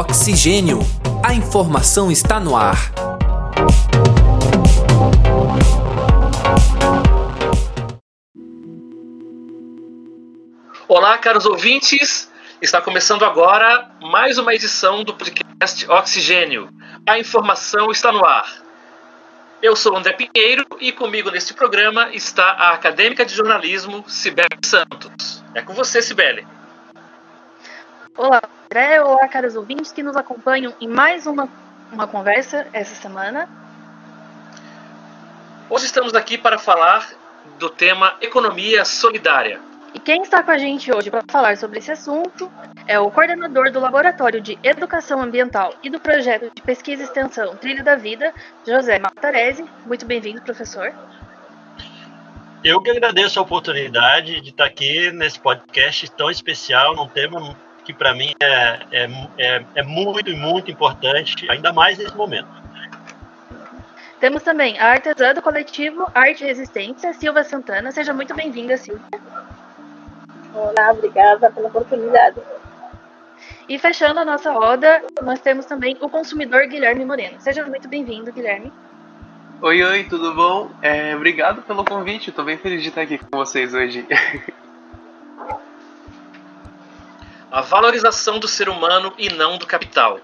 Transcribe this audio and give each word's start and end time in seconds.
Oxigênio. 0.00 0.78
A 1.22 1.34
informação 1.34 2.10
está 2.10 2.40
no 2.40 2.56
ar. 2.56 2.90
Olá, 10.88 11.18
caros 11.18 11.44
ouvintes. 11.44 12.32
Está 12.62 12.80
começando 12.80 13.26
agora 13.26 13.90
mais 14.00 14.38
uma 14.38 14.54
edição 14.54 15.04
do 15.04 15.12
podcast 15.12 15.86
Oxigênio. 15.90 16.70
A 17.06 17.18
informação 17.18 17.90
está 17.90 18.10
no 18.10 18.24
ar. 18.24 18.50
Eu 19.60 19.76
sou 19.76 19.94
André 19.94 20.14
Pinheiro 20.14 20.64
e 20.80 20.92
comigo 20.92 21.30
neste 21.30 21.52
programa 21.52 22.08
está 22.14 22.52
a 22.52 22.70
acadêmica 22.70 23.22
de 23.26 23.34
jornalismo 23.34 24.02
Cibele 24.08 24.48
Santos. 24.64 25.44
É 25.54 25.60
com 25.60 25.74
você, 25.74 26.00
Cibele. 26.00 26.46
Olá, 28.16 28.40
André. 28.72 29.02
Olá, 29.02 29.26
caros 29.26 29.56
ouvintes 29.56 29.90
que 29.90 30.00
nos 30.00 30.16
acompanham 30.16 30.72
em 30.80 30.86
mais 30.86 31.26
uma, 31.26 31.48
uma 31.90 32.06
conversa 32.06 32.68
essa 32.72 32.94
semana. 32.94 33.48
Hoje 35.68 35.86
estamos 35.86 36.14
aqui 36.14 36.38
para 36.38 36.56
falar 36.56 37.10
do 37.58 37.68
tema 37.68 38.16
economia 38.20 38.84
solidária. 38.84 39.60
E 39.92 39.98
quem 39.98 40.22
está 40.22 40.40
com 40.44 40.52
a 40.52 40.56
gente 40.56 40.92
hoje 40.92 41.10
para 41.10 41.24
falar 41.28 41.56
sobre 41.56 41.80
esse 41.80 41.90
assunto 41.90 42.48
é 42.86 42.96
o 42.96 43.10
coordenador 43.10 43.72
do 43.72 43.80
Laboratório 43.80 44.40
de 44.40 44.56
Educação 44.62 45.20
Ambiental 45.20 45.74
e 45.82 45.90
do 45.90 45.98
projeto 45.98 46.48
de 46.54 46.62
Pesquisa 46.62 47.02
e 47.02 47.06
Extensão 47.06 47.56
Trilho 47.56 47.82
da 47.82 47.96
Vida, 47.96 48.32
José 48.64 49.00
Matarese. 49.00 49.64
Muito 49.84 50.06
bem-vindo, 50.06 50.42
professor. 50.42 50.94
Eu 52.62 52.80
que 52.80 52.90
agradeço 52.92 53.40
a 53.40 53.42
oportunidade 53.42 54.40
de 54.40 54.50
estar 54.50 54.66
aqui 54.66 55.10
nesse 55.10 55.40
podcast 55.40 56.08
tão 56.12 56.30
especial, 56.30 56.94
num 56.94 57.08
tema 57.08 57.56
que 57.84 57.92
para 57.92 58.14
mim 58.14 58.34
é, 58.40 58.80
é, 58.92 59.08
é, 59.38 59.64
é 59.76 59.82
muito, 59.82 60.30
muito 60.36 60.70
importante, 60.70 61.50
ainda 61.50 61.72
mais 61.72 61.98
nesse 61.98 62.16
momento. 62.16 62.48
Temos 64.20 64.42
também 64.42 64.78
a 64.78 64.88
artesã 64.88 65.32
do 65.32 65.40
coletivo 65.40 66.06
Arte 66.14 66.44
Resistência, 66.44 67.12
Silvia 67.14 67.42
Santana. 67.42 67.90
Seja 67.90 68.12
muito 68.12 68.34
bem-vinda, 68.34 68.76
Silvia. 68.76 69.02
Olá, 70.54 70.92
obrigada 70.92 71.50
pela 71.50 71.68
oportunidade. 71.68 72.36
E 73.66 73.78
fechando 73.78 74.20
a 74.20 74.24
nossa 74.24 74.52
roda, 74.52 75.02
nós 75.22 75.40
temos 75.40 75.64
também 75.64 75.96
o 76.00 76.08
consumidor 76.08 76.66
Guilherme 76.66 77.04
Moreno. 77.04 77.40
Seja 77.40 77.64
muito 77.64 77.88
bem-vindo, 77.88 78.30
Guilherme. 78.30 78.70
Oi, 79.62 79.82
oi, 79.82 80.04
tudo 80.04 80.34
bom? 80.34 80.70
É, 80.82 81.14
obrigado 81.14 81.62
pelo 81.62 81.84
convite, 81.84 82.30
estou 82.30 82.44
bem 82.44 82.58
feliz 82.58 82.82
de 82.82 82.88
estar 82.88 83.02
aqui 83.02 83.16
com 83.16 83.38
vocês 83.38 83.72
hoje. 83.72 84.06
a 87.50 87.60
valorização 87.60 88.38
do 88.38 88.46
ser 88.46 88.68
humano 88.68 89.12
e 89.18 89.28
não 89.28 89.58
do 89.58 89.66
capital. 89.66 90.20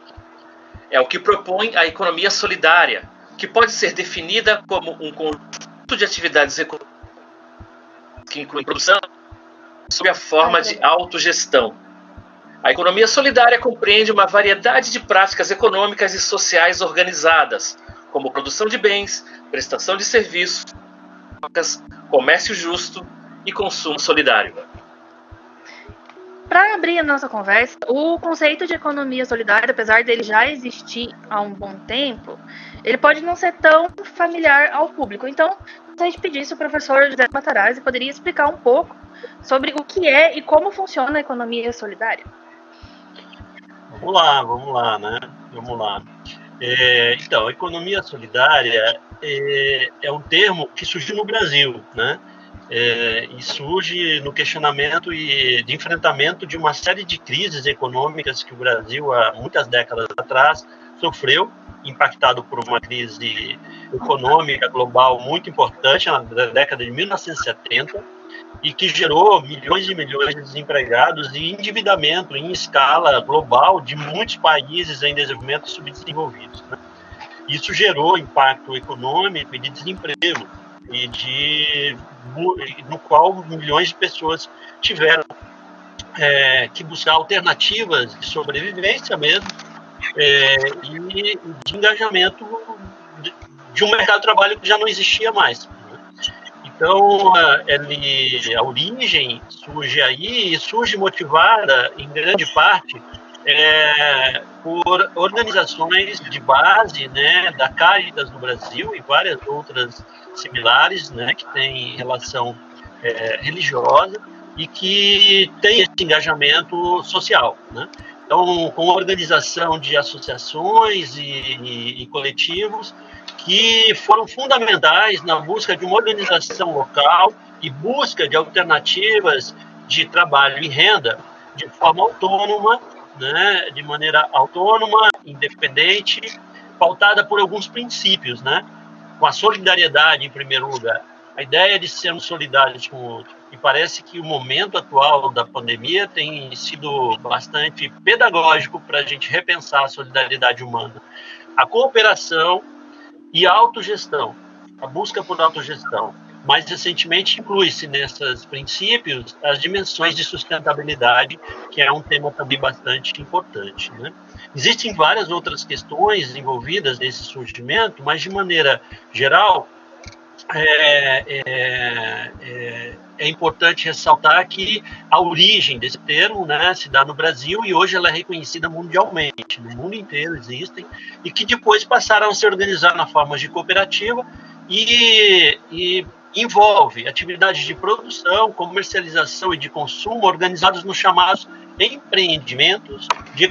É 0.91 1.01
o 1.01 1.07
que 1.07 1.19
propõe 1.19 1.77
a 1.77 1.87
economia 1.87 2.31
solidária, 2.31 3.09
que 3.37 3.47
pode 3.47 3.73
ser 3.73 3.93
definida 3.93 4.63
como 4.69 4.93
um 5.01 5.13
conjunto 5.13 5.97
de 5.97 6.05
atividades 6.05 6.59
econômicas 6.59 6.97
que 8.31 8.41
inclui 8.41 8.65
produção 8.65 8.99
sob 9.91 10.09
a 10.09 10.15
forma 10.15 10.61
de 10.61 10.83
autogestão. 10.83 11.75
A 12.63 12.73
economia 12.73 13.07
solidária 13.07 13.59
compreende 13.59 14.11
uma 14.11 14.27
variedade 14.27 14.91
de 14.91 14.99
práticas 14.99 15.51
econômicas 15.51 16.15
e 16.15 16.21
sociais 16.21 16.81
organizadas, 16.81 17.79
como 18.11 18.33
produção 18.33 18.67
de 18.67 18.79
bens, 18.79 19.25
prestação 19.51 19.97
de 19.97 20.05
serviços, 20.05 20.65
comércio 22.11 22.55
justo 22.55 23.07
e 23.45 23.53
consumo 23.53 23.99
solidário. 23.99 24.55
Para 26.49 26.75
abrir 26.75 26.99
a 26.99 27.03
nossa 27.03 27.29
conversa, 27.29 27.77
o 27.89 28.19
conceito 28.21 28.67
de 28.67 28.75
economia 28.75 29.25
solidária, 29.25 29.71
apesar 29.71 30.05
dele 30.05 30.23
já 30.23 30.49
existir 30.49 31.11
há 31.29 31.41
um 31.41 31.53
bom 31.53 31.75
tempo, 31.87 32.39
ele 32.85 32.97
pode 32.97 33.21
não 33.21 33.35
ser 33.35 33.53
tão 33.55 33.89
familiar 34.15 34.71
ao 34.73 34.91
público. 34.91 35.27
Então, 35.27 35.57
se 35.97 36.03
a 36.03 36.07
gente 36.07 36.21
pedisse 36.21 36.55
o 36.55 36.57
professor 36.57 37.11
José 37.11 37.27
Matarazzi 37.33 37.81
poderia 37.81 38.11
explicar 38.11 38.49
um 38.49 38.59
pouco 38.59 38.95
sobre 39.43 39.73
o 39.73 39.85
que 39.85 40.07
é 40.07 40.37
e 40.39 40.43
como 40.43 40.71
funciona 40.71 41.19
a 41.19 41.21
economia 41.21 41.73
solidária. 41.73 42.25
Vamos 43.91 44.15
lá, 44.15 44.43
vamos 44.43 44.73
lá, 44.73 44.99
né? 44.99 45.19
Vamos 45.53 45.79
lá. 45.79 46.03
É, 46.61 47.15
então, 47.15 47.51
economia 47.51 48.03
solidária 48.03 49.01
é, 49.23 49.91
é 50.03 50.13
um 50.13 50.21
termo 50.21 50.69
que 50.75 50.87
surgiu 50.87 51.17
no 51.17 51.25
Brasil, 51.25 51.83
né? 51.95 52.21
É, 52.71 53.29
e 53.37 53.43
surge 53.43 54.21
no 54.21 54.33
questionamento 54.33 55.13
e 55.13 55.63
de 55.63 55.75
enfrentamento 55.75 56.47
de 56.47 56.57
uma 56.57 56.75
série 56.75 57.05
de 57.05 57.19
crises 57.19 57.67
econômicas 57.67 58.43
que 58.43 58.53
o 58.53 58.57
Brasil, 58.57 59.13
há 59.13 59.33
muitas 59.35 59.67
décadas 59.69 60.07
atrás, 60.17 60.67
sofreu, 61.01 61.51
impactado 61.85 62.43
por 62.43 62.59
uma 62.67 62.81
crise 62.81 63.59
econômica 63.95 64.69
global 64.69 65.21
muito 65.21 65.49
importante 65.49 66.07
na 66.07 66.19
década 66.19 66.85
de 66.85 66.91
1970 66.91 68.03
e 68.63 68.73
que 68.73 68.89
gerou 68.89 69.41
milhões 69.43 69.89
e 69.89 69.95
milhões 69.95 70.35
de 70.35 70.41
desempregados 70.41 71.33
e 71.35 71.53
endividamento 71.53 72.37
em 72.37 72.51
escala 72.51 73.21
global 73.21 73.81
de 73.81 73.95
muitos 73.95 74.37
países 74.37 75.03
em 75.03 75.15
desenvolvimento 75.15 75.71
subdesenvolvidos. 75.71 76.65
Né? 76.69 76.79
Isso 77.49 77.73
gerou 77.73 78.19
impacto 78.19 78.77
econômico 78.77 79.55
e 79.55 79.59
de 79.59 79.71
desemprego 79.71 80.49
e 80.91 81.09
de 81.09 81.97
no 82.89 82.99
qual 82.99 83.45
milhões 83.47 83.89
de 83.89 83.95
pessoas 83.95 84.49
tiveram 84.81 85.25
é, 86.19 86.69
que 86.69 86.85
buscar 86.85 87.13
alternativas 87.13 88.19
de 88.19 88.27
sobrevivência 88.27 89.17
mesmo 89.17 89.49
é, 90.17 90.57
e 90.85 91.39
de 91.65 91.77
engajamento 91.77 92.45
de, 93.73 93.85
um 93.85 93.91
mercado 93.91 94.17
de 94.17 94.23
trabalho 94.23 94.59
que 94.59 94.67
já 94.67 94.79
não 94.79 94.89
existia 94.89 95.33
mais. 95.33 95.69
Então, 96.65 97.33
ele, 97.67 98.55
a 98.55 98.63
origem 98.63 99.41
surge 99.49 100.01
aí 100.03 100.55
e 100.55 100.59
surge 100.59 100.97
motivada, 100.97 101.93
em 101.97 102.09
grande 102.09 102.45
parte, 102.53 103.01
é, 103.47 104.43
por 104.63 105.11
organizações 105.15 106.19
de 106.19 106.41
base 106.41 107.07
né, 107.09 107.53
da 107.53 107.69
Caritas 107.69 108.31
no 108.31 108.41
Brasil 108.41 108.95
e 108.95 109.01
várias 109.01 109.39
outras 109.47 110.05
similares, 110.35 111.11
né, 111.11 111.33
que 111.33 111.47
têm 111.53 111.97
relação 111.97 112.59
é, 113.03 113.39
religiosa 113.41 114.21
e 114.57 114.67
que 114.67 115.53
tem 115.61 115.81
esse 115.81 115.93
engajamento 116.01 117.03
social, 117.05 117.57
né? 117.71 117.89
Então, 118.25 118.73
com 118.75 118.91
a 118.91 118.95
organização 118.95 119.79
de 119.79 119.97
associações 119.97 121.17
e, 121.17 121.23
e, 121.23 122.03
e, 122.03 122.07
coletivos 122.09 122.93
que 123.39 123.95
foram 123.95 124.27
fundamentais 124.27 125.23
na 125.23 125.39
busca 125.39 125.77
de 125.77 125.85
uma 125.85 125.95
organização 125.95 126.75
local 126.75 127.33
e 127.63 127.71
busca 127.71 128.27
de 128.29 128.37
alternativas 128.37 129.55
de 129.87 130.07
trabalho 130.07 130.61
e 130.61 130.67
renda 130.67 131.21
de 131.55 131.69
forma 131.69 132.03
autônoma, 132.03 132.81
né, 133.19 133.71
de 133.71 133.83
maneira 133.83 134.29
autônoma, 134.33 135.09
independente, 135.25 136.21
pautada 136.79 137.25
por 137.25 137.41
alguns 137.41 137.67
princípios, 137.67 138.43
né? 138.43 138.65
com 139.19 139.27
a 139.27 139.33
solidariedade 139.33 140.27
em 140.27 140.31
primeiro 140.31 140.69
lugar. 140.69 141.03
A 141.37 141.43
ideia 141.43 141.79
de 141.79 141.89
sermos 141.89 142.25
solidários 142.25 142.87
com 142.87 142.97
o 142.97 143.09
outro. 143.09 143.35
E 143.53 143.57
parece 143.57 144.03
que 144.03 144.19
o 144.19 144.25
momento 144.25 144.79
atual 144.79 145.31
da 145.31 145.45
pandemia 145.45 146.09
tem 146.09 146.55
sido 146.57 147.17
bastante 147.19 147.91
pedagógico 148.03 148.81
para 148.81 149.01
a 149.01 149.03
gente 149.03 149.31
repensar 149.31 149.85
a 149.85 149.89
solidariedade 149.89 150.65
humana. 150.65 150.95
A 151.57 151.67
cooperação 151.67 152.63
e 153.33 153.47
a 153.47 153.53
autogestão, 153.53 154.35
a 154.81 154.87
busca 154.87 155.23
por 155.23 155.41
autogestão. 155.41 156.15
Mais 156.47 156.65
recentemente, 156.65 157.41
inclui-se 157.41 157.87
nesses 157.89 158.45
princípios 158.45 159.37
as 159.43 159.61
dimensões 159.61 160.15
de 160.15 160.25
sustentabilidade, 160.25 161.39
que 161.73 161.83
é 161.83 161.91
um 161.91 162.01
tema 162.01 162.31
também 162.31 162.59
bastante 162.59 163.21
importante. 163.21 163.91
Né? 163.99 164.13
Existem 164.55 164.95
várias 164.95 165.29
outras 165.31 165.65
questões 165.65 166.37
envolvidas 166.37 166.99
nesse 166.99 167.25
surgimento, 167.25 168.03
mas 168.05 168.23
de 168.23 168.31
maneira 168.31 168.81
geral, 169.13 169.69
é, 170.55 171.25
é, 171.27 172.33
é, 172.41 172.97
é, 173.19 173.29
importante 173.29 173.87
ressaltar 173.87 174.47
que 174.47 174.85
a 175.11 175.21
origem 175.21 175.79
desse 175.79 175.99
termo 175.99 176.47
né, 176.47 176.73
se 176.75 176.89
dá 176.89 177.05
no 177.05 177.15
Brasil 177.15 177.65
e 177.65 177.75
hoje 177.75 177.97
ela 177.97 178.09
é 178.09 178.13
reconhecida 178.13 178.69
mundialmente. 178.69 179.61
No 179.61 179.75
mundo 179.75 179.95
inteiro 179.95 180.37
existem, 180.37 180.87
e 181.25 181.31
que 181.31 181.45
depois 181.45 181.85
passaram 181.85 182.29
a 182.29 182.35
se 182.35 182.47
organizar 182.47 182.95
na 182.95 183.07
forma 183.07 183.37
de 183.37 183.49
cooperativa 183.49 184.25
e, 184.69 185.59
e 185.73 186.07
envolve 186.37 187.09
atividades 187.09 187.65
de 187.65 187.75
produção, 187.75 188.53
comercialização 188.53 189.55
e 189.55 189.57
de 189.57 189.71
consumo 189.71 190.27
organizados 190.27 190.85
nos 190.85 190.99
chamados 190.99 191.49
empreendimentos 191.81 193.09
de, 193.35 193.51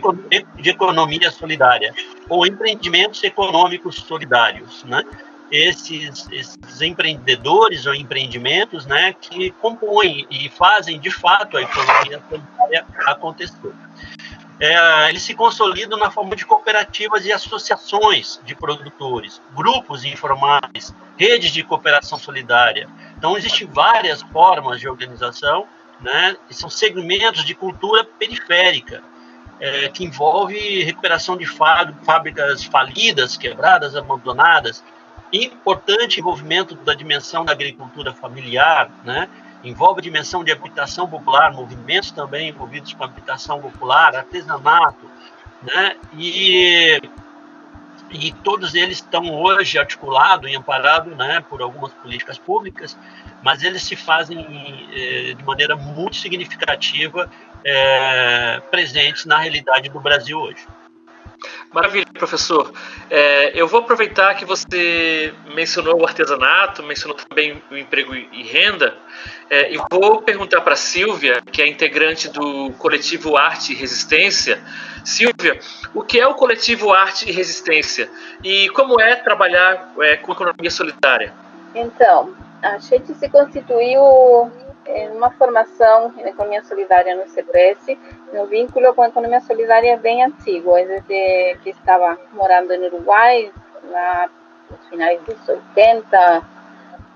de 0.61 0.69
economia 0.69 1.31
solidária 1.31 1.93
ou 2.29 2.45
empreendimentos 2.45 3.23
econômicos 3.23 3.95
solidários, 3.95 4.83
né? 4.83 5.03
Esses, 5.51 6.27
esses 6.31 6.81
empreendedores 6.81 7.85
ou 7.85 7.93
empreendimentos, 7.93 8.87
né, 8.87 9.13
que 9.13 9.51
compõem 9.51 10.25
e 10.29 10.49
fazem 10.49 10.99
de 10.99 11.11
fato 11.11 11.55
a 11.55 11.61
economia 11.61 12.21
solidária 12.27 12.85
acontecer. 13.05 13.71
É, 14.59 15.09
eles 15.09 15.23
se 15.23 15.33
consolidam 15.33 15.99
na 15.99 16.09
forma 16.09 16.35
de 16.35 16.45
cooperativas 16.45 17.25
e 17.25 17.31
associações 17.31 18.39
de 18.45 18.55
produtores, 18.55 19.41
grupos 19.53 20.05
informais, 20.05 20.93
redes 21.17 21.51
de 21.51 21.63
cooperação 21.63 22.17
solidária. 22.17 22.87
Então, 23.17 23.37
existem 23.37 23.67
várias 23.67 24.21
formas 24.21 24.79
de 24.79 24.87
organização, 24.87 25.67
né, 25.99 26.37
são 26.49 26.69
segmentos 26.69 27.43
de 27.43 27.53
cultura 27.53 28.03
periférica, 28.03 29.03
é, 29.59 29.87
que 29.89 30.03
envolve 30.03 30.83
recuperação 30.83 31.37
de 31.37 31.45
fábricas 31.45 32.63
falidas, 32.63 33.37
quebradas, 33.37 33.95
abandonadas, 33.95 34.83
importante 35.31 36.19
envolvimento 36.19 36.75
da 36.75 36.93
dimensão 36.93 37.43
da 37.43 37.51
agricultura 37.51 38.13
familiar, 38.13 38.89
né, 39.03 39.29
envolve 39.65 39.99
a 39.99 40.03
dimensão 40.03 40.43
de 40.43 40.51
habitação 40.51 41.07
popular, 41.07 41.51
movimentos 41.51 42.11
também 42.11 42.49
envolvidos 42.49 42.93
com 42.93 43.03
habitação 43.03 43.59
popular, 43.59 44.15
artesanato, 44.15 45.09
né? 45.61 45.95
E, 46.13 47.01
e 48.11 48.31
todos 48.43 48.75
eles 48.75 48.97
estão 48.97 49.33
hoje 49.33 49.79
articulados 49.79 50.49
e 50.49 50.55
amparados 50.55 51.15
né, 51.17 51.43
por 51.49 51.61
algumas 51.61 51.91
políticas 51.93 52.37
públicas, 52.37 52.97
mas 53.41 53.63
eles 53.63 53.81
se 53.83 53.95
fazem 53.95 54.87
eh, 54.93 55.33
de 55.33 55.43
maneira 55.43 55.75
muito 55.75 56.15
significativa 56.15 57.29
eh, 57.63 58.61
presentes 58.69 59.25
na 59.25 59.39
realidade 59.39 59.89
do 59.89 59.99
Brasil 59.99 60.39
hoje. 60.39 60.65
Maravilha, 61.75 62.05
professor. 62.13 62.71
É, 63.09 63.51
eu 63.53 63.67
vou 63.67 63.81
aproveitar 63.81 64.33
que 64.35 64.45
você 64.45 65.33
mencionou 65.53 65.99
o 65.99 66.05
artesanato, 66.05 66.81
mencionou 66.81 67.17
também 67.17 67.61
o 67.69 67.75
emprego 67.75 68.15
e 68.15 68.43
renda, 68.43 68.95
é, 69.49 69.73
e 69.73 69.77
vou 69.91 70.21
perguntar 70.21 70.61
para 70.61 70.77
Silvia, 70.77 71.41
que 71.51 71.61
é 71.61 71.67
integrante 71.67 72.29
do 72.29 72.71
coletivo 72.77 73.35
Arte 73.35 73.73
e 73.73 73.75
Resistência. 73.75 74.57
Silvia, 75.03 75.59
o 75.93 76.01
que 76.01 76.17
é 76.17 76.25
o 76.25 76.35
coletivo 76.35 76.93
Arte 76.93 77.29
e 77.29 77.33
Resistência 77.33 78.09
e 78.41 78.69
como 78.69 79.01
é 79.01 79.17
trabalhar 79.17 79.91
é, 79.99 80.15
com 80.15 80.31
economia 80.31 80.71
solidária? 80.71 81.33
Então, 81.75 82.33
a 82.63 82.77
gente 82.77 83.13
se 83.15 83.27
constituiu 83.27 84.49
uma 85.13 85.31
formação 85.31 86.13
em 86.17 86.27
economia 86.27 86.63
solidária 86.63 87.15
no 87.15 87.27
CPS, 87.27 87.97
no 88.33 88.45
vínculo 88.45 88.93
com 88.93 89.01
a 89.01 89.07
economia 89.07 89.41
solidária 89.41 89.97
bem 89.97 90.23
antigo, 90.23 90.77
é 90.77 90.85
desde 90.85 91.59
que 91.63 91.69
estava 91.71 92.19
morando 92.33 92.77
no 92.77 92.85
Uruguai, 92.85 93.51
lá 93.89 94.29
nos 94.69 94.87
finais 94.87 95.21
dos 95.23 95.47
80, 95.47 96.43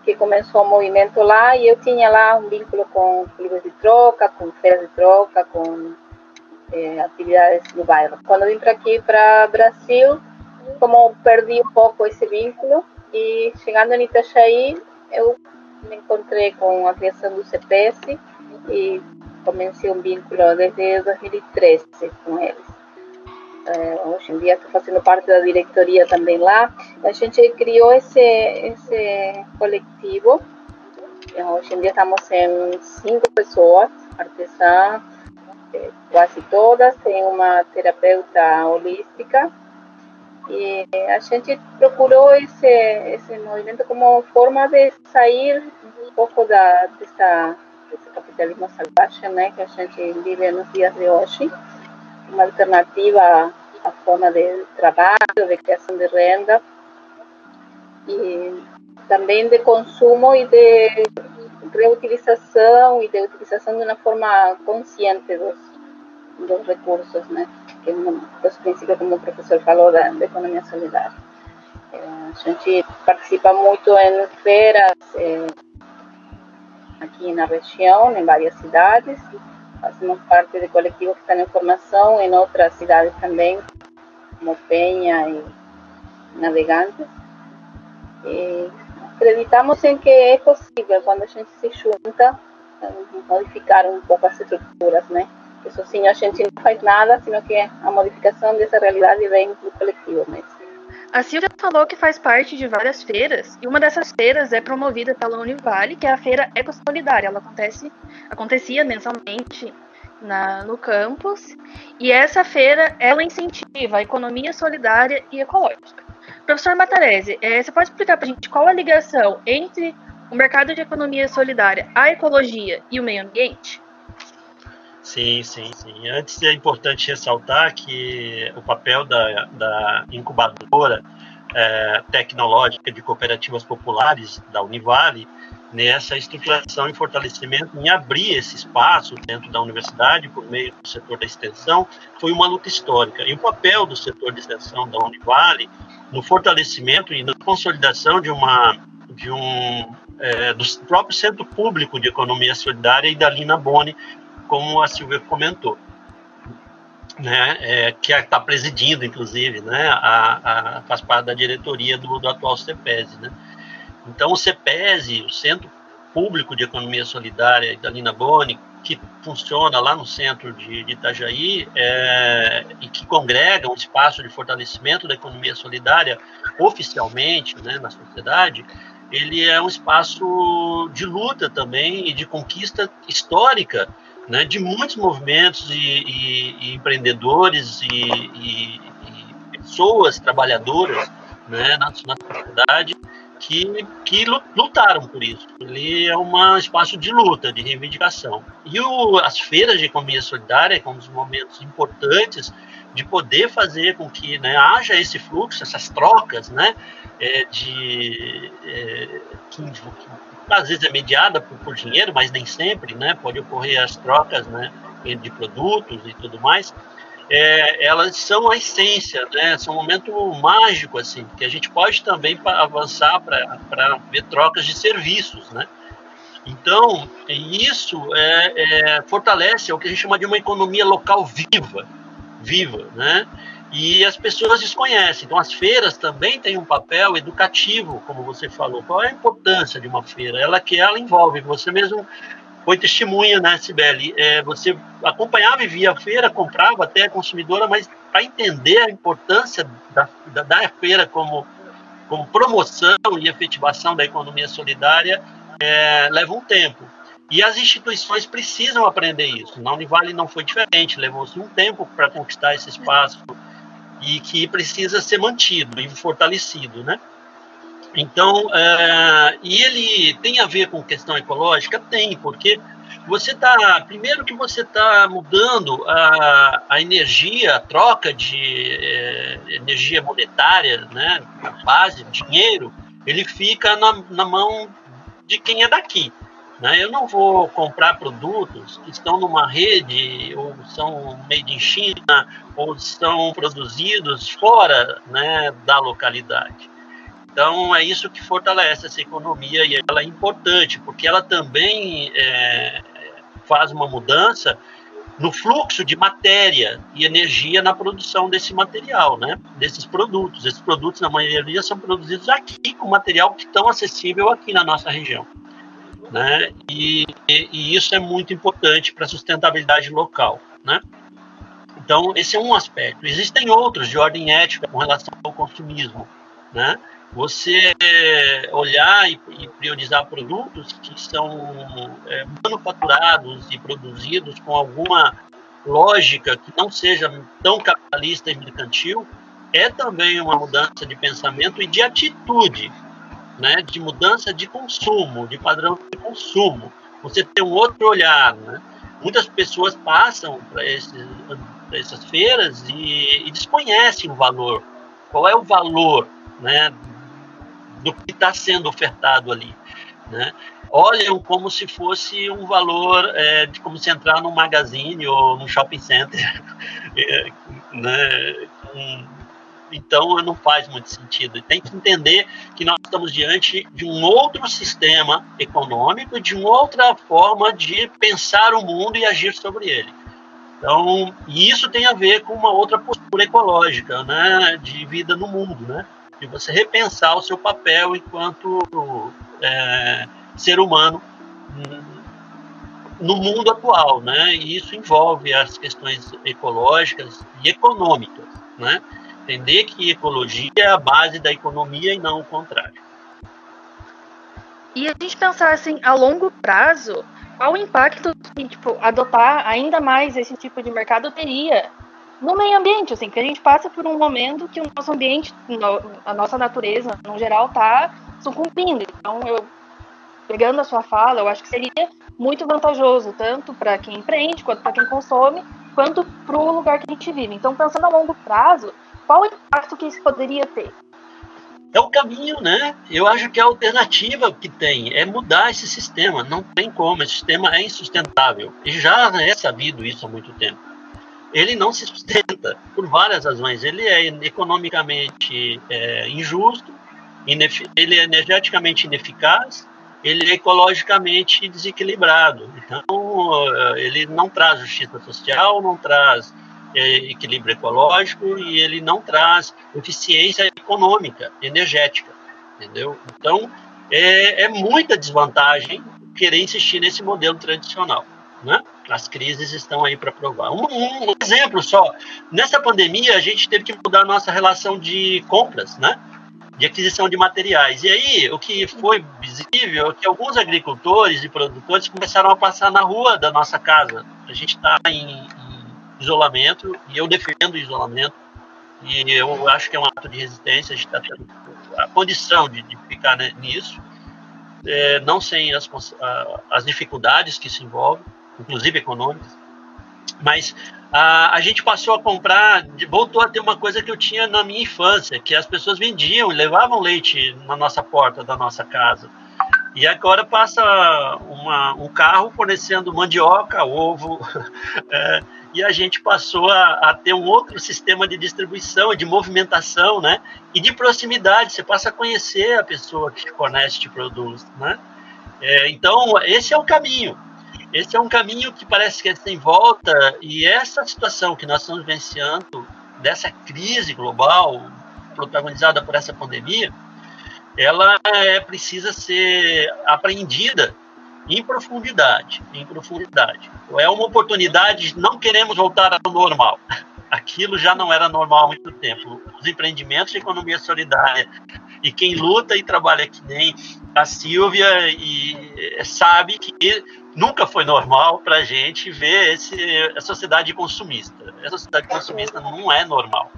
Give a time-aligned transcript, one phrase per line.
[0.04, 4.30] que começou o movimento lá, e eu tinha lá um vínculo com clubes de troca,
[4.30, 5.94] com feiras de troca, com
[6.72, 8.18] eh, atividades no bairro.
[8.26, 10.20] Quando vim para aqui, para Brasil,
[10.80, 12.84] como perdi um pouco esse vínculo,
[13.14, 14.82] e chegando em Itajaí,
[15.12, 15.36] eu
[15.84, 18.00] me encontrei com a criação do CPS
[18.70, 19.02] e
[19.46, 21.86] comecei um vínculo desde 2013
[22.26, 22.80] com eles.
[23.66, 26.74] É, hoje em dia estou fazendo parte da diretoria também lá.
[27.04, 30.42] A gente criou esse, esse coletivo.
[31.36, 35.04] Hoje em dia estamos em cinco pessoas, artesãs,
[36.12, 36.96] quase todas.
[36.98, 39.52] Tem uma terapeuta holística
[40.50, 45.62] e a gente procurou esse, esse movimento como forma de sair
[46.04, 47.56] um pouco da, dessa,
[47.92, 51.52] desse capitalismo selvagem né, que a gente vive nos dias de hoje,
[52.30, 53.54] uma alternativa
[53.84, 56.62] à forma de trabalho, de criação de renda
[58.08, 58.64] e
[59.08, 61.04] também de consumo e de
[61.72, 65.58] reutilização e de utilização de uma forma consciente dos,
[66.40, 67.48] dos recursos, né?
[67.84, 71.14] Que é um dos princípios, como o professor falou, da, da economia solidária.
[71.92, 75.48] É, a gente participa muito em feiras é,
[77.02, 79.20] aqui na região, em várias cidades.
[79.82, 83.60] Fazemos parte de coletivos que estão em formação em outras cidades também,
[84.38, 85.44] como Penha e
[86.36, 87.08] Navegantes.
[88.26, 88.70] E
[89.16, 92.38] acreditamos em que é possível, quando a gente se junta,
[93.28, 95.28] modificar um pouco as estruturas, né?
[95.62, 99.72] Que sozinho a gente não faz nada, sino que a modificação dessa realidade vem do
[99.72, 100.60] coletivo mesmo.
[101.12, 105.16] A Silvia falou que faz parte de várias feiras, e uma dessas feiras é promovida
[105.16, 107.28] pela Univale, que é a Feira Ecosolidária.
[107.28, 107.92] Ela acontece,
[108.30, 109.74] acontecia mensalmente
[110.22, 111.56] na, no campus,
[112.00, 116.04] e essa feira ela incentiva a economia solidária e ecológica.
[116.46, 119.96] Professor Matarese, é, você pode explicar para a gente qual a ligação entre
[120.32, 123.82] o mercado de economia solidária, a ecologia e o meio ambiente?
[125.10, 126.08] Sim, sim, sim.
[126.08, 131.04] Antes é importante ressaltar que o papel da, da incubadora
[131.56, 135.28] é, tecnológica de cooperativas populares da Univale
[135.74, 141.18] nessa estruturação e fortalecimento, em abrir esse espaço dentro da universidade por meio do setor
[141.18, 141.88] da extensão,
[142.20, 143.24] foi uma luta histórica.
[143.24, 145.68] E o papel do setor de extensão da Univale
[146.12, 148.78] no fortalecimento e na consolidação de uma
[149.10, 153.96] de um é, do próprio Centro Público de Economia Solidária e da Lina Boni,
[154.50, 155.78] como a Silvia comentou,
[157.18, 162.28] né, é, que está presidindo, inclusive, né, a, a, faz parte da diretoria do, do
[162.28, 163.18] atual CEPES.
[163.20, 163.32] Né.
[164.08, 165.70] Então, o CEPES, o Centro
[166.14, 171.68] Público de Economia Solidária da Lina Boni, que funciona lá no centro de, de Itajaí
[171.76, 176.18] é, e que congrega um espaço de fortalecimento da economia solidária
[176.58, 178.66] oficialmente né, na sociedade,
[179.12, 183.90] ele é um espaço de luta também e de conquista histórica
[184.30, 188.82] né, de muitos movimentos e, e, e empreendedores e, e,
[189.52, 191.12] pessoas trabalhadoras
[191.48, 192.96] né, na, na sociedade
[193.40, 195.48] que, que lutaram por isso.
[195.60, 198.44] Ele é um espaço de luta, de reivindicação.
[198.66, 202.54] E o, as feiras de economia solidária, são um dos momentos importantes
[202.94, 206.76] de poder fazer com que né, haja esse fluxo, essas trocas, né,
[207.20, 209.22] é, de, é,
[209.52, 209.62] que
[210.50, 213.18] às vezes é mediada por, por, dinheiro, mas nem sempre, né?
[213.22, 214.72] Pode ocorrer as trocas, né?
[215.04, 216.74] De produtos e tudo mais.
[217.30, 219.58] é, elas são a essência, né?
[219.58, 224.74] São um momento mágico, assim, que a gente pode também avançar para ver trocas de
[224.74, 225.68] serviços, né?
[226.46, 231.88] Então, isso é, é, fortalece o que a gente chama de uma economia local viva,
[232.42, 233.28] viva, né?
[233.72, 235.26] E as pessoas desconhecem.
[235.26, 238.82] Então, as feiras também têm um papel educativo, como você falou.
[238.84, 240.40] Qual é a importância de uma feira?
[240.40, 241.40] Ela que ela envolve.
[241.42, 242.06] Você mesmo
[242.66, 244.14] foi testemunha, né, Sibeli?
[244.18, 248.90] É, você acompanhava e via a feira, comprava até a consumidora, mas para entender a
[248.90, 251.46] importância da, da, da, feira como,
[252.08, 255.22] como promoção e efetivação da economia solidária,
[255.62, 256.84] é, leva um tempo.
[257.30, 259.62] E as instituições precisam aprender isso.
[259.62, 263.24] Na Univale não foi diferente, levou-se um tempo para conquistar esse espaço
[264.02, 267.00] e que precisa ser mantido e fortalecido, né?
[267.96, 271.80] Então, é, e ele tem a ver com questão ecológica?
[271.80, 272.60] Tem, porque
[273.08, 280.02] você está, primeiro que você está mudando a, a energia, a troca de é, energia
[280.02, 282.72] monetária, né, a base, dinheiro,
[283.06, 284.70] ele fica na, na mão
[285.26, 286.14] de quem é daqui.
[286.60, 286.84] Né?
[286.84, 292.78] Eu não vou comprar produtos que estão numa rede, ou são made in China, ou
[292.78, 296.70] são produzidos fora né, da localidade.
[297.32, 302.82] Então, é isso que fortalece essa economia e ela é importante, porque ela também é,
[303.46, 304.58] faz uma mudança
[305.18, 309.38] no fluxo de matéria e energia na produção desse material, né?
[309.58, 310.46] desses produtos.
[310.46, 314.90] Esses produtos, na maioria, são produzidos aqui, com material que estão acessível aqui na nossa
[314.90, 315.28] região.
[316.12, 316.52] Né?
[316.70, 320.40] E, e, e isso é muito importante para a sustentabilidade local.
[320.64, 320.82] Né?
[321.78, 323.06] Então, esse é um aspecto.
[323.06, 326.08] Existem outros de ordem ética com relação ao consumismo.
[326.54, 326.78] Né?
[327.14, 327.74] Você
[328.52, 335.16] olhar e, e priorizar produtos que são é, manufaturados e produzidos com alguma
[335.66, 337.12] lógica que não seja
[337.42, 339.08] tão capitalista e mercantil
[339.52, 342.72] é também uma mudança de pensamento e de atitude
[343.40, 346.72] né, de mudança de consumo, de padrão de consumo.
[347.02, 348.36] Você tem um outro olhar.
[348.36, 348.62] Né?
[349.02, 354.62] Muitas pessoas passam para essas feiras e, e, desconhecem o valor.
[355.10, 356.08] Qual é o valor
[356.40, 356.74] né,
[357.82, 359.56] do que está sendo ofertado ali?
[360.12, 360.34] Né?
[360.70, 365.48] Olham como se fosse um valor é, de como se entrar num magazine ou num
[365.48, 366.44] shopping center,
[366.96, 367.32] é,
[367.72, 368.48] né,
[369.72, 371.42] então não faz muito sentido.
[371.42, 376.96] Tem que entender que nós estamos diante de um outro sistema econômico, de uma outra
[376.96, 379.94] forma de pensar o mundo e agir sobre ele.
[380.60, 385.26] Então, e isso tem a ver com uma outra postura ecológica, né, de vida no
[385.26, 385.86] mundo, né,
[386.20, 391.02] de você repensar o seu papel enquanto é, ser humano
[393.00, 398.82] no mundo atual, né, e isso envolve as questões ecológicas e econômicas, né,
[399.30, 402.82] Entender que ecologia é a base da economia e não o contrário.
[404.76, 407.06] E a gente pensar assim, a longo prazo,
[407.38, 411.70] qual o impacto que tipo, adotar ainda mais esse tipo de mercado teria
[412.20, 415.32] no meio ambiente, assim, que a gente passa por um momento que o nosso ambiente,
[416.04, 418.84] a nossa natureza, no geral, está sucumbindo.
[418.98, 419.46] Então, eu,
[420.28, 424.64] pegando a sua fala, eu acho que seria muito vantajoso, tanto para quem empreende, quanto
[424.64, 425.44] para quem consome,
[425.76, 427.36] quanto para o lugar que a gente vive.
[427.36, 428.74] Então, pensando a longo prazo,
[429.10, 430.72] qual o impacto que isso poderia ter?
[431.74, 432.76] É o caminho, né?
[432.92, 436.24] Eu acho que a alternativa que tem é mudar esse sistema.
[436.24, 438.54] Não tem como, esse sistema é insustentável.
[438.64, 440.60] E já é sabido isso há muito tempo.
[441.34, 443.64] Ele não se sustenta por várias razões.
[443.64, 446.72] Ele é economicamente é, injusto,
[447.26, 449.68] ele é energeticamente ineficaz,
[450.04, 452.48] ele é ecologicamente desequilibrado.
[452.58, 452.86] Então,
[453.76, 460.46] ele não traz justiça social, não traz é, equilíbrio ecológico e ele não traz eficiência
[460.46, 462.12] econômica, energética,
[462.56, 462.98] entendeu?
[463.16, 463.50] Então,
[463.92, 465.84] é, é muita desvantagem
[466.16, 468.06] querer insistir nesse modelo tradicional,
[468.44, 468.62] né?
[468.90, 470.52] As crises estão aí para provar.
[470.52, 471.94] Um, um, exemplo só:
[472.32, 476.00] nessa pandemia a gente teve que mudar a nossa relação de compras, né?
[476.58, 477.84] De aquisição de materiais.
[477.84, 482.70] E aí, o que foi visível é que alguns agricultores e produtores começaram a passar
[482.72, 484.06] na rua da nossa casa.
[484.28, 485.26] A gente está em,
[486.00, 488.14] isolamento, e eu defendo o isolamento,
[488.84, 491.28] e eu acho que é um ato de resistência, a gente está tendo
[491.78, 493.82] a condição de, de ficar né, nisso,
[494.66, 495.70] é, não sem as,
[496.50, 498.06] as dificuldades que se envolvem,
[498.40, 499.38] inclusive econômicas,
[500.22, 500.56] mas
[500.92, 504.44] a, a gente passou a comprar, voltou a ter uma coisa que eu tinha na
[504.44, 509.10] minha infância, que as pessoas vendiam levavam leite na nossa porta da nossa casa.
[509.76, 510.62] E agora passa
[511.30, 514.20] uma, um carro fornecendo mandioca, ovo,
[514.90, 520.00] é, e a gente passou a, a, ter um outro sistema de distribuição, de movimentação,
[520.00, 520.22] né?
[520.54, 524.78] E de proximidade, você passa a conhecer a pessoa que te fornece, te produz, né?
[525.42, 527.18] É, então, esse é o caminho.
[527.74, 531.62] Esse é um caminho que parece que é sem volta, e essa situação que nós
[531.62, 532.68] estamos vivenciando,
[533.00, 534.62] dessa crise global,
[535.16, 536.74] protagonizada por essa pandemia,
[537.58, 540.76] ela é, precisa ser apreendida
[541.30, 543.52] em profundidade, em profundidade.
[543.78, 546.60] É uma oportunidade, não queremos voltar ao normal.
[547.12, 549.22] Aquilo já não era normal há muito tempo.
[549.40, 551.28] Os empreendimentos de economia solidária
[551.82, 553.56] e quem luta e trabalha que nem
[553.96, 556.84] a Silvia e sabe que
[557.16, 559.56] nunca foi normal para a gente ver esse,
[559.96, 561.34] a sociedade consumista.
[561.44, 563.32] A sociedade consumista não é normal.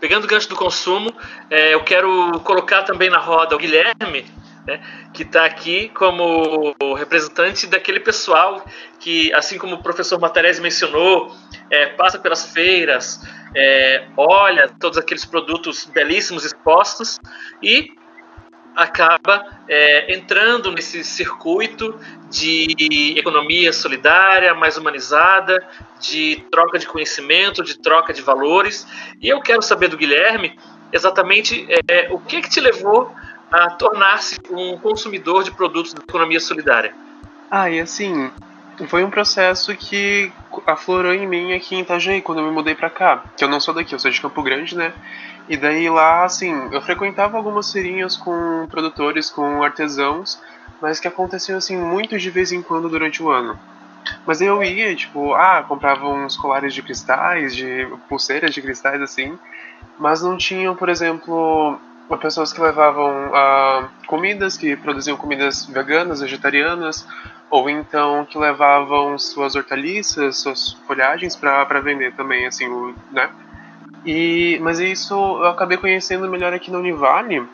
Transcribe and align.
Pegando 0.00 0.24
o 0.24 0.28
gancho 0.28 0.48
do 0.48 0.56
consumo, 0.56 1.12
é, 1.50 1.74
eu 1.74 1.82
quero 1.82 2.40
colocar 2.40 2.82
também 2.82 3.10
na 3.10 3.18
roda 3.18 3.54
o 3.54 3.58
Guilherme, 3.58 4.26
né, 4.66 4.80
que 5.12 5.22
está 5.22 5.44
aqui 5.44 5.88
como 5.90 6.74
representante 6.94 7.66
daquele 7.66 8.00
pessoal 8.00 8.64
que, 8.98 9.32
assim 9.34 9.58
como 9.58 9.76
o 9.76 9.82
professor 9.82 10.18
Matarese 10.18 10.60
mencionou, 10.60 11.34
é, 11.70 11.86
passa 11.86 12.18
pelas 12.18 12.52
feiras, 12.52 13.20
é, 13.54 14.06
olha 14.16 14.68
todos 14.80 14.98
aqueles 14.98 15.24
produtos 15.24 15.84
belíssimos 15.86 16.44
expostos 16.44 17.18
e 17.62 17.94
acaba 18.76 19.46
é, 19.66 20.14
entrando 20.14 20.70
nesse 20.70 21.02
circuito 21.02 21.98
de 22.30 23.14
economia 23.16 23.72
solidária, 23.72 24.54
mais 24.54 24.76
humanizada, 24.76 25.66
de 25.98 26.44
troca 26.50 26.78
de 26.78 26.86
conhecimento, 26.86 27.64
de 27.64 27.78
troca 27.78 28.12
de 28.12 28.20
valores. 28.20 28.86
E 29.22 29.28
eu 29.28 29.40
quero 29.40 29.62
saber 29.62 29.88
do 29.88 29.96
Guilherme 29.96 30.58
exatamente 30.92 31.66
é, 31.88 32.08
o 32.10 32.18
que, 32.18 32.42
que 32.42 32.50
te 32.50 32.60
levou 32.60 33.10
a 33.50 33.70
tornar-se 33.70 34.38
um 34.50 34.76
consumidor 34.78 35.44
de 35.44 35.50
produtos 35.50 35.92
da 35.92 36.02
economia 36.02 36.40
solidária. 36.40 36.94
Ah, 37.50 37.70
e 37.70 37.80
assim, 37.80 38.30
foi 38.88 39.04
um 39.04 39.10
processo 39.10 39.74
que 39.74 40.30
aflorou 40.66 41.14
em 41.14 41.26
mim 41.26 41.52
aqui 41.52 41.76
em 41.76 41.80
Itajaí, 41.80 42.20
quando 42.20 42.40
eu 42.40 42.44
me 42.44 42.50
mudei 42.50 42.74
para 42.74 42.90
cá. 42.90 43.24
Que 43.36 43.44
eu 43.44 43.48
não 43.48 43.60
sou 43.60 43.72
daqui, 43.72 43.94
eu 43.94 43.98
sou 43.98 44.10
de 44.10 44.20
Campo 44.20 44.42
Grande, 44.42 44.76
né? 44.76 44.92
E 45.48 45.56
daí 45.56 45.88
lá, 45.88 46.24
assim, 46.24 46.52
eu 46.72 46.82
frequentava 46.82 47.36
algumas 47.36 47.72
feirinhas 47.72 48.16
com 48.16 48.66
produtores, 48.68 49.30
com 49.30 49.62
artesãos, 49.62 50.40
mas 50.82 50.98
que 50.98 51.06
aconteciam, 51.06 51.58
assim, 51.58 51.76
muito 51.76 52.18
de 52.18 52.30
vez 52.30 52.52
em 52.52 52.60
quando 52.60 52.88
durante 52.88 53.22
o 53.22 53.30
ano. 53.30 53.58
Mas 54.26 54.40
eu 54.40 54.62
ia, 54.62 54.94
tipo, 54.94 55.34
ah, 55.34 55.64
comprava 55.66 56.08
uns 56.08 56.36
colares 56.36 56.74
de 56.74 56.82
cristais, 56.82 57.54
de 57.54 57.88
pulseiras 58.08 58.52
de 58.52 58.60
cristais, 58.60 59.00
assim, 59.00 59.38
mas 59.98 60.22
não 60.22 60.36
tinham, 60.36 60.74
por 60.74 60.88
exemplo, 60.88 61.78
pessoas 62.18 62.52
que 62.52 62.60
levavam 62.60 63.30
ah, 63.34 63.88
comidas, 64.06 64.56
que 64.56 64.76
produziam 64.76 65.16
comidas 65.16 65.66
veganas, 65.66 66.20
vegetarianas, 66.20 67.06
ou 67.50 67.68
então 67.68 68.24
que 68.24 68.38
levavam 68.38 69.18
suas 69.18 69.54
hortaliças, 69.54 70.38
suas 70.38 70.72
folhagens 70.86 71.34
para 71.34 71.80
vender 71.80 72.14
também, 72.14 72.46
assim, 72.46 72.68
né? 73.10 73.28
E, 74.04 74.58
mas 74.62 74.78
isso 74.78 75.14
eu 75.14 75.48
acabei 75.48 75.76
conhecendo 75.76 76.28
melhor 76.28 76.52
aqui 76.52 76.70
na 76.70 76.78
Univale. 76.78 77.44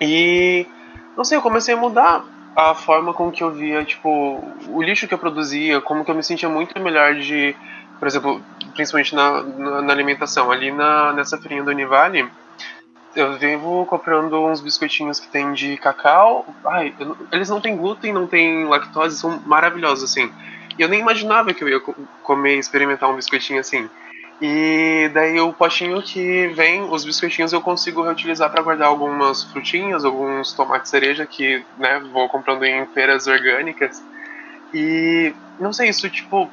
E 0.00 0.66
não 1.16 1.24
sei, 1.24 1.36
eu 1.36 1.42
comecei 1.42 1.74
a 1.74 1.76
mudar 1.76 2.24
a 2.56 2.74
forma 2.74 3.12
com 3.12 3.30
que 3.30 3.42
eu 3.42 3.50
via, 3.50 3.84
tipo, 3.84 4.42
o 4.68 4.82
lixo 4.82 5.06
que 5.06 5.12
eu 5.12 5.18
produzia, 5.18 5.80
como 5.82 6.02
que 6.02 6.10
eu 6.10 6.14
me 6.14 6.22
sentia 6.22 6.48
muito 6.48 6.78
melhor 6.80 7.14
de, 7.14 7.54
por 7.98 8.08
exemplo, 8.08 8.40
principalmente 8.74 9.14
na, 9.14 9.42
na, 9.42 9.82
na 9.82 9.92
alimentação. 9.92 10.50
Ali 10.50 10.72
na, 10.72 11.12
nessa 11.12 11.36
feirinha 11.36 11.62
da 11.62 11.72
Univale, 11.72 12.26
eu 13.16 13.38
vivo 13.38 13.86
comprando 13.86 14.44
uns 14.44 14.60
biscoitinhos 14.60 15.18
que 15.18 15.26
tem 15.28 15.52
de 15.52 15.76
cacau. 15.78 16.46
Ai, 16.64 16.94
eu, 17.00 17.16
eles 17.32 17.48
não 17.48 17.60
têm 17.60 17.76
glúten, 17.76 18.12
não 18.12 18.26
têm 18.26 18.66
lactose, 18.66 19.18
são 19.18 19.40
maravilhosos, 19.46 20.10
assim. 20.10 20.30
E 20.78 20.82
eu 20.82 20.88
nem 20.88 21.00
imaginava 21.00 21.54
que 21.54 21.64
eu 21.64 21.68
ia 21.68 21.80
comer, 22.22 22.58
experimentar 22.58 23.10
um 23.10 23.16
biscoitinho 23.16 23.58
assim. 23.58 23.88
E 24.40 25.10
daí 25.14 25.40
o 25.40 25.52
potinho 25.52 26.02
que 26.02 26.48
vem, 26.48 26.82
os 26.82 27.04
biscoitinhos 27.06 27.54
eu 27.54 27.62
consigo 27.62 28.02
reutilizar 28.02 28.50
para 28.50 28.60
guardar 28.62 28.88
algumas 28.88 29.44
frutinhas, 29.44 30.04
alguns 30.04 30.52
tomates 30.52 30.90
cereja 30.90 31.24
que, 31.24 31.64
né, 31.78 32.00
vou 32.12 32.28
comprando 32.28 32.62
em 32.64 32.84
feiras 32.88 33.26
orgânicas. 33.26 34.04
E 34.74 35.34
não 35.58 35.72
sei, 35.72 35.88
isso 35.88 36.10
tipo 36.10 36.50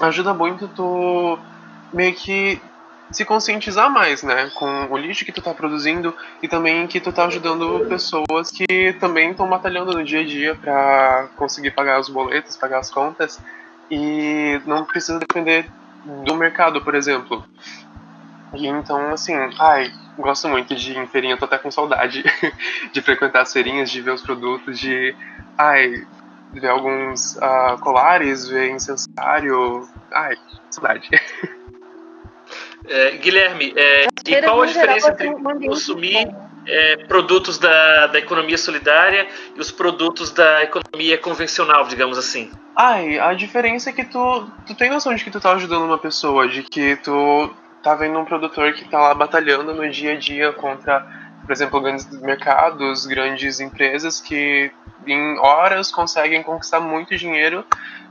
ajuda 0.00 0.34
muito 0.34 0.66
tu 0.68 1.38
meio 1.92 2.14
que 2.14 2.60
se 3.10 3.24
conscientizar 3.24 3.90
mais, 3.90 4.22
né, 4.22 4.50
com 4.54 4.86
o 4.90 4.96
lixo 4.96 5.24
que 5.24 5.32
tu 5.32 5.40
tá 5.40 5.54
produzindo 5.54 6.14
e 6.42 6.48
também 6.48 6.86
que 6.86 7.00
tu 7.00 7.12
tá 7.12 7.26
ajudando 7.26 7.86
pessoas 7.88 8.50
que 8.50 8.92
também 9.00 9.30
estão 9.30 9.48
batalhando 9.48 9.92
no 9.92 10.04
dia 10.04 10.20
a 10.20 10.24
dia 10.24 10.54
para 10.54 11.28
conseguir 11.36 11.70
pagar 11.70 12.00
os 12.00 12.08
boletos, 12.08 12.56
pagar 12.56 12.78
as 12.78 12.90
contas 12.90 13.40
e 13.90 14.60
não 14.66 14.84
precisa 14.84 15.18
depender 15.18 15.70
do 16.24 16.34
mercado, 16.34 16.82
por 16.82 16.94
exemplo. 16.94 17.44
E 18.54 18.66
então, 18.66 19.12
assim, 19.12 19.34
ai, 19.58 19.92
gosto 20.18 20.48
muito 20.48 20.74
de 20.74 20.92
ir 20.92 20.98
em 20.98 21.06
feirinha, 21.06 21.36
tô 21.36 21.44
até 21.44 21.58
com 21.58 21.70
saudade 21.70 22.22
de 22.92 23.02
frequentar 23.02 23.42
as 23.42 23.52
feirinhas, 23.52 23.90
de 23.90 24.00
ver 24.00 24.12
os 24.12 24.22
produtos, 24.22 24.78
de, 24.78 25.14
ai, 25.56 26.06
ver 26.52 26.68
alguns 26.68 27.36
uh, 27.36 27.78
colares, 27.80 28.48
ver 28.48 28.70
incensário, 28.70 29.88
ai, 30.12 30.36
saudade. 30.70 31.08
É, 32.88 33.10
Guilherme, 33.12 33.74
é, 33.76 34.06
e 34.26 34.42
qual 34.42 34.62
a 34.62 34.66
diferença 34.66 35.10
entre 35.10 35.30
consumir 35.66 36.28
é, 36.66 36.96
produtos 37.06 37.58
da, 37.58 38.06
da 38.08 38.18
economia 38.18 38.58
solidária 38.58 39.26
e 39.54 39.60
os 39.60 39.70
produtos 39.70 40.30
da 40.30 40.62
economia 40.62 41.18
convencional, 41.18 41.86
digamos 41.86 42.18
assim? 42.18 42.50
Ai, 42.76 43.18
a 43.18 43.34
diferença 43.34 43.90
é 43.90 43.92
que 43.92 44.04
tu, 44.04 44.46
tu 44.66 44.74
tem 44.74 44.90
noção 44.90 45.14
de 45.14 45.24
que 45.24 45.30
tu 45.30 45.40
tá 45.40 45.52
ajudando 45.52 45.84
uma 45.84 45.98
pessoa, 45.98 46.46
de 46.46 46.62
que 46.62 46.96
tu 46.96 47.50
tá 47.82 47.94
vendo 47.94 48.18
um 48.18 48.24
produtor 48.24 48.72
que 48.72 48.84
tá 48.88 49.00
lá 49.00 49.14
batalhando 49.14 49.74
no 49.74 49.88
dia 49.88 50.12
a 50.12 50.16
dia 50.16 50.52
contra, 50.52 51.06
por 51.44 51.52
exemplo, 51.52 51.80
grandes 51.80 52.08
mercados, 52.20 53.06
grandes 53.06 53.60
empresas 53.60 54.20
que 54.20 54.70
em 55.06 55.38
horas 55.38 55.90
conseguem 55.90 56.42
conquistar 56.42 56.80
muito 56.80 57.16
dinheiro 57.16 57.64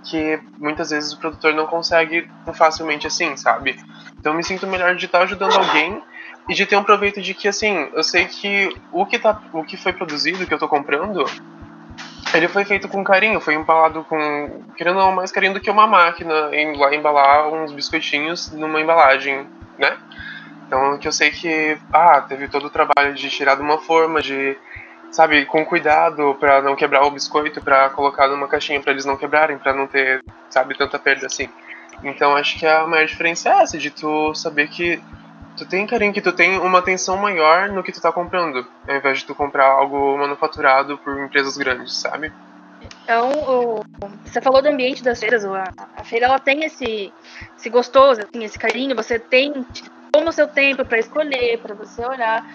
que 0.04 0.40
muitas 0.58 0.90
vezes 0.90 1.14
o 1.14 1.20
produtor 1.20 1.54
não 1.54 1.68
consegue 1.68 2.30
facilmente 2.54 3.08
assim, 3.08 3.36
sabe? 3.36 3.78
Então 4.20 4.34
eu 4.34 4.38
me 4.38 4.44
sinto 4.44 4.68
melhor 4.68 4.96
de 4.96 5.06
estar 5.06 5.20
tá 5.20 5.24
ajudando 5.24 5.54
alguém 5.54 6.02
e 6.50 6.54
de 6.54 6.66
ter 6.66 6.76
um 6.76 6.84
proveito 6.84 7.22
de 7.22 7.34
que 7.34 7.48
assim, 7.48 7.90
eu 7.94 8.04
sei 8.04 8.26
que 8.26 8.74
o 8.92 9.06
que 9.06 9.20
tá, 9.20 9.42
o 9.54 9.64
que 9.64 9.78
foi 9.78 9.94
produzido, 9.94 10.46
que 10.46 10.54
eu 10.54 10.60
tô 10.60 10.68
comprando, 10.68 11.26
ele 12.34 12.48
foi 12.48 12.66
feito 12.66 12.88
com 12.88 13.04
carinho, 13.04 13.40
foi 13.40 13.54
embalado 13.54 14.04
com. 14.04 14.64
querendo 14.76 14.98
não, 14.98 15.12
mais 15.12 15.32
carinho 15.32 15.54
do 15.54 15.60
que 15.60 15.70
uma 15.70 15.88
máquina 15.88 16.50
em, 16.54 16.78
lá 16.78 16.94
embalar 16.94 17.48
uns 17.48 17.72
biscoitinhos 17.72 18.52
numa 18.52 18.82
embalagem, 18.82 19.48
né? 19.78 19.98
Então, 20.68 20.98
que 20.98 21.08
eu 21.08 21.12
sei 21.12 21.32
que, 21.32 21.78
ah, 21.94 22.22
teve 22.22 22.50
todo 22.50 22.66
o 22.66 22.70
trabalho 22.70 23.14
de 23.14 23.30
tirar 23.30 23.56
de 23.56 23.62
uma 23.62 23.78
forma, 23.78 24.22
de, 24.22 24.58
sabe, 25.10 25.46
com 25.46 25.64
cuidado 25.66 26.36
para 26.38 26.62
não 26.62 26.76
quebrar 26.76 27.06
o 27.06 27.12
biscoito, 27.12 27.62
para 27.62 27.90
colocar 27.92 28.28
numa 28.28 28.50
caixinha 28.50 28.82
para 28.82 28.92
eles 28.92 29.06
não 29.06 29.16
quebrarem, 29.16 29.58
para 29.58 29.74
não 29.74 29.88
ter, 29.88 30.22
sabe, 30.50 30.78
tanta 30.78 31.00
perda 31.00 31.28
assim. 31.28 31.48
Então, 32.04 32.36
acho 32.36 32.60
que 32.60 32.66
a 32.66 32.86
maior 32.86 33.06
diferença 33.06 33.50
é 33.50 33.62
essa, 33.64 33.78
de 33.78 33.90
tu 33.90 34.34
saber 34.34 34.68
que 34.68 35.02
tu 35.58 35.66
tem 35.66 35.88
carinho, 35.88 36.14
que 36.14 36.22
tu 36.22 36.32
tem 36.32 36.60
uma 36.60 36.80
atenção 36.80 37.18
maior 37.18 37.70
no 37.70 37.84
que 37.84 37.92
tu 37.92 38.00
tá 38.00 38.12
comprando, 38.12 38.66
ao 38.88 38.96
invés 38.96 39.20
de 39.20 39.26
tu 39.26 39.34
comprar 39.34 39.66
algo 39.66 40.18
manufaturado 40.18 40.98
por 41.00 41.24
empresas 41.24 41.58
grandes, 41.58 41.98
sabe? 41.98 42.32
Então, 43.04 43.32
o, 43.32 43.84
você 44.24 44.40
falou 44.40 44.62
do 44.62 44.70
ambiente 44.70 45.04
das 45.04 45.20
feiras, 45.20 45.44
a, 45.44 45.64
a 45.98 46.04
feira 46.04 46.28
ela 46.28 46.40
tem 46.40 46.64
esse, 46.64 47.12
esse 47.58 47.70
gostoso, 47.70 48.22
assim, 48.22 48.44
esse 48.44 48.60
carinho, 48.60 48.96
você 48.96 49.18
tem 49.18 49.66
toma 50.12 50.30
o 50.30 50.34
seu 50.34 50.48
tempo 50.48 50.86
para 50.86 51.00
escolher, 51.00 51.60
para 51.60 51.76
você 51.76 52.06
olhar, 52.06 52.46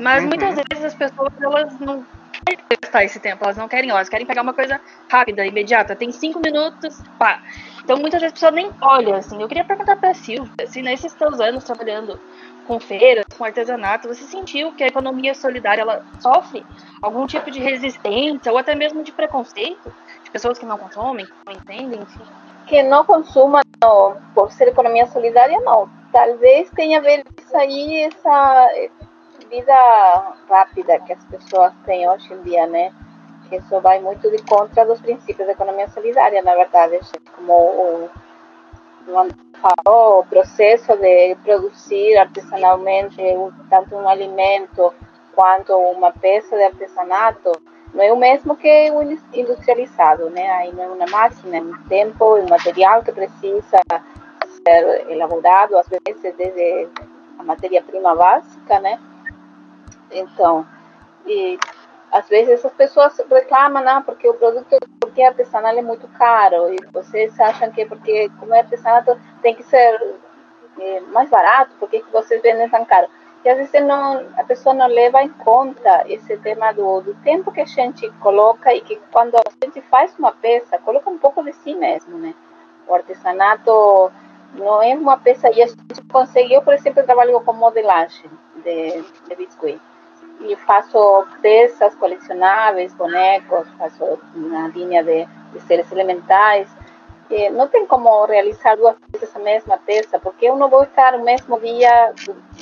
mas 0.00 0.22
uhum. 0.22 0.28
muitas 0.28 0.54
vezes 0.54 0.84
as 0.84 0.94
pessoas 0.94 1.32
elas 1.40 1.78
não 1.80 2.04
querem 2.44 2.64
gastar 2.80 3.04
esse 3.04 3.18
tempo, 3.18 3.44
elas 3.44 3.56
não 3.56 3.68
querem, 3.68 3.90
elas 3.90 4.08
querem 4.08 4.26
pegar 4.26 4.42
uma 4.42 4.52
coisa 4.52 4.80
rápida, 5.10 5.44
imediata, 5.44 5.96
tem 5.96 6.12
cinco 6.12 6.40
minutos, 6.40 7.00
pá. 7.18 7.42
Então 7.88 7.96
muitas 7.96 8.20
vezes 8.20 8.32
a 8.32 8.34
pessoa 8.34 8.52
nem 8.52 8.70
olha, 8.82 9.16
assim. 9.16 9.40
Eu 9.40 9.48
queria 9.48 9.64
perguntar 9.64 9.96
para 9.96 10.10
a 10.10 10.14
Silvia, 10.14 10.66
se 10.66 10.82
nesses 10.82 11.10
seus 11.10 11.40
anos 11.40 11.64
trabalhando 11.64 12.20
com 12.66 12.78
feiras, 12.78 13.24
com 13.34 13.42
artesanato, 13.42 14.08
você 14.08 14.24
sentiu 14.24 14.72
que 14.72 14.84
a 14.84 14.88
economia 14.88 15.34
solidária 15.34 15.80
ela 15.80 16.04
sofre 16.20 16.66
algum 17.00 17.26
tipo 17.26 17.50
de 17.50 17.58
resistência 17.60 18.52
ou 18.52 18.58
até 18.58 18.74
mesmo 18.74 19.02
de 19.02 19.10
preconceito 19.10 19.90
de 20.22 20.30
pessoas 20.30 20.58
que 20.58 20.66
não 20.66 20.76
consomem, 20.76 21.24
que 21.24 21.32
não 21.46 21.54
entendem, 21.54 22.02
enfim? 22.02 22.20
Que 22.66 22.82
não 22.82 23.06
consumam 23.06 23.62
por 24.34 24.52
ser 24.52 24.68
economia 24.68 25.06
solidária, 25.06 25.58
não. 25.60 25.88
Talvez 26.12 26.70
tenha 26.72 26.98
a 26.98 27.00
ver 27.00 27.24
isso 27.40 27.56
aí, 27.56 28.02
essa 28.02 28.68
vida 29.48 30.34
rápida 30.46 31.00
que 31.00 31.14
as 31.14 31.24
pessoas 31.24 31.72
têm 31.86 32.06
hoje 32.06 32.34
em 32.34 32.42
dia, 32.42 32.66
né? 32.66 32.92
Isso 33.50 33.80
vai 33.80 34.00
muito 34.00 34.30
de 34.30 34.42
contra 34.42 34.84
dos 34.84 35.00
princípios 35.00 35.46
da 35.46 35.52
economia 35.52 35.88
solidária, 35.88 36.42
na 36.42 36.54
verdade. 36.54 37.00
Como 37.34 37.52
o, 37.52 38.10
falou, 39.60 40.20
o 40.20 40.26
processo 40.26 40.96
de 40.96 41.34
produzir 41.42 42.16
artesanalmente 42.16 43.16
tanto 43.70 43.96
um 43.96 44.08
alimento 44.08 44.92
quanto 45.34 45.72
uma 45.72 46.12
peça 46.12 46.56
de 46.56 46.64
artesanato 46.64 47.52
não 47.94 48.04
é 48.04 48.12
o 48.12 48.16
mesmo 48.16 48.56
que 48.56 48.90
o 48.90 49.02
industrializado, 49.32 50.28
né? 50.30 50.50
Aí 50.50 50.72
não 50.74 50.84
é 50.84 50.86
uma 50.88 51.06
máquina, 51.06 51.56
é 51.56 51.60
um 51.60 51.72
tempo, 51.88 52.36
é 52.36 52.42
um 52.42 52.48
material 52.48 53.02
que 53.02 53.12
precisa 53.12 53.80
ser 54.66 55.10
elaborado, 55.10 55.76
às 55.78 55.88
vezes 55.88 56.34
desde 56.36 56.88
a 57.38 57.42
matéria-prima 57.42 58.14
básica, 58.14 58.78
né? 58.80 58.98
Então, 60.10 60.66
e 61.26 61.58
às 62.10 62.28
vezes 62.28 62.64
as 62.64 62.72
pessoas 62.72 63.18
reclamam, 63.30 63.86
ah, 63.86 64.02
porque 64.04 64.28
o 64.28 64.34
produto 64.34 64.76
porque 65.00 65.22
é 65.22 65.28
artesanal 65.28 65.76
é 65.76 65.82
muito 65.82 66.06
caro, 66.08 66.72
e 66.72 66.76
vocês 66.92 67.38
acham 67.40 67.70
que 67.70 67.84
porque 67.86 68.30
como 68.38 68.54
é 68.54 68.60
artesanato 68.60 69.18
tem 69.42 69.54
que 69.54 69.62
ser 69.62 70.16
é, 70.78 71.00
mais 71.00 71.28
barato, 71.28 71.74
por 71.78 71.88
que 71.88 72.02
vocês 72.12 72.40
vendem 72.42 72.68
tão 72.68 72.84
caro? 72.84 73.08
E 73.44 73.48
às 73.48 73.56
vezes 73.56 73.72
não, 73.84 74.26
a 74.36 74.44
pessoa 74.44 74.74
não 74.74 74.86
leva 74.86 75.22
em 75.22 75.28
conta 75.28 76.04
esse 76.08 76.36
tema 76.38 76.72
do, 76.72 77.00
do 77.00 77.14
tempo 77.22 77.52
que 77.52 77.60
a 77.60 77.64
gente 77.64 78.10
coloca 78.20 78.74
e 78.74 78.80
que 78.80 78.96
quando 79.12 79.36
a 79.36 79.42
gente 79.64 79.80
faz 79.82 80.12
uma 80.18 80.32
peça, 80.32 80.78
coloca 80.78 81.08
um 81.08 81.18
pouco 81.18 81.42
de 81.44 81.52
si 81.52 81.74
mesmo, 81.74 82.18
né? 82.18 82.34
O 82.86 82.94
artesanato 82.94 84.10
não 84.54 84.82
é 84.82 84.94
uma 84.94 85.18
peça, 85.18 85.50
e 85.50 85.62
a 85.62 85.66
gente 85.66 86.02
conseguiu, 86.10 86.62
por 86.62 86.74
exemplo, 86.74 87.04
trabalho 87.04 87.40
com 87.40 87.52
modelagem 87.52 88.30
de, 88.56 89.02
de 89.28 89.36
e 90.40 90.56
faço 90.56 91.26
peças 91.42 91.94
colecionáveis, 91.96 92.94
bonecos, 92.94 93.68
faço 93.78 94.18
uma 94.34 94.68
linha 94.68 95.02
de, 95.02 95.26
de 95.52 95.60
seres 95.62 95.90
elementais. 95.90 96.68
E 97.30 97.50
não 97.50 97.68
tem 97.68 97.86
como 97.86 98.24
realizar 98.24 98.76
duas 98.76 98.96
vezes 99.10 99.34
a 99.36 99.38
mesma 99.38 99.76
peça, 99.78 100.18
porque 100.18 100.46
eu 100.46 100.56
não 100.56 100.68
vou 100.70 100.84
estar 100.84 101.14
o 101.14 101.22
mesmo 101.22 101.60
dia, 101.60 102.14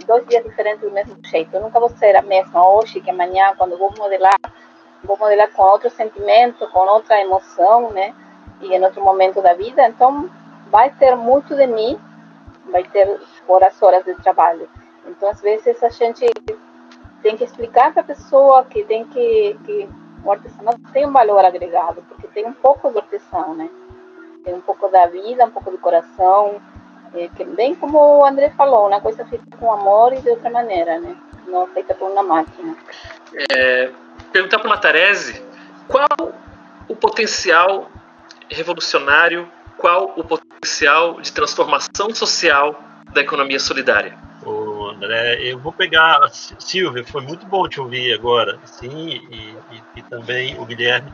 dois 0.07 0.27
dias 0.27 0.43
diferentes 0.43 0.81
do 0.81 0.91
mesmo 0.91 1.17
jeito. 1.25 1.55
Eu 1.55 1.61
nunca 1.61 1.79
vou 1.79 1.89
ser 1.91 2.17
a 2.17 2.23
mesma 2.23 2.69
hoje 2.69 3.01
que 3.01 3.11
amanhã, 3.11 3.55
quando 3.57 3.79
vou 3.79 3.93
modelar, 3.97 4.39
vou 5.05 5.17
modelar 5.17 5.53
com 5.53 5.63
outro 5.63 5.89
sentimento, 5.91 6.69
com 6.71 6.81
outra 6.81 7.21
emoção, 7.21 7.93
né? 7.93 8.13
E 8.61 8.75
em 8.75 8.83
outro 8.83 9.05
momento 9.05 9.41
da 9.41 9.55
vida. 9.55 9.87
Então, 9.87 10.29
vai 10.69 10.91
ter 10.91 11.15
muito 11.15 11.55
de 11.55 11.67
mim, 11.69 12.01
vai 12.73 12.83
ter 12.83 13.21
horas, 13.47 13.81
horas 13.81 14.05
de 14.05 14.15
trabalho. 14.17 14.69
Então, 15.07 15.29
às 15.29 15.41
vezes, 15.41 15.81
a 15.81 15.89
gente 15.91 16.27
tem 17.23 17.37
que 17.37 17.45
explicar 17.45 17.93
para 17.93 18.03
a 18.03 18.05
pessoa 18.05 18.65
que 18.65 18.85
tem 18.85 19.05
que, 19.07 19.57
que 19.65 19.89
o 20.25 20.33
artesanato 20.33 20.81
tem 20.93 21.07
um 21.07 21.13
valor 21.13 21.45
agregado, 21.45 22.03
porque 22.09 22.27
tem 22.29 22.47
um 22.47 22.53
pouco 22.53 22.91
do 22.91 22.99
artesão, 22.99 23.55
né? 23.55 23.69
Tem 24.45 24.55
um 24.55 24.61
pouco 24.61 24.89
da 24.89 25.07
vida, 25.07 25.45
um 25.45 25.51
pouco 25.51 25.71
do 25.71 25.79
coração, 25.79 26.61
é, 27.15 27.29
que 27.29 27.45
bem 27.45 27.75
como 27.75 27.99
o 27.99 28.25
André 28.25 28.51
falou, 28.51 28.89
uma 28.89 29.01
coisa 29.01 29.25
feita 29.25 29.45
com 29.59 29.73
amor 29.73 30.13
e 30.13 30.21
de 30.21 30.31
outra 30.31 30.51
maneira, 30.51 30.99
né? 31.01 31.17
Não 31.47 31.67
feita 31.69 31.95
por 31.95 32.11
uma 32.11 32.23
máquina. 32.23 32.77
É, 33.51 33.91
perguntar 34.33 34.59
para 34.59 34.69
a 34.69 34.75
Matarese 34.75 35.43
qual 35.89 36.07
o 36.89 36.97
potencial 36.97 37.89
revolucionário, 38.51 39.49
qual 39.79 40.13
o 40.17 40.25
potencial 40.25 41.21
de 41.21 41.33
transformação 41.33 42.15
social 42.15 42.81
da 43.13 43.21
economia 43.21 43.59
solidária? 43.59 44.17
André. 44.97 45.43
Eu 45.43 45.59
vou 45.59 45.73
pegar. 45.73 46.21
Silvia, 46.31 47.05
foi 47.05 47.23
muito 47.23 47.47
bom 47.47 47.69
te 47.69 47.81
ouvir 47.81 48.15
agora, 48.15 48.59
sim, 48.65 49.21
e, 49.31 49.57
e, 49.75 49.83
e 49.97 50.03
também 50.03 50.59
o 50.59 50.65
Guilherme, 50.65 51.13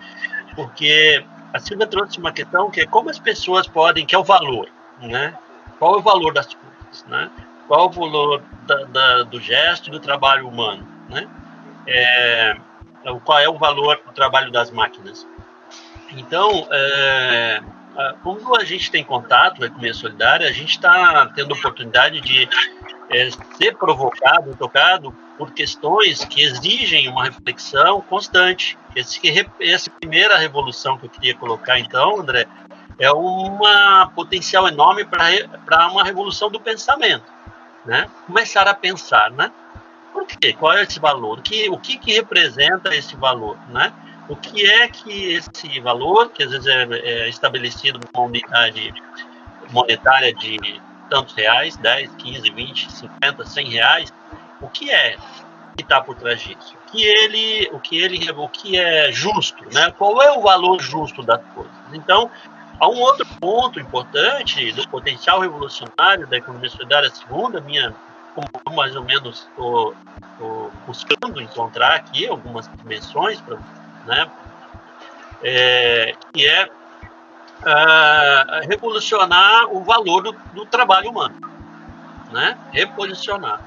porque 0.55 1.25
a 1.53 1.59
Silvia 1.59 1.87
trouxe 1.87 2.19
uma 2.19 2.33
questão 2.33 2.71
que 2.71 2.81
é 2.81 2.87
como 2.87 3.11
as 3.11 3.19
pessoas 3.19 3.67
podem, 3.67 4.07
que 4.07 4.15
é 4.15 4.19
o 4.19 4.25
valor, 4.25 4.69
né? 5.01 5.37
Qual 5.79 5.95
é 5.95 5.99
o 5.99 6.03
valor 6.03 6.33
das 6.33 6.47
coisas, 6.47 7.05
né? 7.07 7.31
Qual 7.67 7.81
é 7.81 7.85
o 7.85 7.91
valor 7.91 8.43
da, 8.67 8.85
da, 8.85 9.23
do 9.25 9.41
gesto 9.41 9.89
e 9.89 9.91
do 9.91 10.01
trabalho 10.01 10.49
humano, 10.49 10.87
né? 11.09 11.29
É, 11.87 12.57
qual 13.25 13.39
é 13.39 13.49
o 13.49 13.59
valor 13.59 14.01
do 14.07 14.13
trabalho 14.13 14.51
das 14.51 14.71
máquinas? 14.71 15.27
Então, 16.13 16.67
é, 16.71 17.61
quando 18.23 18.57
a 18.57 18.65
gente 18.65 18.91
tem 18.91 19.05
contato 19.05 19.59
com 19.59 19.65
a 19.65 19.67
economia 19.67 19.95
solidária, 19.95 20.49
a 20.49 20.53
gente 20.53 20.71
está 20.71 21.27
tendo 21.35 21.55
oportunidade 21.55 22.21
de 22.21 22.49
é, 23.11 23.29
ser 23.57 23.77
provocado, 23.77 24.57
tocado 24.57 25.15
por 25.37 25.53
questões 25.53 26.25
que 26.25 26.43
exigem 26.43 27.09
uma 27.09 27.25
reflexão 27.25 28.01
constante. 28.01 28.79
Esse, 28.97 29.21
essa 29.61 29.91
primeira 29.91 30.39
revolução 30.39 30.97
que 30.97 31.07
eu 31.07 31.11
queria 31.11 31.35
colocar, 31.35 31.79
então, 31.79 32.21
André, 32.21 32.47
é 32.99 33.11
uma 33.13 34.11
potencial 34.15 34.69
enorme 34.69 35.05
para 35.05 35.89
uma 35.89 36.05
revolução 36.05 36.51
do 36.51 36.61
pensamento, 36.61 37.25
né? 37.85 38.09
Começar 38.27 38.69
a 38.69 38.75
pensar, 38.75 39.31
né? 39.31 39.51
Por 40.13 40.27
quê? 40.27 40.53
Qual 40.53 40.73
é 40.73 40.83
esse 40.83 41.01
valor? 41.01 41.41
Que, 41.41 41.69
o 41.71 41.79
que, 41.79 41.97
que 41.99 42.13
representa 42.13 42.95
esse 42.95 43.17
valor, 43.17 43.57
né? 43.71 43.93
O 44.33 44.37
que 44.37 44.65
é 44.65 44.89
que 44.89 45.35
esse 45.35 45.79
valor, 45.81 46.31
que 46.31 46.43
às 46.43 46.51
vezes 46.51 46.67
é, 46.67 46.85
é 46.85 47.29
estabelecido 47.29 48.01
numa 48.01 48.27
unidade 48.27 48.95
monetária 49.71 50.33
de 50.33 50.81
tantos 51.11 51.35
reais, 51.35 51.77
10, 51.77 52.15
15, 52.17 52.51
20, 52.51 52.93
50, 52.93 53.45
100 53.45 53.69
reais, 53.69 54.13
o 54.63 54.69
que 54.71 54.91
é 54.91 55.19
que 55.77 55.83
está 55.83 56.01
por 56.01 56.17
trás 56.17 56.41
disso? 56.41 56.75
O 56.77 56.91
que 56.91 57.05
ele, 57.05 57.69
o 57.73 57.79
que 57.79 58.01
ele, 58.01 58.31
o 58.31 58.49
que 58.49 58.79
é 58.79 59.13
justo, 59.13 59.67
né? 59.71 59.91
Qual 59.99 60.23
é 60.23 60.33
o 60.33 60.41
valor 60.41 60.81
justo 60.81 61.23
das 61.23 61.43
coisas? 61.55 61.73
Então, 61.93 62.31
há 62.81 62.89
um 62.89 63.01
outro 63.01 63.27
ponto 63.39 63.79
importante 63.79 64.73
do 64.73 64.89
potencial 64.89 65.41
revolucionário 65.41 66.27
da 66.27 66.39
economia 66.39 66.71
solidária, 66.71 67.11
segundo 67.11 67.59
a 67.59 67.61
minha, 67.61 67.95
como 68.35 68.49
mais 68.75 68.97
ou 68.97 69.05
menos 69.05 69.47
estou 69.51 69.95
buscando 70.87 71.39
encontrar 71.39 71.97
aqui 71.97 72.27
algumas 72.27 72.67
dimensões, 72.79 73.39
pra, 73.43 73.59
né? 74.07 74.31
É, 75.43 76.15
que 76.33 76.47
é 76.47 76.65
uh, 76.65 78.69
revolucionar 78.69 79.73
o 79.73 79.83
valor 79.83 80.23
do, 80.23 80.33
do, 80.53 80.67
trabalho 80.67 81.11
humano, 81.11 81.35
né? 82.31 82.57
Reposicionar. 82.73 83.61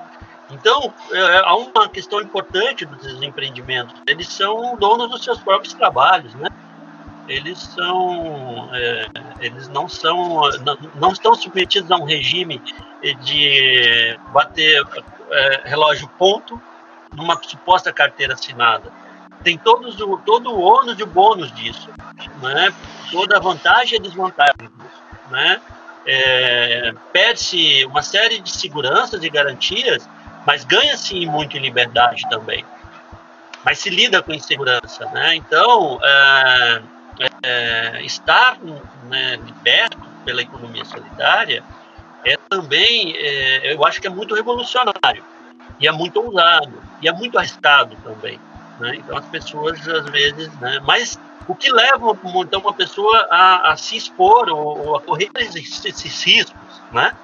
Então, 0.52 0.94
é, 1.12 1.38
há 1.40 1.56
uma 1.56 1.90
questão 1.90 2.22
importante 2.22 2.86
dos 2.86 3.24
empreendimentos. 3.24 4.00
Eles 4.06 4.28
são 4.28 4.78
donos 4.78 5.10
dos 5.10 5.24
seus 5.24 5.40
próprios 5.40 5.74
trabalhos, 5.74 6.36
né? 6.36 6.50
Eles 7.28 7.58
são, 7.58 8.70
é, 8.72 9.08
eles 9.40 9.68
não 9.68 9.90
são, 9.90 10.42
não, 10.62 10.78
não, 10.94 11.12
estão 11.12 11.34
submetidos 11.34 11.92
a 11.92 11.96
um 11.96 12.06
regime 12.06 12.62
de 13.22 14.20
bater 14.32 14.84
é, 15.32 15.62
relógio 15.66 16.08
ponto 16.20 16.62
numa 17.16 17.42
suposta 17.42 17.92
carteira 17.92 18.36
assinada. 18.36 18.92
Tem 19.44 19.58
todos 19.58 20.00
o, 20.00 20.18
todo 20.18 20.52
o 20.52 20.60
ônus 20.60 20.98
e 21.00 21.04
o 21.04 21.08
bônus 21.08 21.54
disso, 21.54 21.90
né? 22.42 22.74
toda 23.12 23.38
a 23.38 23.40
vantagem 23.40 23.96
e 23.96 24.00
a 24.00 24.04
desvantagem 24.04 24.70
né? 25.30 25.62
É, 26.06 26.94
Perde-se 27.12 27.86
uma 27.86 28.04
série 28.04 28.40
de 28.40 28.52
seguranças 28.52 29.24
e 29.24 29.30
garantias, 29.30 30.08
mas 30.46 30.64
ganha-se 30.64 31.26
muito 31.26 31.58
em 31.58 31.62
liberdade 31.62 32.28
também. 32.30 32.64
Mas 33.64 33.80
se 33.80 33.90
lida 33.90 34.22
com 34.22 34.32
insegurança, 34.32 35.06
né? 35.08 35.36
Então, 35.36 36.00
é, 36.04 36.82
é, 37.44 38.02
estar 38.04 38.58
né, 39.06 39.38
liberto 39.38 39.98
pela 40.24 40.42
economia 40.42 40.86
solidária 40.86 41.64
é 42.24 42.38
também, 42.50 43.16
é, 43.16 43.74
eu 43.74 43.86
acho 43.86 44.02
que 44.02 44.08
é 44.08 44.10
muito 44.10 44.36
revolucionário 44.36 45.24
e 45.80 45.88
é 45.88 45.92
muito 45.92 46.22
ousado 46.22 46.82
e 47.02 47.08
é 47.08 47.14
muito 47.14 47.38
arriscado 47.38 47.96
também. 48.04 48.40
Né? 48.80 48.96
Então 48.98 49.18
as 49.18 49.26
pessoas 49.26 49.88
às 49.88 50.10
vezes, 50.10 50.54
né? 50.60 50.80
mas 50.84 51.20
o 51.48 51.56
que 51.56 51.72
leva 51.72 52.18
então 52.42 52.60
uma 52.60 52.74
pessoa 52.74 53.28
a, 53.30 53.72
a 53.72 53.78
se 53.78 53.96
expor 53.96 54.50
ou, 54.50 54.88
ou, 54.88 54.96
a 54.98 55.02
correr 55.02 55.30
esses, 55.38 55.86
esses 55.86 56.24
riscos, 56.24 56.82
né? 56.92 57.16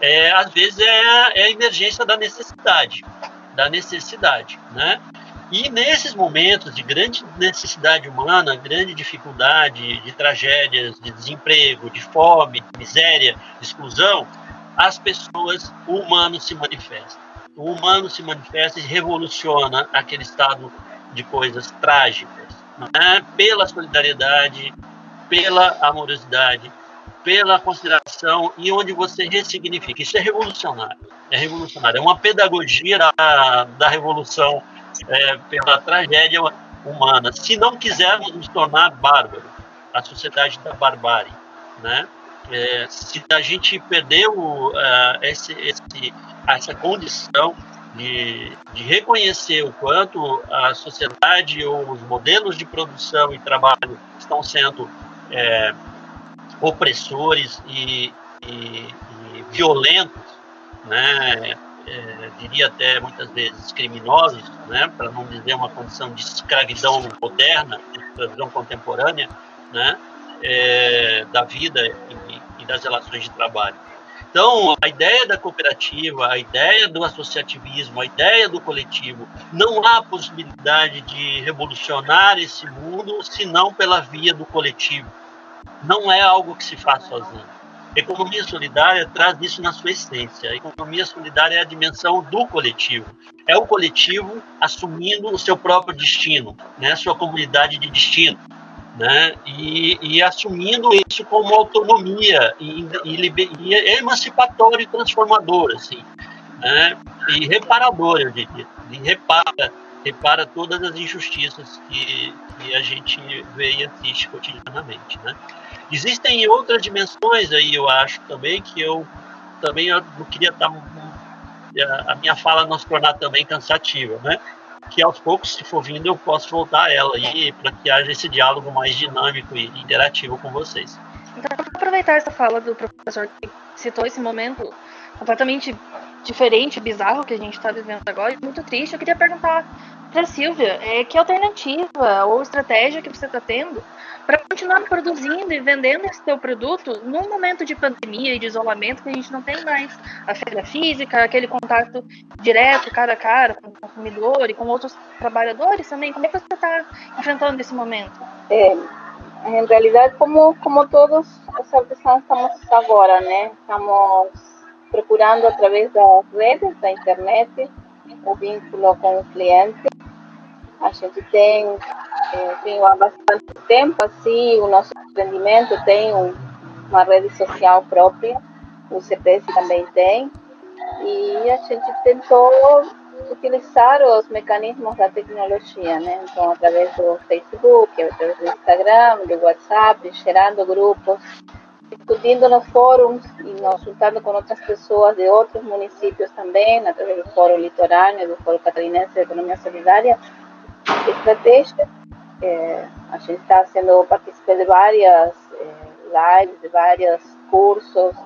É, 0.00 0.32
às 0.32 0.50
vezes 0.50 0.78
é, 0.78 1.40
é, 1.40 1.42
a 1.44 1.50
emergência 1.50 2.06
da 2.06 2.16
necessidade, 2.16 3.04
da 3.54 3.68
necessidade, 3.68 4.58
né? 4.72 4.98
E 5.52 5.68
nesses 5.68 6.14
momentos 6.14 6.74
de 6.74 6.82
grande 6.82 7.24
necessidade 7.36 8.08
humana, 8.08 8.56
grande 8.56 8.94
dificuldade, 8.94 10.00
de 10.00 10.12
tragédias, 10.12 10.98
de 11.00 11.10
desemprego, 11.10 11.90
de 11.90 12.00
fome, 12.00 12.60
de 12.60 12.78
miséria, 12.78 13.34
de 13.58 13.66
exclusão, 13.66 14.26
as 14.76 14.98
pessoas, 14.98 15.72
o 15.86 15.96
humano 15.96 16.40
se 16.40 16.54
manifesta. 16.54 17.18
O 17.56 17.72
humano 17.72 18.08
se 18.08 18.22
manifesta 18.22 18.78
e 18.78 18.82
revoluciona 18.82 19.88
aquele 19.92 20.22
estado 20.22 20.72
de 21.12 21.22
coisas 21.24 21.70
trágicas, 21.80 22.48
né? 22.78 23.24
pela 23.36 23.66
solidariedade, 23.66 24.72
pela 25.28 25.76
amorosidade, 25.82 26.72
pela 27.24 27.58
consideração 27.58 28.52
e 28.56 28.72
onde 28.72 28.92
você 28.92 29.28
ressignifica. 29.28 30.02
Isso 30.02 30.16
é 30.16 30.20
revolucionário. 30.20 30.96
É 31.30 31.36
revolucionário. 31.36 31.98
É 31.98 32.00
uma 32.00 32.18
pedagogia 32.18 32.98
da, 32.98 33.64
da 33.64 33.88
revolução 33.88 34.62
é, 35.08 35.36
pela 35.36 35.78
tragédia 35.78 36.40
humana. 36.84 37.32
Se 37.32 37.56
não 37.56 37.76
quisermos 37.76 38.32
nos 38.32 38.48
tornar 38.48 38.90
bárbaros, 38.92 39.50
a 39.92 40.02
sociedade 40.02 40.58
da 40.60 40.72
barbárie, 40.72 41.32
né? 41.82 42.06
É, 42.50 42.86
se 42.88 43.22
a 43.30 43.40
gente 43.40 43.78
perdeu 43.80 44.32
uh, 44.32 44.72
esse, 45.22 45.52
esse, 45.52 46.12
essa 46.46 46.74
condição 46.74 47.54
de, 47.94 48.52
de, 48.72 48.82
reconhecer 48.82 49.62
o 49.62 49.72
quanto 49.72 50.42
a 50.50 50.74
sociedade 50.74 51.64
ou 51.64 51.90
os 51.90 52.00
modelos 52.02 52.56
de 52.56 52.64
produção 52.64 53.32
e 53.32 53.38
trabalho 53.38 53.98
estão 54.18 54.42
sendo 54.42 54.88
é, 55.30 55.74
opressores 56.60 57.62
e, 57.66 58.12
e, 58.46 58.94
e 59.32 59.44
violentos, 59.50 60.22
né? 60.84 61.56
É, 61.86 62.30
diria 62.38 62.68
até 62.68 63.00
muitas 63.00 63.28
vezes 63.30 63.72
criminosos, 63.72 64.44
né? 64.68 64.92
para 64.96 65.10
não 65.10 65.24
dizer 65.24 65.54
uma 65.54 65.68
condição 65.70 66.12
de 66.12 66.20
escravidão 66.20 67.02
moderna, 67.20 67.80
de 67.92 67.98
escravidão 67.98 68.50
contemporânea, 68.50 69.28
né? 69.72 69.98
É, 70.42 71.26
da 71.32 71.42
vida 71.42 71.80
e, 72.60 72.66
das 72.66 72.82
relações 72.82 73.24
de 73.24 73.30
trabalho. 73.30 73.76
Então, 74.30 74.76
a 74.80 74.88
ideia 74.88 75.26
da 75.26 75.36
cooperativa, 75.36 76.28
a 76.28 76.38
ideia 76.38 76.88
do 76.88 77.02
associativismo, 77.02 78.00
a 78.00 78.04
ideia 78.04 78.48
do 78.48 78.60
coletivo, 78.60 79.28
não 79.52 79.84
há 79.84 80.02
possibilidade 80.02 81.00
de 81.00 81.40
revolucionar 81.40 82.38
esse 82.38 82.64
mundo 82.70 83.22
senão 83.24 83.74
pela 83.74 84.00
via 84.00 84.32
do 84.32 84.44
coletivo. 84.44 85.10
Não 85.82 86.12
é 86.12 86.20
algo 86.20 86.54
que 86.54 86.64
se 86.64 86.76
faz 86.76 87.04
sozinho. 87.04 87.44
Economia 87.96 88.44
solidária 88.44 89.10
traz 89.12 89.36
isso 89.40 89.60
na 89.60 89.72
sua 89.72 89.90
essência. 89.90 90.50
A 90.50 90.54
economia 90.54 91.04
solidária 91.04 91.56
é 91.56 91.60
a 91.60 91.64
dimensão 91.64 92.22
do 92.22 92.46
coletivo. 92.46 93.06
É 93.48 93.56
o 93.56 93.66
coletivo 93.66 94.40
assumindo 94.60 95.28
o 95.28 95.38
seu 95.38 95.56
próprio 95.56 95.96
destino, 95.96 96.56
né? 96.78 96.94
sua 96.94 97.16
comunidade 97.16 97.78
de 97.78 97.90
destino 97.90 98.38
né? 98.96 99.34
E, 99.46 99.98
e, 100.02 100.22
assumindo 100.22 100.90
isso 101.08 101.24
como 101.24 101.54
autonomia 101.54 102.52
e, 102.58 102.86
e, 103.04 103.34
e 103.60 103.74
é 103.74 103.98
emancipatório 103.98 104.80
e 104.80 104.86
transformador, 104.86 105.72
assim, 105.74 106.02
né? 106.58 106.96
E 107.28 107.46
reparador, 107.46 108.20
eu 108.20 108.30
diria, 108.30 108.66
e 108.90 108.96
repara, 108.96 109.72
repara 110.04 110.46
todas 110.46 110.82
as 110.82 110.96
injustiças 110.96 111.80
que, 111.88 112.34
que 112.58 112.74
a 112.74 112.82
gente 112.82 113.20
vê 113.54 113.72
e 113.72 113.84
assiste 113.84 114.28
cotidianamente, 114.28 115.18
né? 115.22 115.34
Existem 115.92 116.46
outras 116.48 116.82
dimensões 116.82 117.52
aí, 117.52 117.74
eu 117.74 117.88
acho 117.88 118.20
também 118.22 118.60
que 118.60 118.80
eu 118.80 119.06
também 119.60 119.88
eu 119.88 120.02
não 120.18 120.24
queria 120.24 120.48
estar 120.50 120.70
a 122.06 122.14
minha 122.16 122.34
fala 122.34 122.66
não 122.66 122.78
se 122.78 122.86
tornar 122.86 123.14
também 123.14 123.44
cansativa, 123.44 124.18
né? 124.22 124.38
Que 124.90 125.02
aos 125.02 125.18
poucos, 125.18 125.54
se 125.54 125.64
for 125.64 125.82
vindo, 125.82 126.06
eu 126.06 126.16
posso 126.16 126.50
voltar 126.50 126.84
a 126.84 126.92
ela 126.92 127.16
aí 127.16 127.52
para 127.52 127.72
que 127.72 127.90
haja 127.90 128.10
esse 128.10 128.28
diálogo 128.28 128.70
mais 128.70 128.94
dinâmico 128.96 129.56
e 129.56 129.66
interativo 129.80 130.36
com 130.38 130.50
vocês. 130.50 130.98
Então, 131.36 131.56
vou 131.56 131.66
aproveitar 131.74 132.14
essa 132.14 132.30
fala 132.30 132.60
do 132.60 132.74
professor 132.74 133.28
que 133.40 133.48
citou 133.76 134.04
esse 134.04 134.20
momento 134.20 134.68
completamente 135.18 135.74
diferente, 136.24 136.80
bizarro 136.80 137.24
que 137.24 137.34
a 137.34 137.38
gente 137.38 137.54
está 137.54 137.70
vivendo 137.70 138.02
agora, 138.06 138.36
muito 138.42 138.62
triste. 138.62 138.92
Eu 138.92 138.98
queria 138.98 139.16
perguntar 139.16 139.64
para 140.12 140.26
Silvia, 140.26 140.78
é, 140.82 141.04
que 141.04 141.16
alternativa 141.16 142.24
ou 142.26 142.42
estratégia 142.42 143.00
que 143.00 143.08
você 143.08 143.26
está 143.26 143.40
tendo 143.40 143.82
para 144.26 144.38
continuar 144.38 144.82
produzindo 144.82 145.52
e 145.52 145.60
vendendo 145.60 146.04
esse 146.04 146.22
seu 146.22 146.38
produto 146.38 147.00
num 147.04 147.28
momento 147.28 147.64
de 147.64 147.74
pandemia 147.74 148.34
e 148.34 148.38
de 148.38 148.46
isolamento 148.46 149.02
que 149.02 149.08
a 149.08 149.12
gente 149.12 149.32
não 149.32 149.42
tem 149.42 149.64
mais 149.64 149.96
a 150.26 150.34
feira 150.34 150.64
física, 150.64 151.24
aquele 151.24 151.48
contato 151.48 152.04
direto, 152.40 152.90
cara 152.92 153.14
a 153.14 153.16
cara, 153.16 153.54
com 153.54 153.68
o 153.68 153.72
consumidor 153.72 154.48
e 154.48 154.54
com 154.54 154.66
outros 154.66 154.96
trabalhadores 155.18 155.88
também. 155.88 156.12
Como 156.12 156.26
é 156.26 156.28
que 156.28 156.38
você 156.38 156.54
está 156.54 156.84
enfrentando 157.18 157.60
esse 157.60 157.74
momento? 157.74 158.20
É, 158.50 158.76
em 159.46 159.66
realidade, 159.66 160.14
como, 160.16 160.54
como 160.56 160.86
todos 160.88 161.26
os 161.58 161.74
artesãos 161.74 162.22
estamos 162.22 162.72
agora, 162.72 163.20
né? 163.22 163.50
Estamos 163.62 164.28
procurando 164.90 165.46
através 165.46 165.92
das 165.92 166.24
redes, 166.32 166.76
da 166.80 166.90
internet, 166.90 167.70
o 168.24 168.34
vínculo 168.34 168.96
com 168.96 169.20
o 169.20 169.24
cliente. 169.26 169.88
A 170.80 170.90
gente 170.92 171.22
tem 171.30 171.66
é, 172.32 172.54
tenho 172.62 172.84
há 172.86 172.94
bastante 172.94 173.44
tempo, 173.66 173.96
assim, 174.04 174.60
o 174.60 174.68
nosso 174.68 174.92
empreendimento 175.08 175.82
tem 175.84 176.14
um, 176.14 176.34
uma 176.88 177.02
rede 177.02 177.28
social 177.36 177.84
própria, 177.88 178.40
o 178.90 179.00
CPS 179.00 179.44
também 179.46 179.84
tem, 179.86 180.30
e 181.02 181.50
a 181.50 181.56
gente 181.56 181.92
tentou 182.04 182.50
utilizar 183.30 184.00
os 184.02 184.28
mecanismos 184.28 184.96
da 184.96 185.08
tecnologia, 185.08 186.00
né? 186.00 186.20
Então, 186.22 186.52
através 186.52 186.94
do 186.96 187.18
Facebook, 187.28 188.02
através 188.02 188.38
do 188.38 188.46
Instagram, 188.46 189.18
do 189.26 189.44
WhatsApp, 189.44 190.10
gerando 190.12 190.64
grupos, 190.64 191.20
discutindo 192.10 192.48
nos 192.48 192.66
fóruns 192.70 193.24
e 193.38 193.62
nos 193.62 193.82
juntando 193.82 194.20
com 194.20 194.30
outras 194.30 194.58
pessoas 194.60 195.16
de 195.16 195.28
outros 195.28 195.62
municípios 195.62 196.28
também, 196.32 196.86
através 196.86 197.22
do 197.22 197.30
Fórum 197.30 197.56
Litorâneo, 197.56 198.28
do 198.28 198.36
Fórum 198.42 198.58
Catarinense 198.58 199.14
de 199.14 199.20
Economia 199.20 199.56
Solidária, 199.58 200.18
estratégias 201.08 201.88
é, 202.42 202.88
a 203.12 203.18
gente 203.18 203.40
está 203.42 203.64
sendo 203.66 204.04
participante 204.06 204.58
de 204.58 204.64
várias 204.64 205.34
é, 205.52 206.40
lives, 206.40 206.60
de 206.60 206.68
vários 206.68 207.22
cursos 207.48 208.16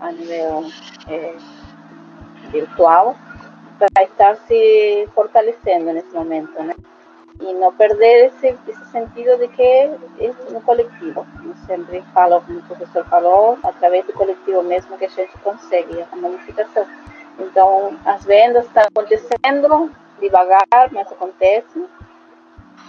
a 0.00 0.12
nível 0.12 0.64
é, 1.08 1.34
virtual 2.50 3.16
para 3.78 4.04
estar 4.04 4.36
se 4.46 5.08
fortalecendo 5.12 5.92
nesse 5.92 6.14
momento, 6.14 6.62
né? 6.62 6.74
E 7.40 7.52
não 7.54 7.72
perder 7.72 8.26
esse, 8.26 8.56
esse 8.68 8.84
sentido 8.92 9.36
de 9.38 9.48
que 9.48 9.62
é 9.62 9.98
no 10.50 10.60
coletivo. 10.60 11.26
Eu 11.44 11.54
sempre 11.66 12.02
falo, 12.14 12.40
como 12.42 12.60
o 12.60 12.62
professor 12.62 13.04
falou, 13.06 13.58
através 13.62 14.06
do 14.06 14.12
coletivo 14.12 14.62
mesmo 14.62 14.96
que 14.96 15.04
a 15.04 15.08
gente 15.08 15.36
consegue 15.38 16.04
a 16.12 16.16
modificação. 16.16 16.86
Então, 17.38 17.98
as 18.04 18.24
vendas 18.24 18.64
estão 18.66 18.84
acontecendo 18.84 19.90
devagar, 20.20 20.90
mas 20.92 21.10
acontecem 21.10 21.86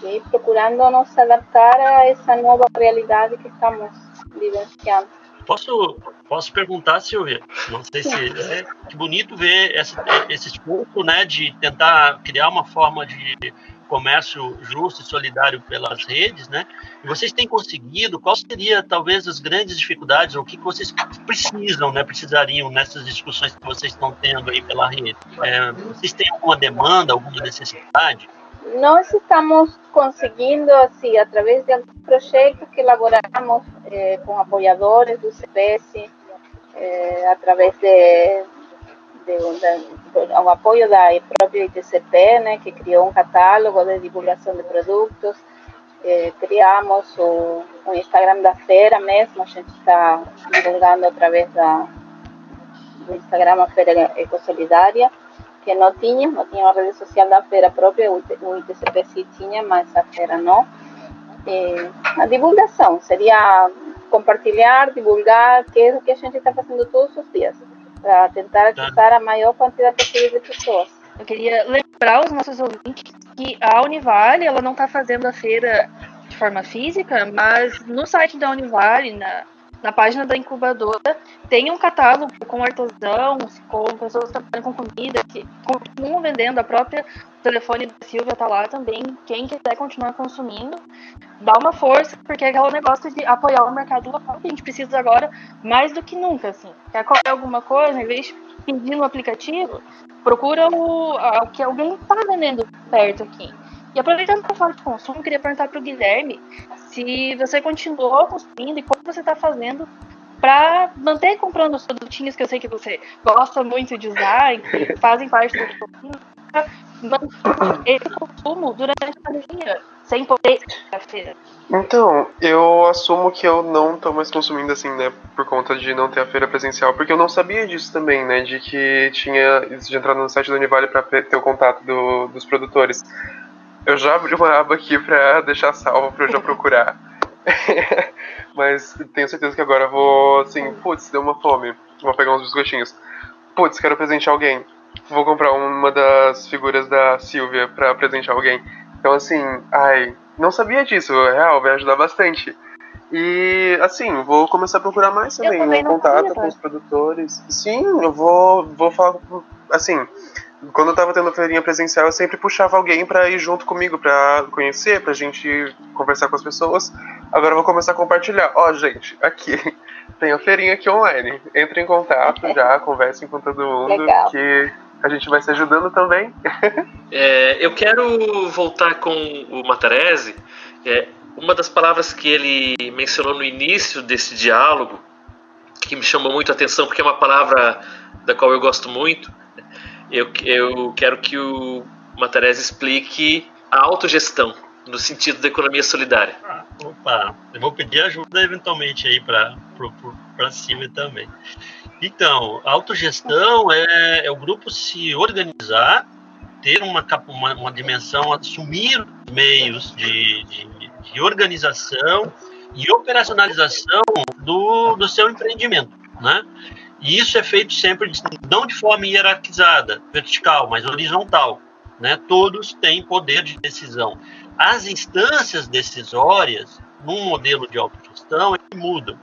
e 0.04 0.20
procurando 0.30 0.90
nos 0.92 1.18
adaptar 1.18 1.80
a 1.80 2.06
essa 2.06 2.36
nova 2.36 2.66
realidade 2.78 3.38
que 3.38 3.48
estamos 3.48 3.90
vivenciando. 4.34 5.08
Posso, 5.46 5.98
posso 6.28 6.52
perguntar, 6.52 7.00
Silvia? 7.00 7.40
Não 7.70 7.84
sei 7.84 8.04
se 8.04 8.52
é 8.52 8.64
que 8.90 8.96
bonito 8.96 9.36
ver 9.36 9.76
esse, 9.76 9.96
esse 10.28 10.48
esforço, 10.48 11.04
né, 11.04 11.24
de 11.24 11.56
tentar 11.60 12.20
criar 12.24 12.50
uma 12.50 12.66
forma 12.66 13.06
de 13.06 13.54
comércio 13.88 14.58
justo 14.62 15.02
e 15.02 15.06
solidário 15.06 15.62
pelas 15.62 16.06
redes, 16.06 16.48
né? 16.50 16.65
E 17.04 17.08
vocês 17.08 17.32
têm 17.32 17.48
conseguido? 17.48 18.19
Qual 18.19 18.36
seria 18.36 18.84
talvez 18.84 19.28
as 19.28 19.39
grandes 19.39 19.78
dificuldades 19.78 20.36
ou 20.36 20.43
o 20.43 20.45
que 20.45 20.58
vocês 20.58 20.93
precisam, 21.26 21.91
né? 21.91 22.04
Precisariam 22.04 22.69
nessas 22.69 23.06
discussões 23.06 23.56
que 23.56 23.65
vocês 23.65 23.93
estão 23.93 24.12
tendo 24.12 24.52
aí 24.52 24.62
pela 24.62 24.89
rede? 24.89 25.15
É, 25.43 25.71
vocês 25.71 26.13
têm 26.13 26.30
alguma 26.32 26.56
demanda, 26.56 27.13
alguma 27.13 27.41
necessidade? 27.41 28.28
nós 28.74 29.13
estamos 29.13 29.78
conseguindo, 29.91 30.71
assim, 30.74 31.17
através 31.17 31.65
de 31.65 31.74
alguns 31.74 32.02
projetos 32.04 32.67
que 32.69 32.82
elaboramos 32.82 33.63
eh, 33.86 34.19
com 34.26 34.39
apoiadores 34.39 35.19
do 35.19 35.32
CPS, 35.32 36.10
eh, 36.76 37.28
através 37.32 37.78
de, 37.80 38.43
de, 39.26 40.34
apoio 40.50 40.90
da 40.90 41.08
própria 41.38 41.66
ITCP, 41.66 42.40
né, 42.40 42.58
que 42.60 42.72
criou 42.72 43.08
um 43.08 43.14
catálogo 43.14 43.84
de 43.86 44.00
divulgação 44.00 44.56
de 44.56 44.64
produtos, 44.64 45.36
eh, 46.04 46.32
criamos 46.40 47.18
o, 47.18 47.64
Instagram 47.94 48.42
da 48.42 48.54
feira 48.54 49.00
mesmo, 49.00 49.42
a 49.42 49.46
gente 49.46 49.70
está 49.80 50.22
divulgando 50.52 51.08
através 51.08 51.52
da, 51.54 51.88
do 53.08 53.16
Instagram 53.16 53.64
a 53.64 53.68
Feira 53.68 54.12
Ecosolidária, 54.16 55.12
que 55.64 55.74
não 55.74 55.92
tinha, 55.96 56.30
não 56.30 56.46
tinha 56.46 56.64
uma 56.64 56.74
rede 56.74 56.96
social 56.96 57.28
da 57.28 57.42
feira 57.42 57.72
própria, 57.72 58.12
o 58.12 58.20
ITCP 58.60 59.04
sim 59.06 59.26
tinha, 59.36 59.64
mas 59.64 59.96
a 59.98 60.04
feira 60.04 60.38
não. 60.38 60.68
E 61.48 61.76
a 62.20 62.26
divulgação 62.28 63.02
seria 63.02 63.70
compartilhar, 64.12 64.92
divulgar, 64.94 65.64
que 65.66 65.80
é 65.80 65.96
o 65.96 66.02
que 66.02 66.12
a 66.12 66.16
gente 66.16 66.38
está 66.38 66.54
fazendo 66.54 66.86
todos 66.86 67.18
os 67.18 67.32
dias, 67.32 67.56
para 68.06 68.30
tentar 68.30 68.68
alcançar 68.68 69.13
a 69.13 69.20
maior 69.20 69.52
quantidade 69.54 69.96
possível 69.96 70.39
de 70.39 70.48
pessoas. 70.48 70.88
Eu 71.18 71.26
queria 71.26 71.63
lembrar 71.63 72.24
os 72.24 72.32
nossos 72.32 72.60
ouvintes 72.60 73.04
que 73.36 73.58
a 73.60 73.82
Univale 73.82 74.46
ela 74.46 74.62
não 74.62 74.74
está 74.74 74.88
fazendo 74.88 75.26
a 75.26 75.34
feira 75.34 75.89
de 76.30 76.38
forma 76.38 76.62
física, 76.62 77.26
mas 77.34 77.84
no 77.88 78.06
site 78.06 78.38
da 78.38 78.52
Univale, 78.52 79.13
na, 79.13 79.44
na 79.82 79.91
página 79.91 80.24
da 80.24 80.38
incubadora, 80.38 81.18
tem 81.50 81.72
um 81.72 81.80
catálogo 81.80 82.32
com 82.46 82.63
artesãos, 82.63 83.60
com 83.70 83.86
pessoas 83.98 84.26
que 84.26 84.34
trabalham 84.34 84.62
com 84.62 84.74
comida, 84.74 85.24
que 85.24 85.44
continuam 85.65 86.22
vendendo, 86.22 86.60
a 86.60 86.63
própria 86.63 87.04
telefone 87.46 87.86
da 87.86 87.94
Silvia 88.08 88.34
está 88.34 88.48
lá 88.48 88.68
também. 88.68 89.04
Quem 89.26 89.48
quiser 89.48 89.76
continuar 89.78 90.14
consumindo, 90.14 90.78
dá 91.42 91.54
uma 91.62 91.72
força, 91.72 92.18
porque 92.26 92.44
é 92.44 92.50
aquele 92.50 92.72
negócio 92.72 93.14
de 93.14 93.24
apoiar 93.24 93.64
o 93.66 93.74
mercado 93.74 94.10
local 94.10 94.40
que 94.42 94.48
a 94.48 94.50
gente 94.50 94.64
precisa 94.64 94.98
agora 94.98 95.30
mais 95.64 95.94
do 95.94 96.02
que 96.02 96.16
nunca. 96.16 96.50
Assim. 96.50 96.72
Quer 96.92 97.04
comer 97.04 97.22
alguma 97.30 97.62
coisa, 97.62 98.02
em 98.02 98.06
vez 98.06 98.28
de 98.28 98.36
pedir 98.66 98.96
no 98.96 99.04
aplicativo, 99.04 99.82
procura 100.24 100.68
o, 100.70 101.14
o 101.14 101.48
que 101.52 101.62
alguém 101.62 101.94
está 101.94 102.16
vendendo 102.28 102.68
perto 102.90 103.24
aqui. 103.24 103.54
E 103.94 104.00
aproveitando 104.00 104.42
para 104.42 104.56
falar 104.56 104.72
de 104.74 104.82
consumo, 104.82 105.22
queria 105.22 105.40
perguntar 105.40 105.68
para 105.68 105.80
o 105.80 105.84
Guilherme 105.84 106.42
se 106.88 107.36
você 107.36 107.62
continuou 107.62 108.28
consumindo 108.28 108.80
e 108.80 108.84
como 108.84 109.02
você 109.04 109.20
está 109.20 109.36
fazendo 109.36 109.88
para 110.42 110.92
manter 110.98 111.38
comprando 111.38 111.76
os 111.76 111.86
produtinhos 111.86 112.36
que 112.36 112.44
eu 112.44 112.48
sei 112.48 112.60
que 112.60 112.68
você 112.68 113.00
gosta 113.24 113.64
muito 113.64 113.98
de 113.98 114.10
usar 114.10 114.54
e 114.54 114.60
que 114.60 114.98
fazem 114.98 115.30
parte 115.30 115.58
do 115.58 115.66
consumo, 116.63 117.84
esse 117.86 118.10
consumo 118.10 118.74
durante 118.74 119.04
a 119.04 119.12
pandemia, 119.24 119.82
sem 120.04 120.26
poder. 120.26 120.60
Então, 121.70 122.28
eu 122.39 122.86
assumo 122.86 123.32
que 123.32 123.48
eu 123.48 123.63
não 123.63 123.98
tô 123.98 124.13
mais 124.13 124.32
consumindo 124.32 124.72
assim, 124.72 124.89
né, 124.96 125.12
por 125.36 125.46
conta 125.46 125.76
de 125.76 125.94
não 125.94 126.10
ter 126.10 126.22
a 126.22 126.26
feira 126.26 126.48
presencial, 126.48 126.94
porque 126.94 127.12
eu 127.12 127.18
não 127.18 127.28
sabia 127.28 127.68
disso 127.68 127.91
também, 127.91 128.26
né, 128.26 128.41
de 128.41 128.60
que 128.60 129.10
tinha 129.13 129.62
de 129.62 129.98
entrar 129.98 130.13
no 130.13 130.30
site 130.30 130.50
da 130.50 130.56
Univale 130.56 130.88
para 130.88 131.02
ter 131.04 131.36
o 131.36 131.41
contato 131.41 131.84
do, 131.84 132.28
dos 132.28 132.46
produtores. 132.46 133.04
Eu 133.86 133.98
já 133.98 134.15
abri 134.15 134.34
uma 134.34 134.60
aba 134.60 134.76
aqui 134.76 134.98
pra 134.98 135.41
deixar 135.41 135.74
salvo 135.74 136.12
pra 136.12 136.26
eu 136.26 136.32
já 136.32 136.39
procurar. 136.39 136.98
Mas 138.56 138.98
tenho 139.13 139.30
certeza 139.30 139.56
que 139.56 139.62
agora 139.62 139.86
eu 139.86 139.91
vou, 139.91 140.41
assim, 140.41 140.74
putz, 140.76 141.10
deu 141.10 141.22
uma 141.22 141.36
fome. 141.39 141.76
Vou 142.02 142.15
pegar 142.15 142.36
uns 142.36 142.41
biscoitinhos. 142.41 142.96
Putz, 143.56 143.80
quero 143.80 143.96
presentear 143.96 144.34
alguém. 144.34 144.65
Vou 145.10 145.24
comprar 145.24 145.52
uma 145.52 145.92
das 145.92 146.48
figuras 146.48 146.88
da 146.88 147.20
Silvia 147.20 147.68
pra 147.68 147.96
presentear 147.96 148.36
alguém. 148.36 148.62
Então, 149.00 149.14
assim, 149.14 149.42
ai, 149.72 150.16
não 150.38 150.52
sabia 150.52 150.84
disso, 150.84 151.14
é 151.28 151.34
real, 151.34 151.62
vai 151.62 151.74
ajudar 151.74 151.96
bastante. 151.96 152.56
E, 153.12 153.78
assim, 153.82 154.24
vou 154.24 154.48
começar 154.48 154.80
a 154.80 154.82
procurar 154.82 155.12
mais 155.12 155.38
também, 155.38 155.60
também 155.60 155.82
um 155.84 155.88
contato 155.88 156.34
com 156.34 156.48
os 156.48 156.56
produtores. 156.56 157.44
Sim, 157.50 157.84
eu 158.02 158.12
vou, 158.12 158.66
vou 158.66 158.92
falar, 158.92 159.20
assim, 159.72 160.08
quando 160.74 160.90
eu 160.90 160.96
tava 160.96 161.14
tendo 161.14 161.32
feirinha 161.32 161.62
presencial, 161.62 162.08
eu 162.08 162.12
sempre 162.12 162.38
puxava 162.38 162.78
alguém 162.78 163.06
para 163.06 163.30
ir 163.30 163.38
junto 163.38 163.66
comigo, 163.66 163.98
para 163.98 164.46
conhecer, 164.52 165.02
pra 165.02 165.14
gente 165.14 165.76
conversar 165.94 166.28
com 166.28 166.36
as 166.36 166.44
pessoas. 166.44 166.92
Agora 167.32 167.52
eu 167.52 167.56
vou 167.56 167.64
começar 167.64 167.92
a 167.92 167.96
compartilhar. 167.96 168.52
Ó, 168.56 168.70
oh, 168.70 168.74
gente, 168.74 169.18
aqui 169.22 169.56
tem 170.20 170.32
a 170.32 170.40
feirinha 170.40 170.74
aqui 170.74 170.90
online. 170.90 171.42
Entre 171.54 171.82
em 171.82 171.86
contato 171.86 172.42
já, 172.54 172.80
conversem 172.80 173.28
com 173.28 173.40
todo 173.40 173.66
mundo, 173.66 173.98
Legal. 173.98 174.32
que 174.32 174.72
a 175.06 175.10
gente 175.10 175.30
vai 175.30 175.41
se 175.41 175.52
ajudando 175.52 175.91
também. 175.91 176.34
É, 177.12 177.63
eu 177.63 177.74
quero 177.74 178.50
voltar 178.50 178.96
com 178.96 179.13
o 179.50 179.65
Matarese. 179.65 180.36
É, 180.84 181.08
uma 181.38 181.54
das 181.54 181.70
palavras 181.70 182.12
que 182.12 182.28
ele 182.28 182.91
mencionou 182.91 183.36
no 183.36 183.44
início 183.44 184.02
desse 184.02 184.36
diálogo, 184.36 185.00
que 185.80 185.96
me 185.96 186.02
chamou 186.02 186.32
muito 186.32 186.52
a 186.52 186.56
atenção, 186.56 186.88
porque 186.88 187.02
é 187.02 187.04
uma 187.04 187.18
palavra 187.18 187.80
da 188.26 188.34
qual 188.34 188.52
eu 188.52 188.60
gosto 188.60 188.89
muito, 188.89 189.32
eu, 190.12 190.32
eu 190.44 190.94
quero 190.94 191.18
que 191.18 191.38
o 191.38 191.86
Matarese 192.18 192.62
explique 192.62 193.48
a 193.72 193.86
autogestão 193.86 194.54
no 194.88 194.98
sentido 194.98 195.39
da 195.39 195.48
economia 195.48 195.84
solidária. 195.84 196.36
Ah, 196.44 196.63
opa, 196.84 197.36
eu 197.54 197.62
vou 197.62 197.72
pedir 197.72 198.02
ajuda 198.02 198.41
eventualmente 198.41 199.08
aí 199.08 199.20
para 199.20 199.56
para 200.36 200.52
cima 200.52 200.89
também. 200.89 201.30
Então, 202.02 202.62
autogestão 202.64 203.72
é, 203.72 204.26
é 204.26 204.32
o 204.32 204.36
grupo 204.36 204.70
se 204.70 205.16
organizar, 205.16 206.08
ter 206.62 206.84
uma, 206.84 207.06
uma, 207.28 207.54
uma 207.54 207.72
dimensão, 207.72 208.34
assumir 208.34 209.06
meios 209.32 209.96
de, 209.96 210.44
de, 210.44 210.92
de, 211.14 211.22
organização 211.22 212.32
e 212.74 212.92
operacionalização 212.92 214.02
do, 214.38 214.96
do 214.96 215.08
seu 215.08 215.30
empreendimento, 215.30 215.92
né? 216.20 216.44
E 217.02 217.18
isso 217.20 217.38
é 217.38 217.44
feito 217.44 217.74
sempre 217.74 218.12
não 218.50 218.66
de 218.66 218.74
forma 218.74 219.06
hierarquizada, 219.06 220.02
vertical, 220.12 220.70
mas 220.70 220.86
horizontal. 220.86 221.62
Né? 222.00 222.18
Todos 222.28 222.74
têm 222.74 223.04
poder 223.04 223.44
de 223.44 223.58
decisão. 223.58 224.18
As 224.58 224.88
instâncias 224.88 225.68
decisórias, 225.68 226.82
num 227.06 227.26
modelo 227.26 227.68
de 227.70 227.78
autogestão, 227.78 228.56
mudam. 228.74 229.20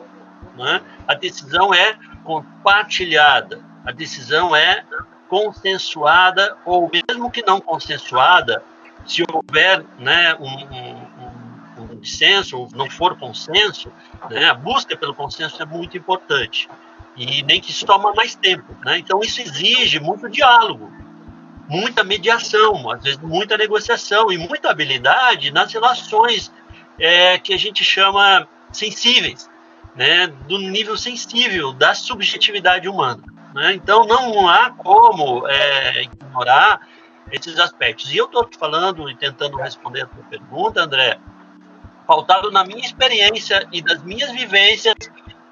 Né? 0.57 0.81
A 1.09 1.15
decisão 1.15 1.75
é 1.75 1.99
compartilhada, 2.25 3.61
a 3.85 3.93
decisão 3.93 4.55
é 4.55 4.85
consensuada, 5.29 6.57
ou 6.65 6.91
mesmo 6.93 7.31
que 7.31 7.43
não 7.43 7.61
consensuada, 7.61 8.63
se 9.07 9.23
houver 9.33 9.85
né, 9.99 10.35
um, 10.35 11.83
um, 11.83 11.93
um 11.93 12.01
dissenso, 12.01 12.59
ou 12.59 12.69
não 12.75 12.89
for 12.91 13.17
consenso, 13.19 13.91
né, 14.31 14.49
a 14.49 14.55
busca 14.55 14.97
pelo 14.97 15.15
consenso 15.15 15.61
é 15.63 15.67
muito 15.67 15.97
importante 15.97 16.69
e 17.17 17.43
nem 17.43 17.61
que 17.61 17.71
isso 17.71 17.85
toma 17.85 18.13
mais 18.15 18.35
tempo. 18.35 18.77
Né? 18.85 18.99
Então, 18.99 19.21
isso 19.21 19.41
exige 19.41 20.01
muito 20.01 20.29
diálogo, 20.29 20.93
muita 21.69 22.05
mediação, 22.05 22.91
às 22.91 23.03
vezes 23.03 23.19
muita 23.21 23.57
negociação 23.57 24.31
e 24.33 24.39
muita 24.39 24.71
habilidade 24.71 25.51
nas 25.51 25.73
relações 25.73 26.53
é, 26.99 27.39
que 27.39 27.53
a 27.53 27.59
gente 27.59 27.85
chama 27.85 28.47
sensíveis, 28.71 29.49
né? 29.95 30.27
do 30.27 30.59
nível 30.59 30.97
sensível 30.97 31.73
da 31.73 31.95
subjetividade 31.95 32.89
humana. 32.89 33.23
Né? 33.55 33.75
Então, 33.75 34.07
não 34.07 34.49
há 34.49 34.71
como 34.71 35.47
é, 35.47 36.03
ignorar 36.03 36.81
esses 37.31 37.59
aspectos. 37.59 38.13
E 38.13 38.17
eu 38.17 38.27
estou 38.27 38.49
falando 38.59 39.09
e 39.11 39.17
tentando 39.17 39.57
responder 39.57 40.03
a 40.03 40.09
sua 40.09 40.25
pergunta, 40.25 40.83
André, 40.83 41.19
pautado 42.07 42.51
na 42.51 42.65
minha 42.65 42.85
experiência 42.85 43.67
e 43.73 43.81
das 43.81 44.03
minhas 44.03 44.31
vivências 44.33 44.95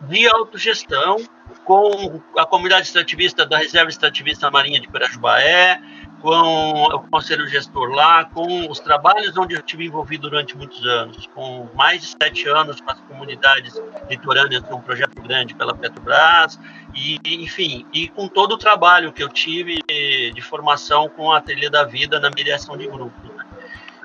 de 0.02 0.26
autogestão 0.28 1.16
com 1.64 2.20
a 2.38 2.46
comunidade 2.46 2.86
extrativista 2.86 3.44
da 3.44 3.58
Reserva 3.58 3.90
Extrativista 3.90 4.50
Marinha 4.50 4.80
de 4.80 4.88
Pirajubaé, 4.88 5.80
com 6.20 6.82
o 6.84 7.00
conselho 7.08 7.48
gestor 7.48 7.90
lá, 7.90 8.24
com 8.24 8.70
os 8.70 8.78
trabalhos 8.78 9.36
onde 9.36 9.54
eu 9.54 9.60
estive 9.60 9.86
envolvido 9.86 10.28
durante 10.28 10.56
muitos 10.56 10.84
anos, 10.86 11.26
com 11.34 11.68
mais 11.74 12.02
de 12.02 12.08
sete 12.08 12.48
anos 12.48 12.80
com 12.80 12.90
as 12.90 13.00
comunidades 13.00 13.80
litorâneas, 14.08 14.62
um 14.70 14.80
projeto 14.80 15.20
grande 15.20 15.54
pela 15.54 15.74
Petrobras, 15.74 16.58
e, 16.94 17.18
enfim, 17.24 17.86
e 17.92 18.08
com 18.08 18.28
todo 18.28 18.52
o 18.52 18.58
trabalho 18.58 19.12
que 19.12 19.22
eu 19.22 19.28
tive 19.28 19.80
de 19.86 20.42
formação 20.42 21.08
com 21.08 21.32
a 21.32 21.38
Ateliê 21.38 21.70
da 21.70 21.84
Vida 21.84 22.20
na 22.20 22.30
mediação 22.30 22.76
de 22.76 22.86
grupos. 22.86 23.30
Né? 23.30 23.44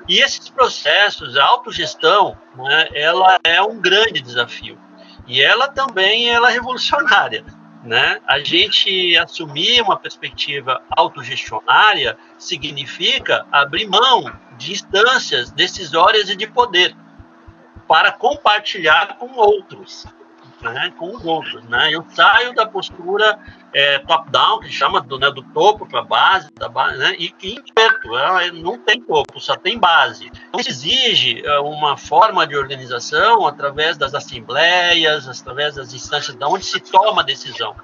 E 0.08 0.20
esses 0.20 0.48
processos, 0.48 1.36
a 1.36 1.44
autogestão, 1.44 2.36
né, 2.56 2.88
ela 2.94 3.38
é 3.44 3.60
um 3.60 3.80
grande 3.80 4.20
desafio. 4.20 4.78
E 5.26 5.42
ela 5.42 5.68
também 5.68 6.30
ela 6.30 6.50
é 6.50 6.54
revolucionária. 6.54 7.44
Né? 7.86 8.20
A 8.26 8.40
gente 8.40 9.16
assumir 9.16 9.80
uma 9.80 9.96
perspectiva 9.96 10.82
autogestionária 10.90 12.18
significa 12.36 13.46
abrir 13.52 13.86
mão 13.86 14.24
de 14.58 14.72
instâncias 14.72 15.52
decisórias 15.52 16.28
e 16.28 16.34
de 16.34 16.48
poder 16.48 16.96
para 17.86 18.10
compartilhar 18.10 19.16
com 19.18 19.36
outros, 19.36 20.04
né? 20.60 20.92
com 20.98 21.14
os 21.14 21.24
outros. 21.24 21.64
Né? 21.64 21.90
Eu 21.92 22.04
saio 22.10 22.54
da 22.54 22.66
postura 22.66 23.38
é, 23.72 23.98
top-down, 24.00 24.60
que 24.60 24.70
chama 24.70 25.00
do, 25.00 25.18
né, 25.18 25.30
do 25.30 25.42
topo 25.42 25.86
para 25.86 26.00
a 26.00 26.04
base, 26.04 26.50
da 26.54 26.68
base 26.68 26.98
né? 26.98 27.14
e 27.18 27.30
que 27.30 27.54
inverto, 27.54 28.16
é, 28.16 28.50
não 28.50 28.78
tem 28.78 29.00
topo, 29.00 29.40
só 29.40 29.56
tem 29.56 29.78
base. 29.78 30.30
Então, 30.48 30.60
exige 30.60 31.44
é, 31.44 31.58
uma 31.58 31.96
forma 31.96 32.46
de 32.46 32.56
organização 32.56 33.46
através 33.46 33.96
das 33.96 34.14
assembleias, 34.14 35.28
através 35.28 35.74
das 35.74 35.92
instâncias 35.92 36.36
de 36.36 36.44
onde 36.44 36.64
se 36.64 36.80
toma 36.80 37.22
a 37.22 37.24
decisão, 37.24 37.74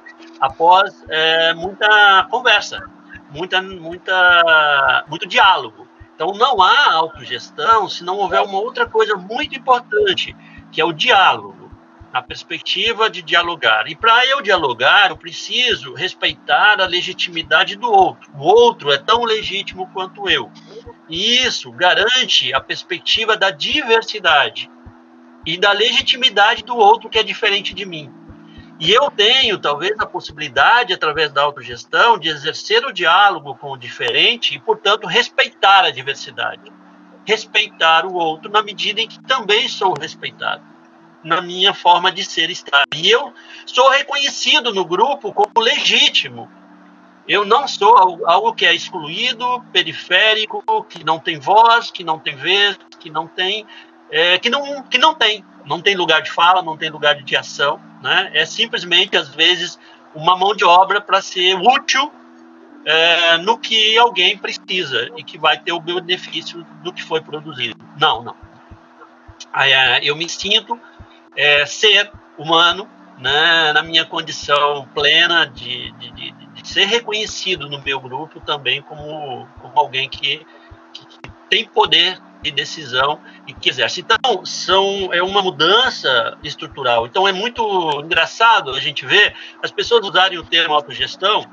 após 0.40 1.04
é, 1.08 1.54
muita 1.54 2.26
conversa, 2.30 2.82
muita, 3.30 3.60
muita, 3.62 5.04
muito 5.08 5.26
diálogo. 5.26 5.88
Então, 6.14 6.32
não 6.32 6.62
há 6.62 6.92
autogestão 6.92 7.88
se 7.88 8.04
não 8.04 8.18
houver 8.18 8.40
uma 8.42 8.58
outra 8.60 8.86
coisa 8.86 9.16
muito 9.16 9.56
importante, 9.56 10.36
que 10.70 10.80
é 10.80 10.84
o 10.84 10.92
diálogo 10.92 11.61
a 12.12 12.20
perspectiva 12.20 13.08
de 13.08 13.22
dialogar. 13.22 13.88
E 13.88 13.96
para 13.96 14.26
eu 14.26 14.42
dialogar, 14.42 15.10
eu 15.10 15.16
preciso 15.16 15.94
respeitar 15.94 16.80
a 16.80 16.86
legitimidade 16.86 17.74
do 17.74 17.90
outro. 17.90 18.30
O 18.36 18.42
outro 18.42 18.92
é 18.92 18.98
tão 18.98 19.24
legítimo 19.24 19.88
quanto 19.92 20.28
eu. 20.28 20.50
E 21.08 21.38
isso 21.38 21.72
garante 21.72 22.52
a 22.52 22.60
perspectiva 22.60 23.36
da 23.36 23.50
diversidade 23.50 24.70
e 25.46 25.56
da 25.56 25.72
legitimidade 25.72 26.62
do 26.62 26.76
outro 26.76 27.08
que 27.08 27.18
é 27.18 27.22
diferente 27.22 27.72
de 27.72 27.86
mim. 27.86 28.12
E 28.78 28.90
eu 28.90 29.10
tenho, 29.10 29.58
talvez, 29.58 29.98
a 29.98 30.06
possibilidade, 30.06 30.92
através 30.92 31.32
da 31.32 31.42
autogestão, 31.42 32.18
de 32.18 32.28
exercer 32.28 32.84
o 32.84 32.92
diálogo 32.92 33.54
com 33.54 33.70
o 33.70 33.76
diferente 33.76 34.54
e, 34.54 34.58
portanto, 34.58 35.06
respeitar 35.06 35.84
a 35.84 35.90
diversidade. 35.90 36.70
Respeitar 37.24 38.04
o 38.04 38.14
outro 38.14 38.50
na 38.50 38.60
medida 38.60 39.00
em 39.00 39.06
que 39.06 39.22
também 39.22 39.68
sou 39.68 39.94
respeitado 39.94 40.71
na 41.22 41.40
minha 41.40 41.72
forma 41.72 42.10
de 42.10 42.24
ser 42.24 42.50
estar. 42.50 42.84
E 42.94 43.10
eu 43.10 43.32
sou 43.66 43.88
reconhecido 43.90 44.72
no 44.72 44.84
grupo 44.84 45.32
como 45.32 45.64
legítimo. 45.64 46.50
Eu 47.26 47.44
não 47.44 47.68
sou 47.68 47.96
algo 48.26 48.52
que 48.52 48.66
é 48.66 48.74
excluído, 48.74 49.62
periférico, 49.72 50.62
que 50.88 51.04
não 51.04 51.18
tem 51.18 51.38
voz, 51.38 51.90
que 51.90 52.02
não 52.02 52.18
tem 52.18 52.34
vez, 52.34 52.76
que 52.98 53.10
não 53.10 53.28
tem, 53.28 53.64
é, 54.10 54.38
que 54.38 54.50
não, 54.50 54.82
que 54.82 54.98
não 54.98 55.14
tem, 55.14 55.44
não 55.64 55.80
tem 55.80 55.94
lugar 55.94 56.20
de 56.22 56.30
fala, 56.30 56.62
não 56.62 56.76
tem 56.76 56.90
lugar 56.90 57.14
de 57.14 57.36
ação, 57.36 57.80
né? 58.02 58.30
É 58.34 58.44
simplesmente 58.44 59.16
às 59.16 59.28
vezes 59.28 59.78
uma 60.14 60.36
mão 60.36 60.54
de 60.54 60.64
obra 60.64 61.00
para 61.00 61.22
ser 61.22 61.54
útil 61.54 62.12
é, 62.84 63.38
no 63.38 63.56
que 63.56 63.96
alguém 63.96 64.36
precisa 64.36 65.08
e 65.16 65.22
que 65.22 65.38
vai 65.38 65.58
ter 65.58 65.72
o 65.72 65.80
benefício 65.80 66.66
do 66.82 66.92
que 66.92 67.02
foi 67.02 67.20
produzido. 67.20 67.76
Não, 67.98 68.22
não. 68.22 68.36
É, 69.54 70.04
eu 70.04 70.16
me 70.16 70.28
sinto 70.28 70.78
é, 71.36 71.64
ser 71.66 72.10
humano, 72.38 72.88
né, 73.18 73.72
na 73.72 73.82
minha 73.82 74.04
condição 74.04 74.88
plena 74.94 75.44
de, 75.46 75.92
de, 75.92 76.10
de, 76.12 76.32
de, 76.32 76.68
ser 76.68 76.86
reconhecido 76.86 77.68
no 77.68 77.80
meu 77.82 78.00
grupo 78.00 78.40
também 78.40 78.82
como, 78.82 79.46
como 79.60 79.78
alguém 79.78 80.08
que, 80.08 80.44
que, 80.92 81.06
que 81.06 81.18
tem 81.48 81.64
poder 81.64 82.20
de 82.42 82.50
decisão 82.50 83.20
e 83.46 83.52
que 83.52 83.68
exerce. 83.68 84.00
Então, 84.00 84.44
são, 84.44 85.12
é 85.12 85.22
uma 85.22 85.40
mudança 85.42 86.36
estrutural. 86.42 87.06
Então, 87.06 87.28
é 87.28 87.32
muito 87.32 87.62
engraçado 88.00 88.72
a 88.72 88.80
gente 88.80 89.06
ver 89.06 89.34
as 89.62 89.70
pessoas 89.70 90.04
usarem 90.04 90.38
o 90.38 90.44
termo 90.44 90.74
autogestão 90.74 91.46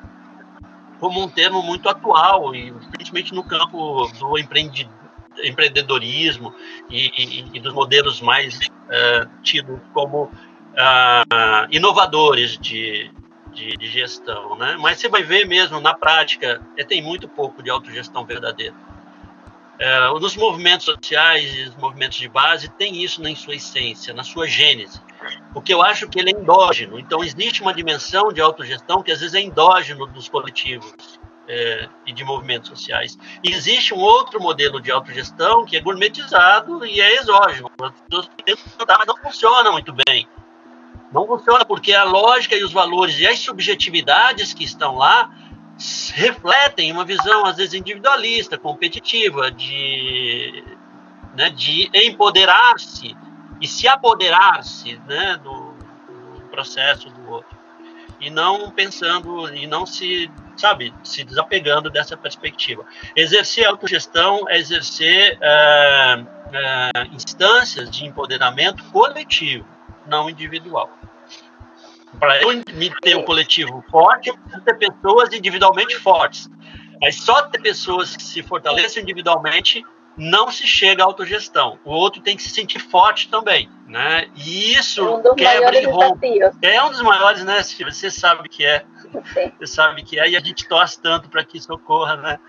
como 1.00 1.24
um 1.24 1.30
termo 1.30 1.62
muito 1.62 1.88
atual, 1.88 2.54
e 2.54 2.74
principalmente 2.92 3.34
no 3.34 3.44
campo 3.44 4.06
do 4.20 4.38
empreendimento 4.38 4.99
empreendedorismo 5.44 6.54
e, 6.90 7.08
e, 7.08 7.46
e 7.54 7.60
dos 7.60 7.74
modelos 7.74 8.22
mais 8.22 8.58
uh, 8.58 9.30
tidos 9.42 9.80
como 9.94 10.24
uh, 10.24 11.68
inovadores 11.72 12.58
de, 12.58 13.12
de, 13.54 13.78
de, 13.78 13.88
gestão, 13.88 14.56
né? 14.58 14.78
Mas 14.80 15.00
você 15.00 15.10
vai 15.10 15.24
ver 15.24 15.46
mesmo 15.46 15.80
na 15.80 15.94
prática, 15.94 16.62
é, 16.78 16.84
tem 16.84 17.02
muito 17.02 17.28
pouco 17.28 17.62
de 17.62 17.70
autogestão 17.70 18.26
verdadeira. 18.26 18.76
Uh, 19.80 20.20
nos 20.20 20.36
movimentos 20.36 20.86
sociais 20.86 21.56
e 21.56 21.64
os 21.70 21.76
movimentos 21.78 22.18
de 22.18 22.28
base 22.28 22.68
tem 22.70 23.02
isso 23.02 23.22
na 23.22 23.34
sua 23.34 23.56
essência, 23.56 24.14
na 24.14 24.24
sua 24.24 24.46
gênese, 24.46 25.02
porque 25.54 25.74
eu 25.74 25.82
acho 25.82 26.10
que 26.10 26.20
ele 26.20 26.32
é 26.32 26.38
endógeno. 26.38 27.00
Então 27.00 27.24
existe 27.24 27.62
uma 27.62 27.74
dimensão 27.74 28.34
de 28.34 28.42
autogestão 28.42 29.02
que 29.02 29.12
às 29.12 29.22
vezes 29.22 29.36
é 29.36 29.40
endógeno 29.40 30.06
dos 30.06 30.28
coletivos 30.28 31.19
é, 31.50 31.90
e 32.06 32.14
de 32.14 32.24
movimentos 32.24 32.70
sociais. 32.70 33.18
Existe 33.44 33.92
um 33.94 33.98
outro 33.98 34.40
modelo 34.40 34.80
de 34.80 34.92
autogestão 34.92 35.66
que 35.66 35.76
é 35.76 35.82
gourmetizado 35.82 36.86
e 36.86 37.02
é 37.02 37.16
exógeno. 37.16 37.72
As 37.82 37.92
pessoas 38.02 38.30
tentam 38.46 38.98
mas 38.98 39.08
não 39.08 39.18
funciona 39.18 39.72
muito 39.72 39.92
bem. 40.06 40.28
Não 41.12 41.26
funciona 41.26 41.66
porque 41.66 41.92
a 41.92 42.04
lógica 42.04 42.56
e 42.56 42.64
os 42.64 42.72
valores 42.72 43.18
e 43.20 43.26
as 43.26 43.40
subjetividades 43.40 44.54
que 44.54 44.64
estão 44.64 44.96
lá 44.96 45.32
refletem 46.14 46.92
uma 46.92 47.04
visão, 47.04 47.46
às 47.46 47.58
vezes, 47.58 47.74
individualista, 47.74 48.58
competitiva, 48.58 49.50
de, 49.50 50.64
né, 51.36 51.50
de 51.50 51.90
empoderar-se 51.94 53.18
e 53.60 53.68
se 53.68 53.88
apoderar-se 53.88 55.02
né, 55.08 55.40
do, 55.42 55.74
do 56.42 56.42
processo 56.52 57.10
do 57.10 57.32
outro. 57.32 57.58
E 58.20 58.30
não 58.30 58.70
pensando, 58.70 59.52
e 59.56 59.66
não 59.66 59.86
se 59.86 60.30
sabe, 60.60 60.94
se 61.04 61.24
desapegando 61.24 61.90
dessa 61.90 62.18
perspectiva. 62.18 62.86
Exercer 63.16 63.66
autogestão 63.66 64.48
é 64.50 64.58
exercer 64.58 65.38
é, 65.42 66.26
é, 66.52 67.06
instâncias 67.12 67.90
de 67.90 68.06
empoderamento 68.06 68.84
coletivo, 68.86 69.66
não 70.06 70.30
individual. 70.30 70.90
Para 72.20 72.42
eu 72.42 72.64
ter 73.02 73.16
um 73.16 73.24
coletivo 73.24 73.84
forte, 73.90 74.30
eu 74.30 74.62
ter 74.64 74.78
pessoas 74.78 75.32
individualmente 75.32 75.96
fortes. 75.96 76.50
Mas 77.00 77.16
só 77.16 77.44
ter 77.44 77.62
pessoas 77.62 78.16
que 78.16 78.24
se 78.24 78.42
fortalecem 78.42 79.04
individualmente 79.04 79.86
não 80.18 80.52
se 80.52 80.68
chega 80.68 81.02
à 81.02 81.06
autogestão. 81.06 81.80
O 81.86 81.92
outro 81.92 82.22
tem 82.22 82.36
que 82.36 82.44
se 82.44 82.50
sentir 82.50 82.80
forte 82.80 83.30
também, 83.30 83.70
né? 83.88 84.28
E 84.36 84.74
isso 84.74 85.02
é 85.02 85.32
um 85.32 85.36
quebra 85.36 85.82
e 85.82 85.86
rompe. 85.86 86.40
É 86.62 86.84
um 86.84 86.90
dos 86.90 87.02
maiores, 87.02 87.44
né, 87.46 87.64
Silvia? 87.64 87.94
Você 87.94 88.12
sabe 88.12 88.50
que 88.50 88.66
é. 88.66 88.86
Você 89.12 89.68
sabe 89.68 90.04
que 90.04 90.20
é, 90.20 90.30
e 90.30 90.36
a 90.36 90.40
gente 90.40 90.68
torce 90.68 91.02
tanto 91.02 91.30
para 91.30 91.44
que 91.44 91.58
isso 91.58 91.74
ocorra, 91.74 92.16
né? 92.18 92.40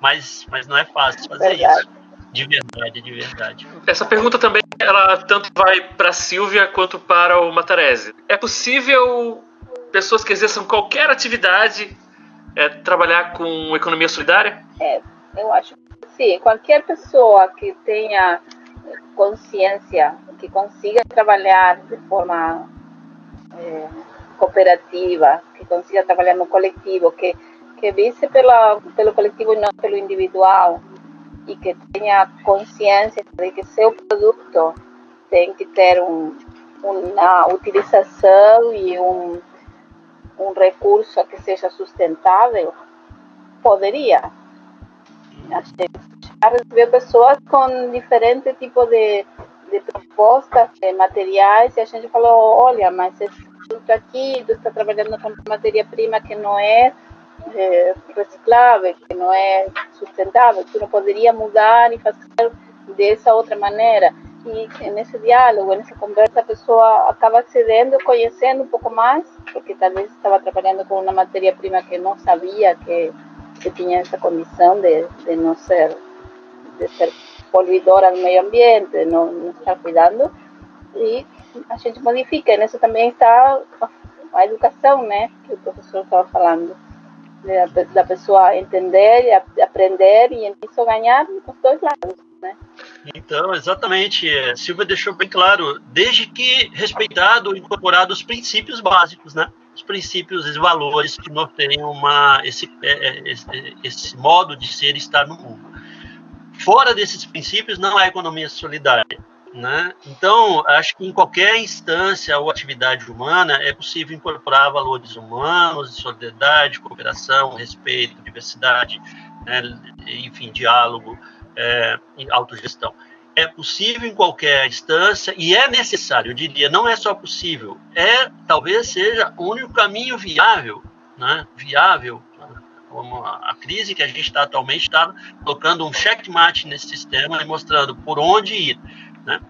Mas, 0.00 0.46
mas 0.50 0.66
não 0.66 0.76
é 0.76 0.84
fácil 0.84 1.28
fazer 1.28 1.56
verdade. 1.56 1.80
isso. 1.80 2.02
De 2.32 2.46
verdade, 2.46 3.02
de 3.02 3.12
verdade. 3.12 3.68
Essa 3.86 4.06
pergunta 4.06 4.38
também, 4.38 4.62
ela 4.78 5.18
tanto 5.18 5.50
vai 5.54 5.80
para 5.94 6.08
a 6.08 6.12
Silvia 6.12 6.66
quanto 6.66 6.98
para 6.98 7.40
o 7.40 7.52
Matarese. 7.52 8.14
É 8.26 8.36
possível 8.36 9.44
pessoas 9.92 10.24
que 10.24 10.32
exerçam 10.32 10.64
qualquer 10.64 11.10
atividade 11.10 11.94
é, 12.56 12.68
trabalhar 12.68 13.34
com 13.34 13.76
economia 13.76 14.08
solidária? 14.08 14.64
É, 14.80 15.00
eu 15.36 15.52
acho 15.52 15.74
que 15.74 16.08
sim. 16.16 16.38
Qualquer 16.40 16.82
pessoa 16.84 17.48
que 17.48 17.74
tenha 17.84 18.40
consciência, 19.14 20.16
que 20.38 20.48
consiga 20.48 21.02
trabalhar 21.08 21.82
de 21.82 21.96
forma 22.08 22.68
é, 23.58 23.88
cooperativa, 24.42 25.40
que 25.54 25.64
consiga 25.64 26.04
trabalhar 26.04 26.34
no 26.34 26.46
coletivo, 26.46 27.12
que, 27.12 27.32
que 27.76 27.92
vise 27.92 28.26
pela, 28.26 28.80
pelo 28.96 29.12
coletivo 29.12 29.54
e 29.54 29.60
não 29.60 29.72
pelo 29.80 29.96
individual, 29.96 30.80
e 31.46 31.54
que 31.56 31.76
tenha 31.92 32.28
consciência 32.44 33.24
de 33.32 33.50
que 33.52 33.64
seu 33.64 33.92
produto 33.92 34.74
tem 35.30 35.54
que 35.54 35.64
ter 35.66 36.02
um, 36.02 36.36
uma 36.82 37.46
utilização 37.54 38.74
e 38.74 38.98
um, 38.98 39.40
um 40.40 40.52
recurso 40.54 41.24
que 41.26 41.40
seja 41.40 41.70
sustentável, 41.70 42.74
poderia. 43.62 44.22
A 45.52 45.60
gente 45.60 46.00
já 46.42 46.48
recebeu 46.48 46.90
pessoas 46.90 47.38
com 47.48 47.92
diferentes 47.92 48.56
tipos 48.58 48.88
de, 48.88 49.24
de 49.70 49.80
propostas, 49.80 50.68
de 50.80 50.92
materiais, 50.94 51.76
e 51.76 51.80
a 51.80 51.84
gente 51.84 52.08
falou, 52.08 52.60
olha, 52.60 52.90
mas 52.90 53.20
esse 53.20 53.51
produto 53.68 53.90
aqui, 53.90 54.42
tu 54.46 54.52
está 54.52 54.70
trabalhando 54.70 55.18
com 55.20 55.34
matéria-prima 55.48 56.20
que 56.20 56.34
não 56.34 56.58
é, 56.58 56.92
é 57.54 57.94
reciclável, 58.14 58.94
que 58.94 59.14
não 59.14 59.32
é 59.32 59.66
sustentável, 59.92 60.64
tu 60.70 60.78
não 60.78 60.88
poderia 60.88 61.32
mudar 61.32 61.92
e 61.92 61.98
fazer 61.98 62.52
dessa 62.96 63.34
outra 63.34 63.56
maneira. 63.56 64.14
E 64.44 64.90
nesse 64.90 65.18
diálogo, 65.20 65.74
nessa 65.74 65.94
conversa, 65.94 66.40
a 66.40 66.44
pessoa 66.44 67.08
acaba 67.08 67.44
cedendo, 67.44 67.96
conhecendo 68.04 68.64
um 68.64 68.66
pouco 68.66 68.90
mais, 68.90 69.24
porque 69.52 69.74
talvez 69.74 70.10
estava 70.10 70.40
trabalhando 70.40 70.84
com 70.84 71.00
uma 71.00 71.12
matéria-prima 71.12 71.82
que 71.82 71.96
não 71.96 72.18
sabia 72.18 72.74
que, 72.74 73.12
que 73.60 73.70
tinha 73.70 74.00
essa 74.00 74.18
condição 74.18 74.80
de, 74.80 75.06
de 75.24 75.36
não 75.36 75.54
ser, 75.54 75.96
de 76.76 76.88
ser 76.88 77.12
poluidora 77.52 78.10
do 78.10 78.18
meio 78.18 78.42
ambiente, 78.42 78.90
de 78.90 79.04
não, 79.04 79.30
não 79.30 79.50
estar 79.50 79.76
cuidando. 79.78 80.28
E 80.96 81.26
a 81.68 81.76
gente 81.76 82.00
modifica. 82.00 82.56
Nisso 82.56 82.78
também 82.78 83.10
está 83.10 83.60
a 84.32 84.44
educação, 84.44 85.06
né? 85.06 85.30
Que 85.44 85.54
o 85.54 85.58
professor 85.58 86.02
estava 86.02 86.28
falando. 86.28 86.76
Da, 87.44 87.82
da 87.82 88.04
pessoa 88.04 88.56
entender, 88.56 89.42
aprender 89.60 90.30
e 90.30 90.54
isso 90.64 90.84
ganhar 90.84 91.26
os 91.28 91.56
dois 91.60 91.80
lados. 91.80 92.16
Né? 92.40 92.56
Então, 93.14 93.52
exatamente. 93.52 94.28
Silvia 94.56 94.84
deixou 94.84 95.12
bem 95.14 95.28
claro, 95.28 95.80
desde 95.86 96.26
que 96.26 96.70
respeitado, 96.72 97.56
incorporado 97.56 98.12
os 98.12 98.22
princípios 98.22 98.80
básicos, 98.80 99.34
né? 99.34 99.48
Os 99.74 99.82
princípios, 99.82 100.44
os 100.44 100.56
valores 100.56 101.16
que 101.16 101.30
norteiam 101.30 101.90
uma, 101.90 102.40
esse, 102.44 102.70
é, 102.82 103.08
é, 103.08 103.30
esse, 103.30 103.76
esse 103.82 104.16
modo 104.16 104.56
de 104.56 104.68
ser 104.72 104.94
e 104.94 104.98
estar 104.98 105.26
no 105.26 105.34
mundo. 105.34 105.72
Fora 106.60 106.94
desses 106.94 107.24
princípios 107.24 107.78
não 107.78 107.96
há 107.96 108.06
economia 108.06 108.48
solidária. 108.48 109.18
Né? 109.54 109.92
Então, 110.06 110.66
acho 110.66 110.96
que 110.96 111.06
em 111.06 111.12
qualquer 111.12 111.56
instância 111.58 112.38
ou 112.38 112.50
atividade 112.50 113.10
humana 113.10 113.58
é 113.62 113.70
possível 113.72 114.16
incorporar 114.16 114.72
valores 114.72 115.14
humanos, 115.14 115.94
solidariedade, 115.96 116.80
cooperação, 116.80 117.54
respeito, 117.54 118.22
diversidade, 118.22 118.98
né? 119.44 119.62
enfim, 120.06 120.50
diálogo, 120.50 121.18
é, 121.54 121.98
autogestão. 122.30 122.94
É 123.36 123.46
possível 123.46 124.08
em 124.08 124.14
qualquer 124.14 124.66
instância 124.66 125.34
e 125.36 125.54
é 125.54 125.68
necessário, 125.68 126.30
eu 126.30 126.34
diria, 126.34 126.70
não 126.70 126.88
é 126.88 126.96
só 126.96 127.14
possível, 127.14 127.78
é 127.94 128.30
talvez 128.46 128.88
seja 128.88 129.34
o 129.36 129.50
único 129.50 129.72
caminho 129.74 130.16
viável, 130.16 130.82
né? 131.18 131.46
viável 131.56 132.22
como 132.92 133.24
a 133.24 133.54
crise 133.58 133.94
que 133.94 134.02
a 134.02 134.06
gente 134.06 134.20
está 134.20 134.42
atualmente 134.42 134.82
está 134.82 135.14
colocando 135.42 135.86
um 135.86 135.92
checkmate 135.92 136.68
nesse 136.68 136.88
sistema 136.88 137.42
e 137.42 137.44
mostrando 137.46 137.96
por 137.96 138.18
onde 138.18 138.54
ir. 138.54 138.78
Né? 139.24 139.40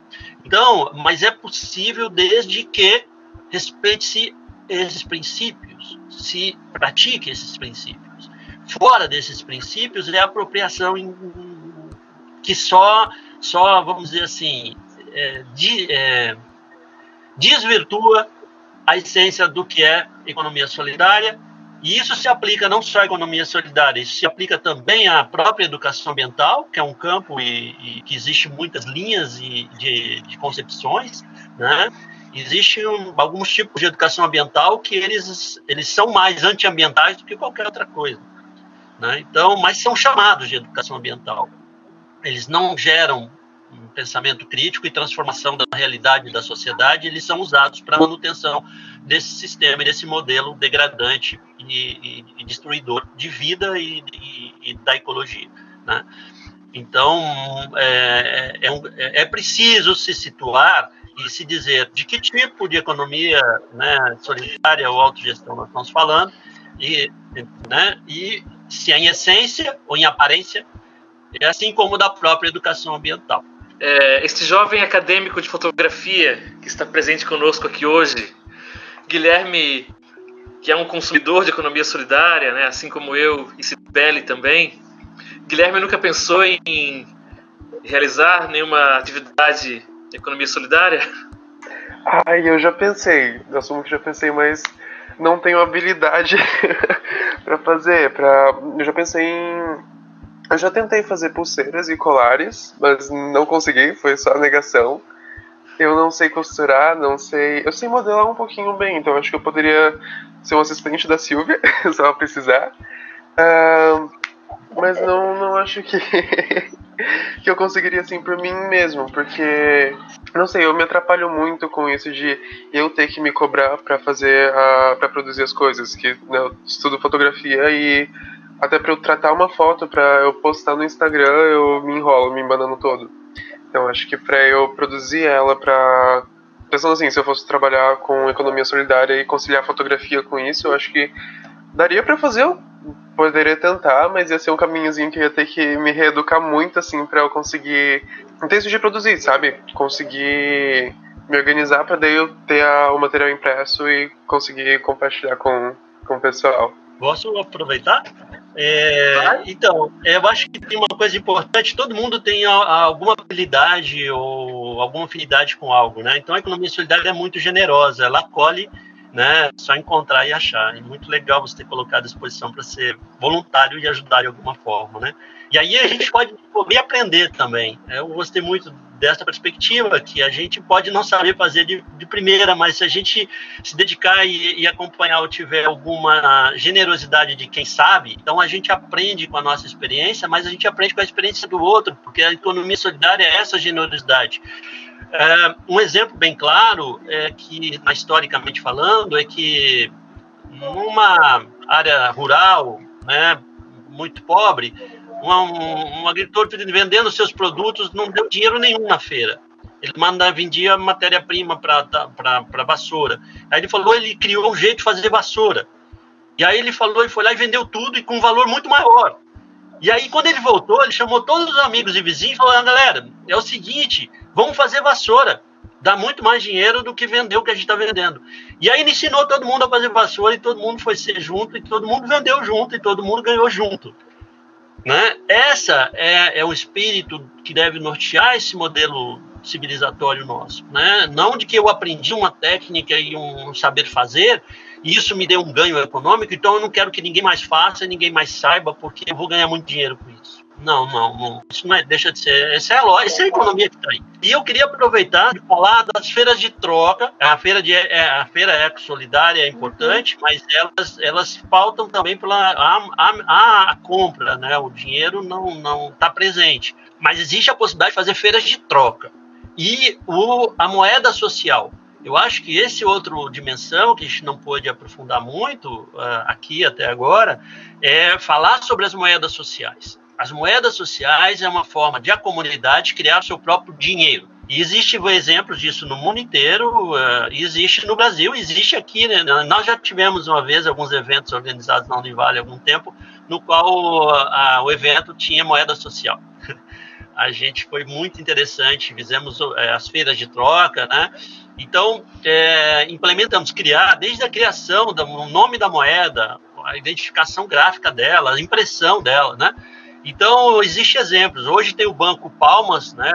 Então, 0.44 0.92
mas 0.94 1.22
é 1.22 1.30
possível 1.30 2.08
desde 2.08 2.64
que 2.64 3.04
respeite-se 3.50 4.34
esses 4.68 5.02
princípios, 5.02 5.98
se 6.10 6.56
pratique 6.72 7.30
esses 7.30 7.56
princípios. 7.58 8.30
Fora 8.78 9.08
desses 9.08 9.42
princípios 9.42 10.08
é 10.08 10.18
a 10.18 10.24
apropriação 10.24 10.96
em, 10.96 11.14
que 12.42 12.54
só, 12.54 13.10
só, 13.40 13.82
vamos 13.82 14.10
dizer 14.10 14.24
assim, 14.24 14.74
é, 15.12 15.44
de, 15.54 15.92
é, 15.92 16.36
desvirtua 17.36 18.28
a 18.86 18.96
essência 18.96 19.46
do 19.48 19.64
que 19.64 19.82
é 19.82 20.08
economia 20.26 20.66
solidária 20.66 21.38
e 21.82 21.98
isso 21.98 22.14
se 22.14 22.28
aplica 22.28 22.68
não 22.68 22.80
só 22.80 23.00
à 23.00 23.04
economia 23.04 23.44
solidária, 23.44 24.00
isso 24.00 24.14
se 24.14 24.24
aplica 24.24 24.56
também 24.56 25.08
à 25.08 25.24
própria 25.24 25.64
educação 25.64 26.12
ambiental, 26.12 26.64
que 26.64 26.78
é 26.78 26.82
um 26.82 26.94
campo 26.94 27.40
e, 27.40 27.76
e 27.98 28.02
que 28.02 28.14
existe 28.14 28.48
muitas 28.48 28.84
linhas 28.84 29.40
de, 29.40 29.64
de, 29.78 30.22
de 30.22 30.38
concepções, 30.38 31.22
né? 31.58 31.90
Existem 32.34 32.86
um, 32.86 33.12
alguns 33.16 33.52
tipos 33.52 33.80
de 33.80 33.86
educação 33.86 34.24
ambiental 34.24 34.78
que 34.78 34.94
eles, 34.94 35.60
eles 35.68 35.88
são 35.88 36.06
mais 36.12 36.44
antiambientais 36.44 37.18
do 37.18 37.24
que 37.24 37.36
qualquer 37.36 37.66
outra 37.66 37.84
coisa. 37.84 38.20
Né? 38.98 39.18
Então, 39.20 39.56
mas 39.58 39.82
são 39.82 39.94
chamados 39.94 40.48
de 40.48 40.56
educação 40.56 40.96
ambiental. 40.96 41.50
Eles 42.24 42.48
não 42.48 42.78
geram 42.78 43.30
um 43.72 43.88
pensamento 43.88 44.46
crítico 44.46 44.86
e 44.86 44.90
transformação 44.90 45.56
da 45.56 45.64
realidade 45.74 46.30
da 46.30 46.42
sociedade, 46.42 47.06
eles 47.06 47.24
são 47.24 47.40
usados 47.40 47.80
para 47.80 47.98
manutenção 47.98 48.64
desse 49.02 49.28
sistema, 49.28 49.82
desse 49.82 50.06
modelo 50.06 50.54
degradante 50.54 51.40
e, 51.58 51.64
e, 51.68 52.24
e 52.38 52.44
destruidor 52.44 53.06
de 53.16 53.28
vida 53.28 53.78
e, 53.78 54.04
e 54.62 54.74
da 54.74 54.94
ecologia. 54.94 55.48
Né? 55.86 56.04
Então, 56.74 57.20
é, 57.76 58.58
é, 58.62 58.68
é, 58.68 59.22
é, 59.22 59.24
preciso 59.26 59.94
se 59.94 60.14
situar 60.14 60.90
e 61.18 61.28
se 61.28 61.44
dizer 61.44 61.90
de 61.92 62.04
que 62.04 62.20
tipo 62.20 62.68
de 62.68 62.76
economia 62.76 63.40
né, 63.72 64.16
solidária 64.20 64.90
ou 64.90 65.00
autogestão 65.00 65.54
nós 65.54 65.66
estamos 65.66 65.90
falando, 65.90 66.32
e, 66.80 67.10
né, 67.68 68.00
e 68.08 68.42
se 68.68 68.92
é 68.92 68.98
em 68.98 69.06
essência 69.06 69.78
ou 69.86 69.96
em 69.96 70.06
aparência, 70.06 70.66
é 71.40 71.46
assim 71.46 71.72
como 71.72 71.98
da 71.98 72.08
própria 72.08 72.48
educação 72.48 72.94
ambiental. 72.94 73.44
É, 73.84 74.24
este 74.24 74.44
jovem 74.44 74.80
acadêmico 74.80 75.42
de 75.42 75.48
fotografia 75.48 76.40
que 76.62 76.68
está 76.68 76.86
presente 76.86 77.26
conosco 77.26 77.66
aqui 77.66 77.84
hoje, 77.84 78.32
Guilherme, 79.08 79.92
que 80.60 80.70
é 80.70 80.76
um 80.76 80.84
consumidor 80.84 81.42
de 81.42 81.50
economia 81.50 81.82
solidária, 81.82 82.52
né, 82.52 82.64
assim 82.64 82.88
como 82.88 83.16
eu 83.16 83.50
e 83.58 83.64
Sibeli 83.64 84.22
também, 84.22 84.80
Guilherme 85.48 85.80
nunca 85.80 85.98
pensou 85.98 86.44
em 86.44 87.08
realizar 87.82 88.48
nenhuma 88.48 88.98
atividade 88.98 89.84
de 90.10 90.16
economia 90.16 90.46
solidária? 90.46 91.00
Ai, 92.24 92.48
eu 92.48 92.60
já 92.60 92.70
pensei, 92.70 93.40
eu 93.50 93.58
assumo 93.58 93.82
que 93.82 93.90
já 93.90 93.98
pensei, 93.98 94.30
mas 94.30 94.62
não 95.18 95.40
tenho 95.40 95.60
habilidade 95.60 96.36
para 97.44 97.58
fazer. 97.58 98.12
Pra... 98.12 98.54
Eu 98.78 98.84
já 98.84 98.92
pensei 98.92 99.24
em 99.24 99.91
eu 100.52 100.58
já 100.58 100.70
tentei 100.70 101.02
fazer 101.02 101.30
pulseiras 101.30 101.88
e 101.88 101.96
colares, 101.96 102.74
mas 102.78 103.08
não 103.08 103.46
consegui, 103.46 103.94
foi 103.94 104.16
só 104.18 104.36
negação. 104.38 105.00
Eu 105.78 105.96
não 105.96 106.10
sei 106.10 106.28
costurar, 106.28 106.94
não 106.94 107.16
sei. 107.16 107.62
Eu 107.64 107.72
sei 107.72 107.88
modelar 107.88 108.30
um 108.30 108.34
pouquinho 108.34 108.76
bem, 108.76 108.98
então 108.98 109.16
acho 109.16 109.30
que 109.30 109.36
eu 109.36 109.40
poderia 109.40 109.98
ser 110.42 110.54
um 110.54 110.60
assistente 110.60 111.08
da 111.08 111.16
Silvia, 111.16 111.58
se 111.90 111.98
ela 111.98 112.12
precisar. 112.12 112.70
Uh, 113.32 114.10
mas 114.76 115.00
não, 115.00 115.34
não 115.38 115.56
acho 115.56 115.82
que, 115.82 115.98
que 117.42 117.48
eu 117.50 117.56
conseguiria 117.56 118.02
assim 118.02 118.20
por 118.20 118.36
mim 118.36 118.52
mesmo, 118.68 119.10
porque 119.10 119.96
não 120.34 120.46
sei, 120.46 120.66
eu 120.66 120.74
me 120.74 120.82
atrapalho 120.82 121.30
muito 121.30 121.66
com 121.70 121.88
isso 121.88 122.12
de 122.12 122.38
eu 122.74 122.90
ter 122.90 123.06
que 123.06 123.22
me 123.22 123.32
cobrar 123.32 123.78
para 123.78 123.98
fazer, 123.98 124.52
para 124.98 125.08
produzir 125.08 125.42
as 125.42 125.52
coisas, 125.52 125.94
que 125.96 126.08
né, 126.28 126.38
eu 126.38 126.54
estudo 126.66 127.00
fotografia 127.00 127.70
e 127.70 128.08
até 128.62 128.78
para 128.78 128.92
eu 128.92 128.96
tratar 128.96 129.32
uma 129.32 129.48
foto 129.48 129.88
para 129.88 130.20
eu 130.20 130.34
postar 130.34 130.76
no 130.76 130.84
Instagram, 130.84 131.26
eu 131.26 131.82
me 131.82 131.96
enrolo, 131.96 132.32
me 132.32 132.40
embanando 132.40 132.76
todo. 132.76 133.10
Então 133.68 133.88
acho 133.88 134.08
que 134.08 134.16
para 134.16 134.38
eu 134.46 134.68
produzir 134.68 135.24
ela 135.24 135.56
para 135.56 136.24
pensando 136.70 136.92
assim, 136.92 137.10
se 137.10 137.18
eu 137.18 137.24
fosse 137.24 137.44
trabalhar 137.44 137.96
com 137.96 138.30
economia 138.30 138.64
solidária 138.64 139.20
e 139.20 139.24
conciliar 139.24 139.66
fotografia 139.66 140.22
com 140.22 140.38
isso, 140.38 140.68
eu 140.68 140.74
acho 140.74 140.92
que 140.92 141.10
daria 141.74 142.04
para 142.04 142.16
fazer, 142.16 142.44
eu 142.44 142.56
poderia 143.16 143.56
tentar, 143.56 144.08
mas 144.08 144.30
ia 144.30 144.38
ser 144.38 144.52
um 144.52 144.56
caminhozinho 144.56 145.10
que 145.10 145.18
ia 145.18 145.28
ter 145.28 145.46
que 145.46 145.76
me 145.78 145.90
reeducar 145.90 146.40
muito 146.40 146.78
assim 146.78 147.04
para 147.04 147.20
eu 147.20 147.30
conseguir 147.30 148.06
um 148.40 148.46
texto 148.46 148.70
de 148.70 148.78
produzir, 148.78 149.20
sabe? 149.20 149.56
Conseguir 149.74 150.94
me 151.28 151.36
organizar 151.36 151.84
para 151.84 151.96
daí 151.96 152.14
eu 152.14 152.32
ter 152.46 152.62
a, 152.64 152.92
o 152.92 152.98
material 152.98 153.28
impresso 153.28 153.88
e 153.88 154.08
conseguir 154.24 154.80
compartilhar 154.82 155.34
com, 155.34 155.74
com 156.06 156.16
o 156.16 156.20
pessoal. 156.20 156.72
Posso 157.02 157.36
aproveitar? 157.36 158.04
É, 158.54 159.42
então, 159.46 159.90
eu 160.04 160.26
acho 160.26 160.50
que 160.50 160.60
tem 160.60 160.76
uma 160.76 160.88
coisa 160.88 161.16
importante: 161.16 161.76
todo 161.76 161.94
mundo 161.94 162.20
tem 162.20 162.44
alguma 162.44 163.14
habilidade 163.18 164.10
ou 164.10 164.80
alguma 164.80 165.06
afinidade 165.06 165.56
com 165.56 165.72
algo, 165.72 166.02
né? 166.02 166.18
Então, 166.18 166.34
a 166.34 166.38
economia 166.38 166.68
solidária 166.68 167.08
é 167.08 167.12
muito 167.12 167.38
generosa, 167.38 168.04
ela 168.04 168.20
acolhe, 168.20 168.68
né? 169.12 169.50
Só 169.56 169.74
encontrar 169.74 170.26
e 170.26 170.32
achar. 170.32 170.76
É 170.76 170.80
muito 170.80 171.10
legal 171.10 171.40
você 171.40 171.56
ter 171.56 171.64
colocado 171.64 172.02
à 172.02 172.06
disposição 172.06 172.52
para 172.52 172.62
ser 172.62 172.98
voluntário 173.18 173.78
e 173.78 173.88
ajudar 173.88 174.20
de 174.20 174.26
alguma 174.26 174.54
forma, 174.54 175.00
né? 175.00 175.14
E 175.50 175.58
aí 175.58 175.76
a 175.78 175.86
gente 175.86 176.10
pode 176.10 176.34
e 176.70 176.78
aprender 176.78 177.30
também. 177.30 177.78
Eu 177.88 178.08
gostei 178.08 178.40
muito 178.40 178.72
dessa 179.02 179.24
perspectiva, 179.24 179.98
que 179.98 180.22
a 180.22 180.30
gente 180.30 180.62
pode 180.62 180.88
não 180.92 181.02
saber 181.02 181.36
fazer 181.36 181.64
de, 181.64 181.84
de 181.98 182.06
primeira, 182.06 182.54
mas 182.54 182.76
se 182.76 182.84
a 182.84 182.88
gente 182.88 183.28
se 183.64 183.76
dedicar 183.76 184.24
e, 184.24 184.60
e, 184.60 184.64
acompanhar 184.64 185.18
ou 185.18 185.26
tiver 185.26 185.64
alguma 185.64 186.52
generosidade 186.54 187.34
de 187.34 187.48
quem 187.48 187.64
sabe, 187.64 188.16
então 188.16 188.38
a 188.40 188.46
gente 188.46 188.70
aprende 188.70 189.26
com 189.26 189.36
a 189.36 189.42
nossa 189.42 189.66
experiência, 189.66 190.28
mas 190.28 190.46
a 190.46 190.50
gente 190.50 190.68
aprende 190.68 190.94
com 190.94 191.00
a 191.00 191.04
experiência 191.04 191.48
do 191.48 191.60
outro, 191.60 191.98
porque 192.04 192.22
a 192.22 192.32
economia 192.32 192.76
solidária 192.76 193.24
é 193.24 193.38
essa 193.38 193.58
generosidade. 193.58 194.40
É, 195.10 195.56
um 195.68 195.80
exemplo 195.80 196.16
bem 196.16 196.36
claro 196.36 197.00
é 197.08 197.32
que, 197.32 197.80
historicamente 197.90 198.60
falando, 198.60 199.18
é 199.18 199.24
que 199.24 199.90
numa 200.48 201.44
área 201.66 202.08
rural, 202.12 202.80
né, 203.04 203.36
muito 203.88 204.22
pobre, 204.22 204.72
um, 205.22 206.02
um 206.02 206.08
agricultor 206.08 206.48
vendendo 206.66 207.10
seus 207.10 207.32
produtos 207.32 207.92
não 207.92 208.10
deu 208.10 208.28
dinheiro 208.28 208.58
nenhum 208.58 208.86
na 208.86 208.98
feira. 208.98 209.40
Ele 209.80 209.92
manda, 209.96 210.30
vendia 210.32 210.76
matéria-prima 210.76 211.58
para 211.58 212.64
vassoura. 212.66 213.20
Aí 213.50 213.60
ele 213.60 213.68
falou, 213.68 213.94
ele 213.94 214.14
criou 214.14 214.50
um 214.50 214.56
jeito 214.56 214.78
de 214.78 214.84
fazer 214.84 215.08
vassoura. 215.08 215.66
E 216.38 216.44
aí 216.44 216.58
ele 216.58 216.72
falou, 216.72 217.04
e 217.04 217.08
foi 217.08 217.24
lá 217.24 217.32
e 217.32 217.36
vendeu 217.36 217.64
tudo 217.64 217.98
e 217.98 218.02
com 218.02 218.16
um 218.16 218.20
valor 218.20 218.46
muito 218.46 218.68
maior. 218.68 219.18
E 219.82 219.90
aí, 219.90 220.08
quando 220.08 220.28
ele 220.28 220.38
voltou, 220.38 220.80
ele 220.84 220.92
chamou 220.92 221.22
todos 221.22 221.52
os 221.52 221.58
amigos 221.58 221.96
e 221.96 222.02
vizinhos 222.02 222.34
e 222.34 222.36
falou: 222.36 222.52
ah, 222.52 222.62
galera, 222.62 223.08
é 223.26 223.36
o 223.36 223.42
seguinte, 223.42 224.08
vamos 224.32 224.56
fazer 224.56 224.80
vassoura. 224.80 225.42
Dá 225.80 225.96
muito 225.96 226.22
mais 226.22 226.40
dinheiro 226.40 226.84
do 226.84 226.94
que 226.94 227.08
vender 227.08 227.36
o 227.36 227.42
que 227.42 227.50
a 227.50 227.54
gente 227.54 227.64
está 227.64 227.74
vendendo. 227.74 228.22
E 228.60 228.70
aí 228.70 228.80
ele 228.80 228.92
ensinou 228.92 229.26
todo 229.26 229.44
mundo 229.44 229.64
a 229.64 229.68
fazer 229.68 229.88
vassoura 229.88 230.36
e 230.36 230.38
todo 230.38 230.60
mundo 230.60 230.80
foi 230.80 230.94
ser 230.94 231.20
junto 231.20 231.56
e 231.56 231.60
todo 231.60 231.88
mundo 231.88 232.06
vendeu 232.06 232.44
junto 232.44 232.76
e 232.76 232.80
todo 232.80 233.02
mundo 233.02 233.20
ganhou 233.20 233.50
junto. 233.50 233.92
Né? 234.84 235.16
Essa 235.28 235.90
é, 235.94 236.40
é 236.40 236.44
o 236.44 236.52
espírito 236.52 237.28
que 237.44 237.54
deve 237.54 237.78
nortear 237.78 238.36
esse 238.36 238.56
modelo 238.56 239.20
civilizatório 239.42 240.24
nosso. 240.24 240.64
Né? 240.70 241.06
Não 241.06 241.36
de 241.36 241.46
que 241.46 241.56
eu 241.56 241.68
aprendi 241.68 242.14
uma 242.14 242.30
técnica 242.30 242.98
e 242.98 243.16
um 243.16 243.52
saber 243.54 243.86
fazer, 243.86 244.42
e 244.82 244.94
isso 244.94 245.16
me 245.16 245.26
deu 245.26 245.40
um 245.40 245.52
ganho 245.52 245.78
econômico, 245.78 246.34
então 246.34 246.54
eu 246.54 246.60
não 246.60 246.70
quero 246.70 246.90
que 246.90 247.02
ninguém 247.02 247.22
mais 247.22 247.42
faça, 247.42 247.86
ninguém 247.86 248.10
mais 248.10 248.30
saiba, 248.30 248.74
porque 248.74 249.04
eu 249.06 249.16
vou 249.16 249.28
ganhar 249.28 249.46
muito 249.46 249.66
dinheiro 249.66 249.96
com 249.96 250.10
isso. 250.10 250.41
Não, 250.62 250.86
não, 250.86 251.16
não. 251.16 251.42
Isso 251.50 251.66
não 251.66 251.74
é, 251.74 251.82
deixa 251.82 252.12
de 252.12 252.20
ser. 252.20 252.52
Essa 252.52 252.74
é 252.74 252.78
a 252.78 252.82
lógica, 252.82 253.06
essa 253.06 253.22
é 253.22 253.24
a 253.24 253.28
economia 253.28 253.68
que 253.68 253.76
está 253.76 253.90
aí. 253.90 254.00
E 254.22 254.30
eu 254.30 254.42
queria 254.44 254.64
aproveitar 254.64 255.32
de 255.32 255.40
falar 255.40 255.84
das 255.92 256.10
feiras 256.10 256.38
de 256.38 256.50
troca. 256.50 257.12
A 257.20 257.36
feira 257.36 257.60
de 257.60 257.72
é, 257.72 258.08
a 258.08 258.24
feira 258.26 258.52
eco 258.52 258.80
solidária 258.80 259.42
é 259.42 259.48
importante, 259.48 260.16
mas 260.20 260.44
elas 260.54 260.98
elas 261.00 261.36
faltam 261.50 261.88
também 261.88 262.16
pela 262.16 262.36
a, 262.36 262.88
a, 262.96 263.70
a 263.70 263.76
compra, 263.76 264.36
né? 264.36 264.56
O 264.56 264.70
dinheiro 264.70 265.22
não 265.22 265.54
não 265.56 265.88
está 265.88 266.08
presente. 266.08 266.76
Mas 267.00 267.18
existe 267.18 267.50
a 267.50 267.54
possibilidade 267.54 267.90
de 267.90 267.96
fazer 267.96 268.14
feiras 268.14 268.44
de 268.44 268.58
troca. 268.58 269.10
E 269.58 269.98
o, 270.06 270.52
a 270.56 270.68
moeda 270.68 271.12
social. 271.12 271.72
Eu 272.04 272.16
acho 272.16 272.42
que 272.42 272.58
esse 272.58 272.84
outro 272.84 273.28
dimensão 273.28 273.94
que 273.94 274.04
a 274.04 274.08
gente 274.08 274.24
não 274.24 274.36
pôde 274.36 274.68
aprofundar 274.68 275.20
muito 275.20 275.88
uh, 275.94 276.24
aqui 276.26 276.64
até 276.64 276.86
agora 276.86 277.40
é 277.80 278.18
falar 278.18 278.60
sobre 278.62 278.84
as 278.84 278.92
moedas 278.92 279.32
sociais. 279.32 280.00
As 280.22 280.30
moedas 280.30 280.76
sociais 280.76 281.42
é 281.42 281.48
uma 281.48 281.64
forma 281.64 281.98
de 281.98 282.08
a 282.08 282.16
comunidade 282.16 282.94
criar 282.94 283.24
seu 283.24 283.36
próprio 283.36 283.74
dinheiro. 283.76 284.30
E 284.48 284.60
existe 284.60 284.96
exemplos 285.08 285.60
disso 285.60 285.84
no 285.84 285.96
mundo 285.96 286.20
inteiro, 286.20 286.92
uh, 286.92 287.26
existe 287.32 287.84
no 287.88 287.96
Brasil, 287.96 288.32
existe 288.32 288.76
aqui. 288.76 289.08
Né? 289.08 289.24
Nós 289.24 289.66
já 289.66 289.76
tivemos 289.76 290.28
uma 290.28 290.40
vez 290.40 290.64
alguns 290.64 290.92
eventos 290.92 291.32
organizados 291.32 291.88
na 291.88 291.98
Univale 291.98 292.38
há 292.38 292.40
algum 292.40 292.56
tempo, 292.56 292.94
no 293.28 293.40
qual 293.40 294.12
uh, 294.12 294.62
o 294.62 294.70
evento 294.70 295.12
tinha 295.12 295.42
moeda 295.42 295.74
social. 295.74 296.20
a 297.16 297.32
gente 297.32 297.64
foi 297.64 297.84
muito 297.84 298.20
interessante, 298.20 298.94
fizemos 298.94 299.40
é, 299.56 299.72
as 299.72 299.88
feiras 299.88 300.16
de 300.16 300.28
troca, 300.28 300.86
né? 300.86 301.10
Então, 301.58 302.04
é, 302.24 302.86
implementamos 302.88 303.50
criar, 303.50 303.96
desde 303.96 304.22
a 304.22 304.30
criação 304.30 304.94
do 304.94 305.04
nome 305.26 305.58
da 305.58 305.68
moeda, 305.68 306.38
a 306.64 306.76
identificação 306.76 307.48
gráfica 307.48 307.90
dela, 307.90 308.36
a 308.36 308.40
impressão 308.40 309.02
dela, 309.02 309.36
né? 309.36 309.52
Então, 310.04 310.62
existem 310.62 311.00
exemplos. 311.00 311.46
Hoje 311.46 311.74
tem 311.74 311.86
o 311.86 311.94
Banco 311.94 312.28
Palmas, 312.30 312.92
né? 312.94 313.12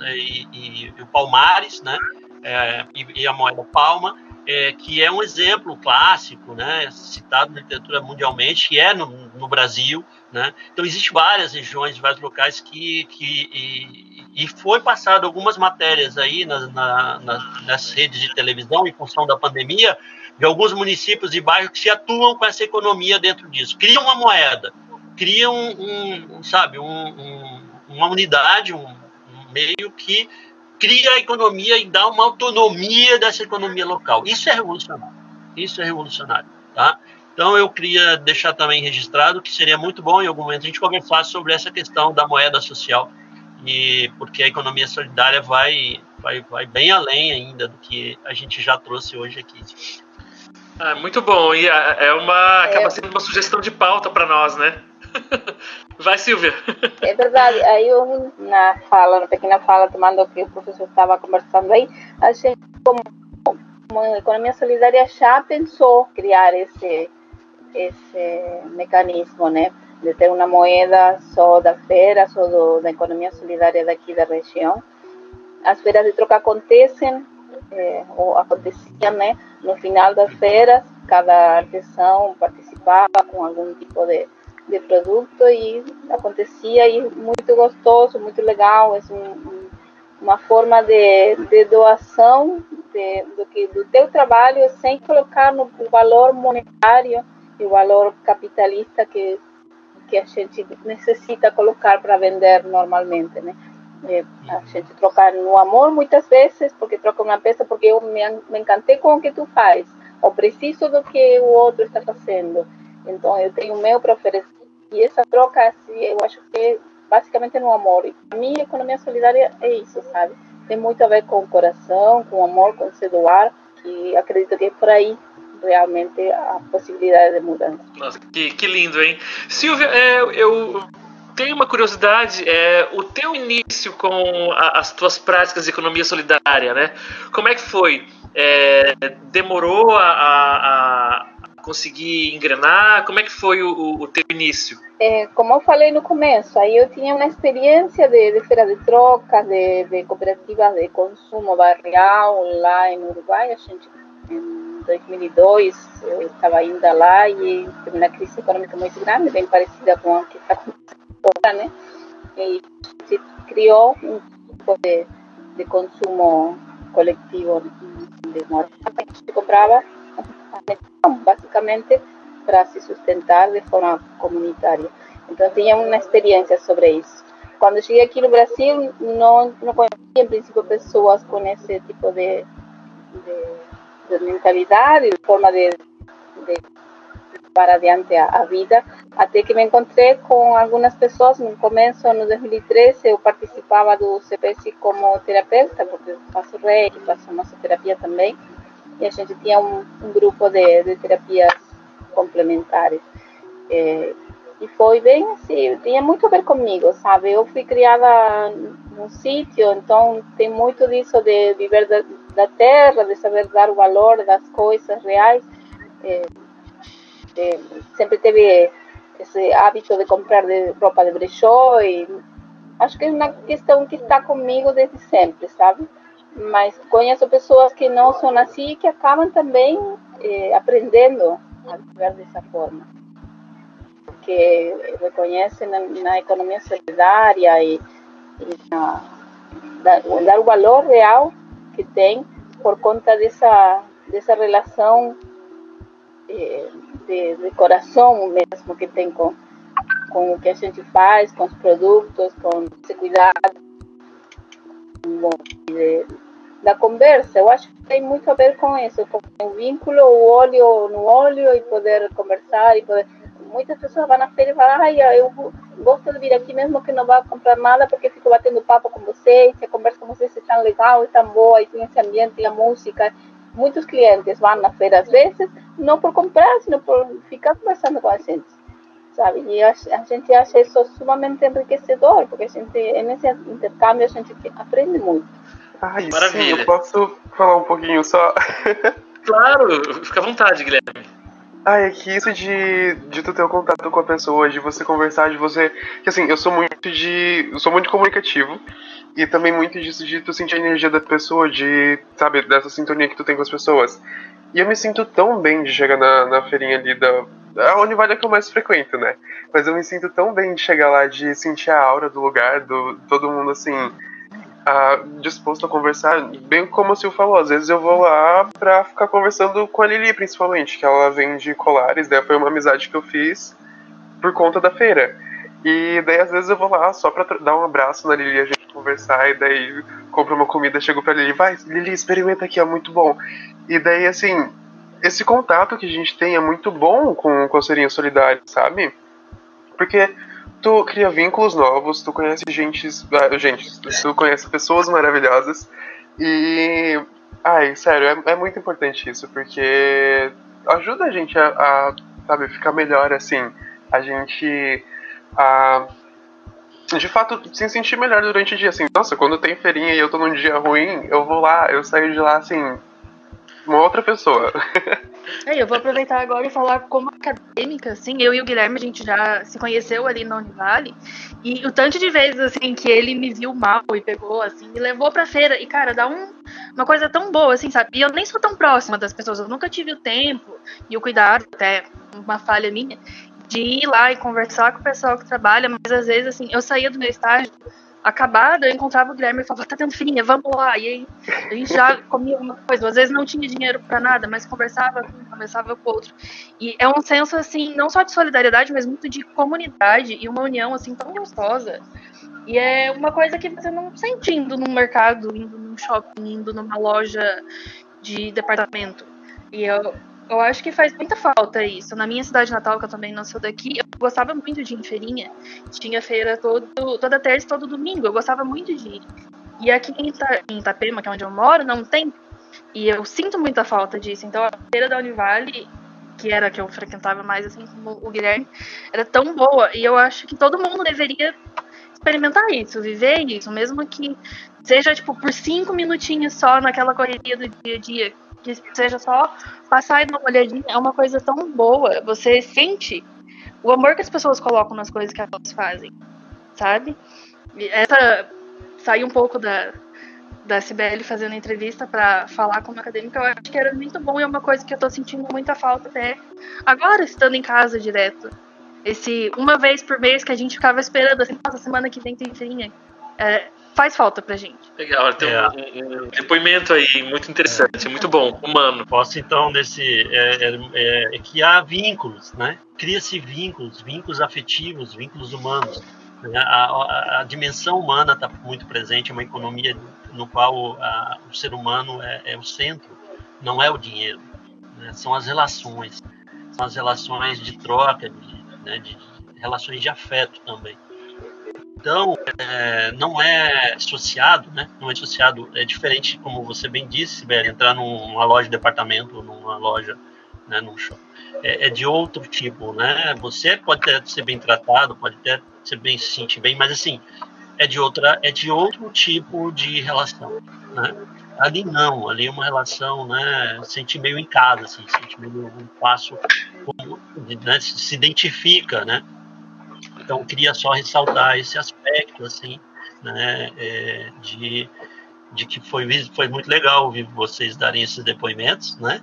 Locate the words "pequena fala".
59.26-59.90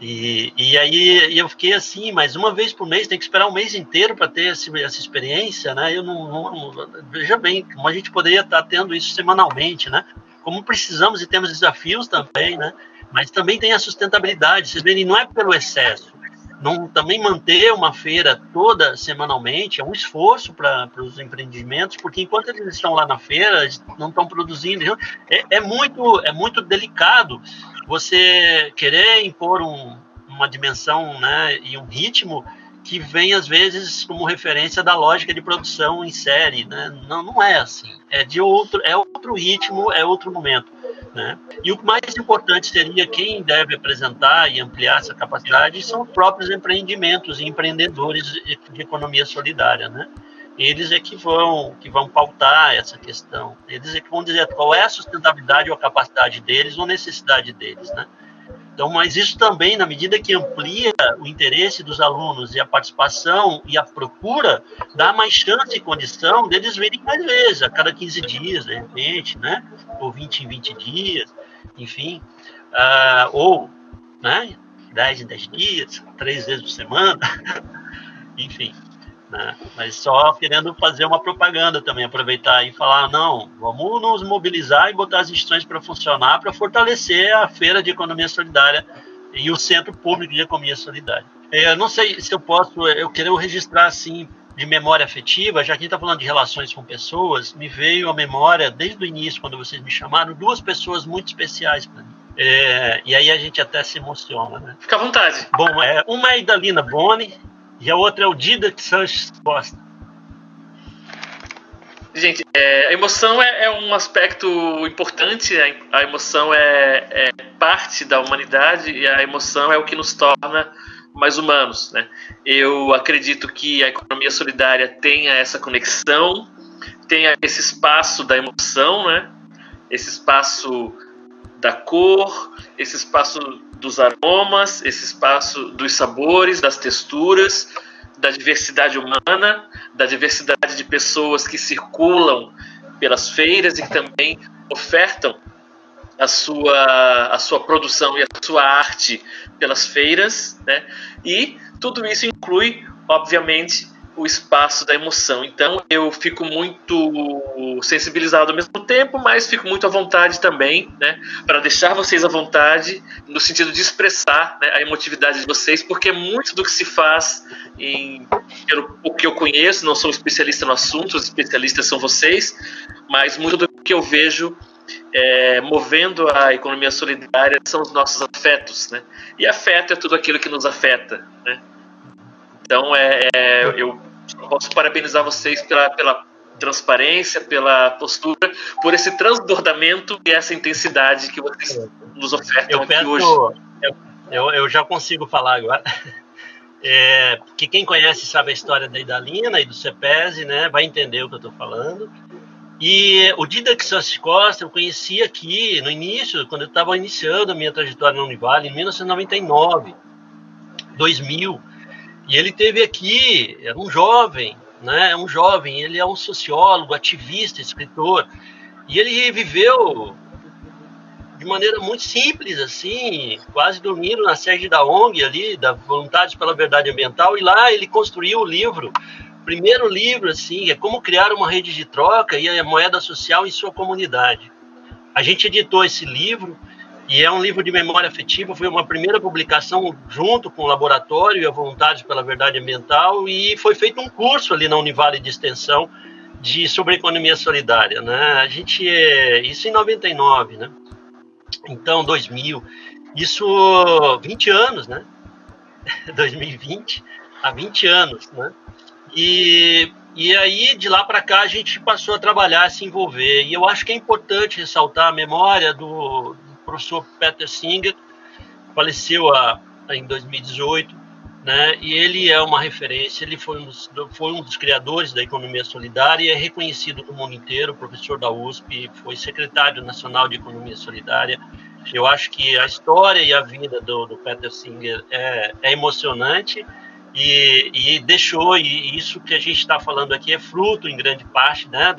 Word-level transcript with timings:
e, 0.00 0.54
e 0.56 0.78
aí 0.78 1.38
eu 1.38 1.46
fiquei 1.46 1.74
assim, 1.74 2.10
mas 2.10 2.36
uma 2.36 2.54
vez 2.54 2.72
por 2.72 2.88
mês, 2.88 3.06
tem 3.06 3.18
que 3.18 3.24
esperar 3.24 3.46
um 3.46 3.52
mês 3.52 3.74
inteiro 3.74 4.16
para 4.16 4.28
ter 4.28 4.52
esse, 4.52 4.70
essa 4.82 4.98
experiência, 4.98 5.74
né? 5.74 5.96
Eu 5.96 6.02
não, 6.02 6.30
não, 6.30 7.04
veja 7.10 7.38
bem, 7.38 7.62
como 7.62 7.88
a 7.88 7.92
gente 7.94 8.10
poderia 8.10 8.42
estar 8.42 8.62
tendo 8.64 8.94
isso 8.94 9.14
semanalmente, 9.14 9.88
né? 9.88 10.04
Como 10.42 10.62
precisamos 10.62 11.22
e 11.22 11.26
temos 11.26 11.50
desafios 11.50 12.08
também, 12.08 12.58
né? 12.58 12.74
Mas 13.10 13.30
também 13.30 13.58
tem 13.58 13.72
a 13.72 13.78
sustentabilidade, 13.78 14.68
vocês 14.68 14.82
verem, 14.82 15.04
não 15.04 15.16
é 15.16 15.26
pelo 15.26 15.54
excesso, 15.54 16.12
não, 16.60 16.88
também 16.88 17.20
manter 17.20 17.72
uma 17.72 17.92
feira 17.92 18.40
toda 18.52 18.96
semanalmente 18.96 19.80
é 19.80 19.84
um 19.84 19.92
esforço 19.92 20.54
para 20.54 20.90
os 20.98 21.18
empreendimentos, 21.18 21.96
porque 21.98 22.22
enquanto 22.22 22.48
eles 22.48 22.74
estão 22.74 22.94
lá 22.94 23.06
na 23.06 23.18
feira, 23.18 23.68
não 23.98 24.08
estão 24.08 24.26
produzindo. 24.26 24.84
É, 25.30 25.56
é, 25.56 25.60
muito, 25.60 26.20
é 26.20 26.32
muito 26.32 26.62
delicado 26.62 27.40
você 27.86 28.72
querer 28.74 29.24
impor 29.24 29.60
um, 29.60 29.98
uma 30.28 30.48
dimensão 30.48 31.20
né, 31.20 31.58
e 31.62 31.76
um 31.76 31.84
ritmo 31.84 32.44
que 32.86 33.00
vem 33.00 33.34
às 33.34 33.48
vezes 33.48 34.04
como 34.04 34.24
referência 34.24 34.80
da 34.80 34.94
lógica 34.94 35.34
de 35.34 35.42
produção 35.42 36.04
em 36.04 36.10
série, 36.10 36.64
né? 36.64 36.96
Não, 37.08 37.20
não 37.20 37.42
é 37.42 37.58
assim. 37.58 37.90
É 38.08 38.24
de 38.24 38.40
outro, 38.40 38.80
é 38.84 38.96
outro 38.96 39.34
ritmo, 39.34 39.92
é 39.92 40.04
outro 40.04 40.30
momento, 40.30 40.72
né? 41.12 41.36
E 41.64 41.72
o 41.72 41.84
mais 41.84 42.16
importante 42.16 42.68
seria 42.68 43.04
quem 43.04 43.42
deve 43.42 43.74
apresentar 43.74 44.48
e 44.52 44.60
ampliar 44.60 44.98
essa 44.98 45.12
capacidade 45.12 45.82
são 45.82 46.02
os 46.02 46.10
próprios 46.10 46.48
empreendimentos 46.48 47.40
e 47.40 47.44
empreendedores 47.44 48.32
de, 48.32 48.58
economia 48.78 49.26
solidária, 49.26 49.88
né? 49.88 50.08
Eles 50.56 50.92
é 50.92 51.00
que 51.00 51.16
vão 51.16 51.74
que 51.80 51.90
vão 51.90 52.08
pautar 52.08 52.76
essa 52.76 52.96
questão. 52.96 53.56
Eles 53.68 53.96
é 53.96 54.00
que 54.00 54.08
vão 54.08 54.22
dizer 54.22 54.46
qual 54.46 54.72
é 54.72 54.84
a 54.84 54.88
sustentabilidade 54.88 55.70
ou 55.70 55.76
a 55.76 55.78
capacidade 55.78 56.40
deles 56.40 56.78
ou 56.78 56.86
necessidade 56.86 57.52
deles, 57.52 57.92
né? 57.94 58.06
Então, 58.76 58.90
mas 58.90 59.16
isso 59.16 59.38
também, 59.38 59.74
na 59.74 59.86
medida 59.86 60.20
que 60.20 60.34
amplia 60.34 60.92
o 61.18 61.26
interesse 61.26 61.82
dos 61.82 61.98
alunos 61.98 62.54
e 62.54 62.60
a 62.60 62.66
participação 62.66 63.62
e 63.64 63.78
a 63.78 63.82
procura, 63.82 64.62
dá 64.94 65.14
mais 65.14 65.32
chance 65.32 65.74
e 65.74 65.80
condição 65.80 66.46
deles 66.46 66.76
virem 66.76 67.02
mais 67.02 67.24
vezes, 67.24 67.62
a 67.62 67.70
cada 67.70 67.90
15 67.90 68.20
dias, 68.20 68.66
de 68.66 68.74
repente, 68.74 69.38
né? 69.38 69.64
Ou 69.98 70.12
20 70.12 70.40
em 70.40 70.48
20 70.48 70.74
dias, 70.74 71.34
enfim. 71.78 72.20
Uh, 72.70 73.30
ou, 73.32 73.70
né? 74.22 74.54
10 74.92 75.22
em 75.22 75.26
10 75.26 75.48
dias, 75.48 76.04
três 76.18 76.44
vezes 76.44 76.60
por 76.60 76.70
semana, 76.70 77.20
enfim. 78.36 78.74
Né? 79.30 79.56
Mas 79.76 79.96
só 79.96 80.32
querendo 80.34 80.72
fazer 80.74 81.04
uma 81.04 81.20
propaganda 81.20 81.82
também, 81.82 82.04
aproveitar 82.04 82.62
e 82.64 82.72
falar, 82.72 83.10
não, 83.10 83.50
vamos 83.58 84.00
nos 84.00 84.22
mobilizar 84.22 84.88
e 84.88 84.92
botar 84.92 85.20
as 85.20 85.30
instituições 85.30 85.64
para 85.64 85.80
funcionar, 85.80 86.40
para 86.40 86.52
fortalecer 86.52 87.34
a 87.34 87.48
feira 87.48 87.82
de 87.82 87.90
economia 87.90 88.28
solidária 88.28 88.86
e 89.34 89.50
o 89.50 89.56
Centro 89.56 89.92
Público 89.96 90.32
de 90.32 90.40
Economia 90.40 90.76
Solidária. 90.76 91.26
Eu 91.52 91.76
não 91.76 91.88
sei 91.88 92.20
se 92.20 92.32
eu 92.32 92.40
posso, 92.40 92.86
eu 92.88 93.10
quero 93.10 93.34
registrar 93.36 93.86
assim 93.86 94.28
de 94.56 94.64
memória 94.64 95.04
afetiva, 95.04 95.62
já 95.62 95.74
que 95.74 95.80
a 95.80 95.82
gente 95.82 95.86
está 95.86 95.98
falando 95.98 96.18
de 96.18 96.24
relações 96.24 96.72
com 96.72 96.82
pessoas, 96.82 97.52
me 97.52 97.68
veio 97.68 98.08
a 98.08 98.14
memória, 98.14 98.70
desde 98.70 99.04
o 99.04 99.06
início, 99.06 99.40
quando 99.40 99.58
vocês 99.58 99.82
me 99.82 99.90
chamaram, 99.90 100.32
duas 100.32 100.60
pessoas 100.60 101.04
muito 101.04 101.28
especiais 101.28 101.84
para 101.84 102.02
mim. 102.02 102.14
É, 102.38 103.02
e 103.04 103.14
aí 103.14 103.30
a 103.30 103.36
gente 103.36 103.60
até 103.60 103.82
se 103.82 103.98
emociona, 103.98 104.58
né? 104.58 104.76
Fica 104.80 104.96
à 104.96 104.98
vontade. 104.98 105.46
Bom, 105.56 105.82
é, 105.82 106.02
uma 106.06 106.30
é 106.30 106.32
a 106.32 106.38
Idalina 106.38 106.82
Boni, 106.82 107.34
e 107.80 107.90
a 107.90 107.96
outra 107.96 108.24
é 108.24 108.26
o 108.26 108.34
Didac 108.34 108.80
Sanches 108.80 109.32
Costa. 109.44 109.86
Gente, 112.14 112.42
é, 112.54 112.88
a 112.88 112.92
emoção 112.94 113.42
é, 113.42 113.64
é, 113.64 113.70
um 113.70 113.92
aspecto 113.92 114.48
importante, 114.86 115.54
a, 115.60 115.98
a 115.98 116.02
emoção 116.02 116.54
é, 116.54 117.06
é, 117.10 117.30
parte 117.58 118.06
da 118.06 118.20
humanidade 118.20 118.90
e 118.90 119.06
a 119.06 119.22
emoção 119.22 119.70
é 119.70 119.76
o 119.76 119.84
que 119.84 119.94
nos 119.94 120.14
torna 120.14 120.72
mais 121.12 121.36
humanos. 121.36 121.92
Né? 121.92 122.08
Eu 122.44 122.94
acredito 122.94 123.48
que 123.48 123.84
a 123.84 123.88
economia 123.88 124.30
solidária 124.30 124.88
tenha 124.88 125.34
essa 125.34 125.58
conexão, 125.58 126.48
tenha 127.06 127.34
esse 127.42 127.60
espaço 127.60 128.24
da 128.24 128.38
emoção, 128.38 129.08
né? 129.08 129.30
esse 129.90 130.08
espaço 130.08 130.94
da 131.58 131.72
cor, 131.72 132.52
esse 132.78 132.96
espaço 132.96 133.38
dos 133.80 133.98
aromas, 133.98 134.82
esse 134.82 135.04
espaço 135.04 135.70
dos 135.70 135.92
sabores, 135.92 136.60
das 136.60 136.76
texturas, 136.76 137.68
da 138.18 138.30
diversidade 138.30 138.98
humana, 138.98 139.68
da 139.94 140.06
diversidade 140.06 140.76
de 140.76 140.84
pessoas 140.84 141.46
que 141.46 141.58
circulam 141.58 142.52
pelas 142.98 143.30
feiras 143.30 143.78
e 143.78 143.82
que 143.82 143.90
também 143.90 144.38
ofertam 144.72 145.38
a 146.18 146.26
sua, 146.26 147.26
a 147.26 147.38
sua 147.38 147.60
produção 147.60 148.16
e 148.18 148.22
a 148.22 148.26
sua 148.42 148.62
arte 148.62 149.22
pelas 149.58 149.86
feiras, 149.86 150.58
né? 150.66 150.84
E 151.24 151.58
tudo 151.78 152.06
isso 152.06 152.26
inclui, 152.26 152.86
obviamente, 153.06 153.86
o 154.16 154.24
espaço 154.24 154.84
da 154.86 154.94
emoção. 154.94 155.44
Então 155.44 155.84
eu 155.90 156.10
fico 156.10 156.44
muito 156.44 157.80
sensibilizado 157.82 158.50
ao 158.50 158.56
mesmo 158.56 158.80
tempo, 158.84 159.18
mas 159.18 159.46
fico 159.46 159.68
muito 159.68 159.86
à 159.86 159.90
vontade 159.90 160.40
também, 160.40 160.92
né, 161.00 161.20
para 161.46 161.60
deixar 161.60 161.94
vocês 161.94 162.24
à 162.24 162.28
vontade 162.28 163.02
no 163.28 163.38
sentido 163.38 163.70
de 163.70 163.80
expressar 163.80 164.58
né, 164.60 164.70
a 164.72 164.82
emotividade 164.82 165.40
de 165.40 165.46
vocês, 165.46 165.82
porque 165.82 166.10
muito 166.12 166.54
do 166.54 166.62
que 166.62 166.70
se 166.70 166.84
faz 166.84 167.44
em 167.78 168.26
pelo 168.66 168.98
o 169.02 169.14
que 169.14 169.26
eu 169.26 169.32
conheço, 169.32 169.84
não 169.84 169.94
sou 169.94 170.10
especialista 170.10 170.64
no 170.64 170.72
assunto, 170.72 171.16
os 171.16 171.24
especialistas 171.24 171.86
são 171.86 171.98
vocês, 171.98 172.56
mas 173.08 173.36
muito 173.36 173.56
do 173.56 173.68
que 173.68 173.92
eu 173.92 174.00
vejo 174.00 174.56
é, 175.12 175.60
movendo 175.60 176.28
a 176.34 176.54
economia 176.54 176.90
solidária 176.90 177.58
são 177.64 177.82
os 177.82 177.92
nossos 177.92 178.26
afetos, 178.34 178.90
né? 178.90 179.02
E 179.38 179.46
afeto 179.46 179.92
é 179.92 179.96
tudo 179.96 180.14
aquilo 180.14 180.38
que 180.38 180.48
nos 180.48 180.64
afeta, 180.64 181.26
né? 181.44 181.60
Então, 182.62 182.94
é, 182.94 183.28
é, 183.34 183.74
eu 183.76 184.00
posso 184.48 184.70
parabenizar 184.70 185.24
vocês 185.24 185.62
pela, 185.62 185.90
pela 185.90 186.24
transparência, 186.58 187.40
pela 187.40 187.90
postura, 187.90 188.52
por 188.82 188.94
esse 188.94 189.16
transbordamento 189.16 190.20
e 190.24 190.30
essa 190.30 190.54
intensidade 190.54 191.30
que 191.30 191.40
vocês 191.40 191.88
nos 192.14 192.32
ofertam 192.32 192.80
eu 192.80 192.86
peço, 192.86 193.08
hoje. 193.08 193.60
Eu, 194.30 194.50
eu, 194.50 194.68
já 194.68 194.82
consigo 194.84 195.26
falar 195.26 195.56
agora. 195.56 195.82
É, 196.88 197.40
que 197.56 197.66
quem 197.66 197.84
conhece 197.84 198.26
sabe 198.26 198.50
a 198.50 198.54
história 198.54 198.88
da 198.88 199.00
Idalina 199.00 199.58
e 199.58 199.64
do 199.64 199.74
CEPES, 199.74 200.46
né, 200.46 200.68
vai 200.68 200.84
entender 200.84 201.22
o 201.22 201.28
que 201.28 201.34
eu 201.34 201.38
estou 201.38 201.50
falando. 201.52 202.08
E 202.80 203.32
o 203.38 203.46
Didac 203.46 203.82
Santos 203.84 204.16
Costa 204.18 204.62
eu 204.62 204.70
conheci 204.70 205.22
aqui 205.22 205.80
no 205.80 205.90
início, 205.90 206.46
quando 206.46 206.62
eu 206.62 206.68
estava 206.68 206.96
iniciando 206.96 207.50
a 207.50 207.54
minha 207.54 207.72
trajetória 207.72 208.16
na 208.16 208.24
Univale, 208.24 208.68
em 208.68 208.74
1999, 208.74 209.94
2000. 210.96 211.60
E 212.28 212.36
ele 212.36 212.52
teve 212.52 212.82
aqui, 212.82 213.56
era 213.62 213.78
um 213.78 213.88
jovem, 213.88 214.56
né? 214.82 215.14
Um 215.16 215.28
jovem, 215.28 215.80
ele 215.82 215.98
é 215.98 216.04
um 216.04 216.16
sociólogo, 216.16 216.94
ativista, 216.94 217.60
escritor. 217.60 218.26
E 218.88 218.98
ele 218.98 219.30
viveu 219.32 220.16
de 221.38 221.44
maneira 221.44 221.78
muito 221.78 222.02
simples, 222.02 222.58
assim, 222.58 223.38
quase 223.52 223.80
dormindo 223.80 224.22
na 224.22 224.34
sede 224.34 224.68
da 224.68 224.84
ONG 224.84 225.22
ali, 225.22 225.56
da 225.56 225.72
Voluntários 225.72 226.34
pela 226.34 226.54
Verdade 226.54 226.90
Ambiental, 226.90 227.36
e 227.36 227.42
lá 227.42 227.70
ele 227.70 227.86
construiu 227.86 228.40
o 228.40 228.44
livro, 228.44 228.90
primeiro 229.44 229.88
livro, 229.88 230.30
assim, 230.30 230.70
é 230.70 230.74
como 230.74 231.00
criar 231.00 231.32
uma 231.32 231.50
rede 231.50 231.74
de 231.74 231.84
troca 231.84 232.38
e 232.38 232.48
a 232.48 232.64
moeda 232.64 233.00
social 233.00 233.46
em 233.46 233.50
sua 233.50 233.70
comunidade. 233.70 234.50
A 235.14 235.22
gente 235.22 235.46
editou 235.46 235.84
esse 235.84 236.04
livro 236.04 236.58
e 237.08 237.22
é 237.22 237.30
um 237.30 237.40
livro 237.40 237.62
de 237.62 237.70
memória 237.70 238.08
afetiva, 238.08 238.54
foi 238.54 238.66
uma 238.66 238.84
primeira 238.84 239.20
publicação 239.20 239.96
junto 240.08 240.50
com 240.50 240.62
o 240.62 240.66
laboratório 240.66 241.42
e 241.42 241.46
a 241.46 241.50
Voluntários 241.50 242.02
pela 242.02 242.22
Verdade 242.22 242.58
Ambiental 242.58 243.28
e 243.28 243.56
foi 243.56 243.74
feito 243.74 244.00
um 244.00 244.08
curso 244.08 244.52
ali 244.52 244.66
na 244.66 244.76
Univale 244.76 245.20
de 245.20 245.30
Extensão 245.30 245.88
de 246.40 246.68
sobre 246.68 246.96
economia 246.96 247.36
solidária, 247.36 248.02
né? 248.02 248.32
A 248.34 248.48
gente 248.48 248.88
é, 248.88 249.40
isso 249.40 249.68
em 249.68 249.70
99, 249.70 250.56
né? 250.56 250.70
Então 251.68 252.04
2000, 252.04 252.62
isso 253.14 254.18
20 254.20 254.50
anos, 254.50 254.88
né? 254.88 255.04
2020, 256.14 257.04
há 257.40 257.52
20 257.52 257.86
anos, 257.86 258.30
né? 258.32 258.52
E 259.14 259.92
e 260.16 260.34
aí, 260.34 260.74
de 260.74 260.88
lá 260.88 261.04
para 261.04 261.20
cá, 261.20 261.42
a 261.42 261.46
gente 261.46 261.78
passou 261.78 262.14
a 262.14 262.18
trabalhar, 262.18 262.64
a 262.64 262.70
se 262.70 262.86
envolver. 262.86 263.42
E 263.42 263.52
eu 263.52 263.68
acho 263.68 263.84
que 263.84 263.92
é 263.92 263.94
importante 263.94 264.58
ressaltar 264.58 265.08
a 265.08 265.12
memória 265.12 265.74
do, 265.74 266.34
professor 266.66 267.06
Peter 267.18 267.48
Singer, 267.48 267.94
faleceu 268.74 269.32
a, 269.34 269.60
a, 269.88 269.96
em 269.96 270.04
2018, 270.04 270.94
né? 271.44 271.76
E 271.80 271.94
ele 271.94 272.30
é 272.30 272.42
uma 272.42 272.60
referência, 272.60 273.24
ele 273.24 273.38
foi 273.38 273.60
um, 273.60 273.66
dos, 273.66 273.88
foi 274.10 274.32
um 274.32 274.42
dos 274.42 274.56
criadores 274.56 275.12
da 275.12 275.22
economia 275.22 275.64
solidária 275.64 276.24
e 276.24 276.28
é 276.28 276.34
reconhecido 276.34 277.04
no 277.04 277.12
mundo 277.12 277.34
inteiro, 277.34 277.72
professor 277.74 278.18
da 278.18 278.28
USP, 278.28 278.90
foi 278.94 279.14
secretário 279.14 279.82
nacional 279.82 280.28
de 280.28 280.34
economia 280.34 280.76
solidária. 280.76 281.38
Eu 281.94 282.04
acho 282.04 282.30
que 282.30 282.58
a 282.58 282.66
história 282.66 283.22
e 283.22 283.32
a 283.32 283.42
vida 283.42 283.80
do, 283.80 284.06
do 284.06 284.16
Peter 284.16 284.50
Singer 284.50 285.04
é, 285.08 285.52
é 285.62 285.72
emocionante 285.72 286.66
e, 287.16 287.70
e, 287.72 288.00
deixou, 288.00 288.56
e 288.58 288.94
isso 288.94 289.20
que 289.20 289.34
a 289.34 289.38
gente 289.38 289.58
está 289.58 289.80
falando 289.80 290.12
aqui 290.12 290.34
é 290.34 290.38
fruto, 290.38 290.86
em 290.86 290.96
grande 290.96 291.24
parte, 291.24 291.66
né, 291.68 291.94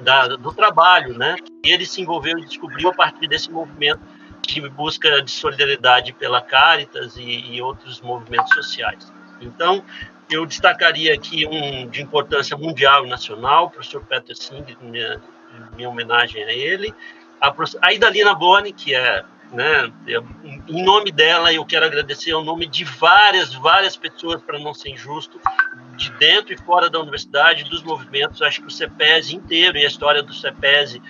da, 0.00 0.28
do 0.28 0.52
trabalho, 0.54 1.18
né, 1.18 1.34
ele 1.64 1.84
se 1.84 2.00
envolveu 2.00 2.38
e 2.38 2.46
descobriu 2.46 2.88
a 2.88 2.94
partir 2.94 3.26
desse 3.26 3.50
movimento 3.50 4.00
de 4.46 4.68
busca 4.68 5.20
de 5.22 5.30
solidariedade 5.30 6.12
pela 6.12 6.40
Caritas 6.40 7.16
e, 7.16 7.22
e 7.22 7.60
outros 7.60 8.00
movimentos 8.00 8.54
sociais. 8.54 9.12
Então, 9.40 9.82
eu 10.30 10.46
destacaria 10.46 11.12
aqui 11.14 11.46
um 11.46 11.88
de 11.88 12.00
importância 12.00 12.56
mundial 12.56 13.04
e 13.04 13.08
nacional, 13.08 13.66
o 13.66 13.70
professor 13.70 14.04
Peter 14.04 14.36
Singh, 14.36 14.76
minha, 14.80 15.20
minha 15.74 15.88
homenagem 15.88 16.44
a 16.44 16.52
ele, 16.52 16.94
a, 17.40 17.52
a 17.82 17.92
Idalina 17.92 18.34
Boni, 18.34 18.72
que 18.72 18.94
é 18.94 19.24
né? 19.52 19.92
Em 20.68 20.84
nome 20.84 21.10
dela, 21.10 21.52
eu 21.52 21.64
quero 21.64 21.84
agradecer 21.84 22.32
o 22.34 22.42
nome 22.42 22.66
de 22.66 22.84
várias, 22.84 23.54
várias 23.54 23.96
pessoas, 23.96 24.42
para 24.42 24.58
não 24.58 24.72
ser 24.72 24.90
injusto, 24.90 25.40
de 25.96 26.10
dentro 26.12 26.54
e 26.54 26.56
fora 26.56 26.88
da 26.88 27.00
universidade, 27.00 27.64
dos 27.64 27.82
movimentos. 27.82 28.40
Acho 28.42 28.60
que 28.60 28.68
o 28.68 28.70
CEPES 28.70 29.32
inteiro 29.32 29.76
e 29.76 29.84
a 29.84 29.88
história 29.88 30.22
do 30.22 30.32
CEPES 30.32 31.00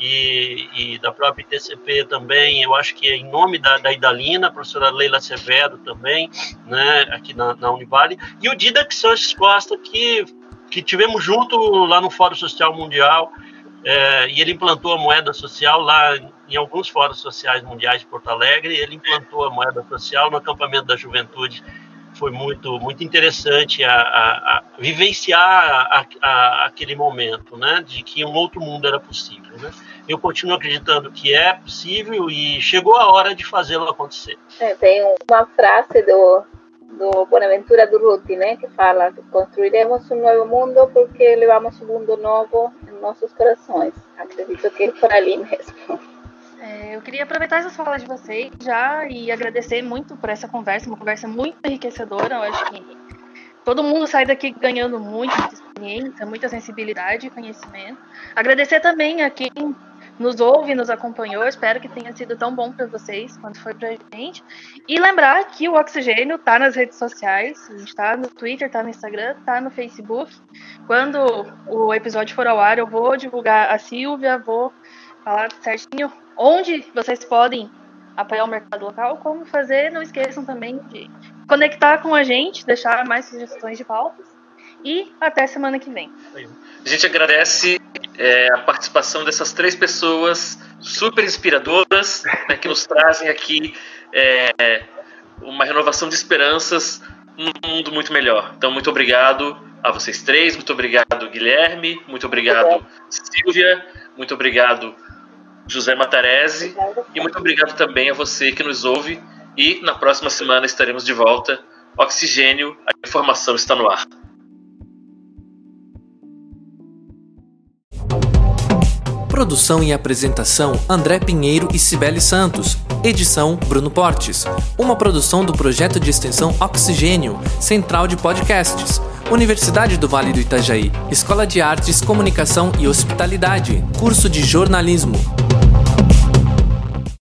e, 0.00 0.68
e, 0.74 0.98
da 0.98 1.12
própria 1.12 1.42
ITCP 1.42 2.04
também, 2.04 2.62
eu 2.62 2.74
acho 2.74 2.94
que 2.94 3.08
é 3.08 3.16
em 3.16 3.30
nome 3.30 3.58
da, 3.58 3.76
da 3.76 3.92
Idalina, 3.92 4.46
a 4.46 4.50
professora 4.50 4.90
Leila 4.90 5.20
Severo 5.20 5.76
também, 5.78 6.30
né, 6.66 7.02
aqui 7.10 7.34
na, 7.34 7.54
na 7.54 7.70
Univale, 7.70 8.18
e 8.40 8.48
o 8.48 8.56
Didac 8.56 8.94
Sanches 8.94 9.34
Costa, 9.34 9.76
que, 9.76 10.24
que 10.70 10.80
tivemos 10.80 11.22
junto 11.22 11.56
lá 11.84 12.00
no 12.00 12.08
Fórum 12.08 12.34
Social 12.34 12.74
Mundial, 12.74 13.30
é, 13.84 14.28
e 14.30 14.40
ele 14.40 14.52
implantou 14.52 14.94
a 14.94 14.98
moeda 14.98 15.32
social 15.32 15.80
lá 15.80 16.18
em 16.50 16.56
alguns 16.56 16.88
fóruns 16.88 17.20
sociais 17.20 17.62
mundiais 17.62 18.00
de 18.00 18.06
Porto 18.06 18.28
Alegre, 18.28 18.76
ele 18.76 18.96
implantou 18.96 19.44
a 19.44 19.50
moeda 19.50 19.84
social 19.88 20.30
no 20.30 20.36
acampamento 20.36 20.86
da 20.86 20.96
juventude 20.96 21.62
foi 22.14 22.30
muito 22.30 22.78
muito 22.80 23.04
interessante 23.04 23.84
a, 23.84 23.92
a, 23.92 24.58
a 24.58 24.64
vivenciar 24.78 26.06
a, 26.20 26.66
aquele 26.66 26.94
momento, 26.94 27.56
né, 27.56 27.82
de 27.86 28.02
que 28.02 28.24
um 28.24 28.34
outro 28.34 28.60
mundo 28.60 28.86
era 28.86 28.98
possível, 28.98 29.56
né? 29.58 29.70
Eu 30.08 30.18
continuo 30.18 30.54
acreditando 30.54 31.10
que 31.12 31.34
é 31.34 31.52
possível 31.52 32.28
e 32.28 32.60
chegou 32.60 32.96
a 32.96 33.12
hora 33.12 33.34
de 33.34 33.44
fazê-lo 33.44 33.88
acontecer. 33.88 34.36
É, 34.58 34.74
tem 34.74 35.02
uma 35.30 35.46
frase 35.46 36.02
do 36.02 36.44
do 36.90 37.24
Bonaventura 37.26 37.86
Durruti, 37.86 38.34
né, 38.34 38.56
que 38.56 38.68
fala 38.70 39.12
construiremos 39.30 40.10
um 40.10 40.20
novo 40.20 40.44
mundo 40.44 40.90
porque 40.92 41.36
levamos 41.36 41.80
um 41.80 41.86
mundo 41.86 42.16
novo 42.16 42.74
em 42.88 43.00
nossos 43.00 43.32
corações. 43.32 43.94
Acredito 44.18 44.68
que 44.72 44.84
é 44.84 44.90
por 44.90 45.12
ali 45.12 45.36
mesmo. 45.36 46.00
É, 46.60 46.94
eu 46.94 47.00
queria 47.00 47.22
aproveitar 47.22 47.60
essas 47.60 47.74
falas 47.74 48.02
de 48.02 48.08
vocês 48.08 48.50
já 48.62 49.06
e 49.06 49.32
agradecer 49.32 49.80
muito 49.80 50.14
por 50.16 50.28
essa 50.28 50.46
conversa, 50.46 50.88
uma 50.88 50.96
conversa 50.96 51.26
muito 51.26 51.56
enriquecedora. 51.64 52.34
Eu 52.34 52.42
acho 52.42 52.64
que 52.66 52.82
todo 53.64 53.82
mundo 53.82 54.06
sai 54.06 54.26
daqui 54.26 54.50
ganhando 54.50 55.00
muito, 55.00 55.34
muita 55.34 55.54
experiência, 55.54 56.26
muita 56.26 56.48
sensibilidade 56.50 57.26
e 57.26 57.30
conhecimento. 57.30 57.98
Agradecer 58.36 58.80
também 58.80 59.22
a 59.22 59.30
quem 59.30 59.50
nos 60.18 60.38
ouve, 60.38 60.74
nos 60.74 60.90
acompanhou. 60.90 61.48
Espero 61.48 61.80
que 61.80 61.88
tenha 61.88 62.14
sido 62.14 62.36
tão 62.36 62.54
bom 62.54 62.70
para 62.70 62.86
vocês 62.86 63.38
quanto 63.38 63.58
foi 63.58 63.72
para 63.72 63.88
a 63.88 63.96
gente. 64.14 64.44
E 64.86 65.00
lembrar 65.00 65.42
que 65.46 65.66
o 65.66 65.74
Oxigênio 65.74 66.36
está 66.36 66.58
nas 66.58 66.76
redes 66.76 66.98
sociais. 66.98 67.58
A 67.70 67.78
gente 67.78 67.88
está 67.88 68.16
no 68.18 68.28
Twitter, 68.28 68.66
está 68.66 68.82
no 68.82 68.90
Instagram, 68.90 69.34
está 69.38 69.62
no 69.62 69.70
Facebook. 69.70 70.30
Quando 70.86 71.18
o 71.66 71.94
episódio 71.94 72.36
for 72.36 72.46
ao 72.46 72.60
ar, 72.60 72.78
eu 72.78 72.86
vou 72.86 73.16
divulgar 73.16 73.70
a 73.70 73.78
Silvia, 73.78 74.36
vou 74.36 74.70
falar 75.30 75.48
certinho 75.62 76.12
onde 76.36 76.84
vocês 76.92 77.24
podem 77.24 77.70
apoiar 78.16 78.44
o 78.44 78.48
mercado 78.48 78.84
local, 78.84 79.18
como 79.18 79.46
fazer. 79.46 79.92
Não 79.92 80.02
esqueçam 80.02 80.44
também 80.44 80.78
de 80.88 81.08
conectar 81.46 81.98
com 81.98 82.12
a 82.12 82.24
gente, 82.24 82.66
deixar 82.66 83.06
mais 83.06 83.26
sugestões 83.26 83.78
de 83.78 83.84
pautas. 83.84 84.26
E 84.84 85.12
até 85.20 85.46
semana 85.46 85.78
que 85.78 85.88
vem. 85.88 86.10
A 86.84 86.88
gente 86.88 87.06
agradece 87.06 87.80
é, 88.18 88.48
a 88.52 88.58
participação 88.58 89.24
dessas 89.24 89.52
três 89.52 89.76
pessoas 89.76 90.58
super 90.80 91.22
inspiradoras 91.22 92.24
né, 92.48 92.56
que 92.56 92.66
nos 92.66 92.84
trazem 92.86 93.28
aqui 93.28 93.74
é, 94.12 94.82
uma 95.42 95.64
renovação 95.64 96.08
de 96.08 96.14
esperanças 96.14 97.00
num 97.36 97.52
mundo 97.64 97.92
muito 97.92 98.12
melhor. 98.12 98.52
Então, 98.56 98.72
muito 98.72 98.90
obrigado 98.90 99.56
a 99.82 99.92
vocês 99.92 100.22
três, 100.22 100.56
muito 100.56 100.72
obrigado, 100.72 101.28
Guilherme, 101.30 102.02
muito 102.08 102.26
obrigado, 102.26 102.84
Silvia, 103.08 103.86
muito 104.16 104.34
obrigado, 104.34 104.94
José 105.70 105.94
Matarese. 105.94 106.76
E 107.14 107.20
muito 107.20 107.38
obrigado 107.38 107.76
também 107.76 108.10
a 108.10 108.14
você 108.14 108.52
que 108.52 108.62
nos 108.62 108.84
ouve. 108.84 109.20
E 109.56 109.80
na 109.82 109.94
próxima 109.94 110.30
semana 110.30 110.66
estaremos 110.66 111.04
de 111.04 111.12
volta. 111.12 111.60
Oxigênio, 111.96 112.76
a 112.86 113.06
informação 113.06 113.54
está 113.54 113.74
no 113.74 113.88
ar. 113.88 114.04
Produção 119.28 119.82
e 119.82 119.92
apresentação: 119.92 120.72
André 120.88 121.18
Pinheiro 121.18 121.68
e 121.72 121.78
Cibele 121.78 122.20
Santos. 122.20 122.76
Edição: 123.02 123.56
Bruno 123.56 123.90
Portes. 123.90 124.44
Uma 124.76 124.96
produção 124.96 125.44
do 125.44 125.52
projeto 125.52 125.98
de 125.98 126.10
extensão 126.10 126.54
Oxigênio, 126.60 127.40
Central 127.60 128.06
de 128.06 128.16
Podcasts. 128.16 129.00
Universidade 129.30 129.96
do 129.96 130.08
Vale 130.08 130.32
do 130.32 130.40
Itajaí, 130.40 130.90
Escola 131.10 131.46
de 131.46 131.60
Artes, 131.60 132.00
Comunicação 132.00 132.72
e 132.80 132.88
Hospitalidade, 132.88 133.84
curso 133.98 134.28
de 134.28 134.42
jornalismo. 134.42 135.14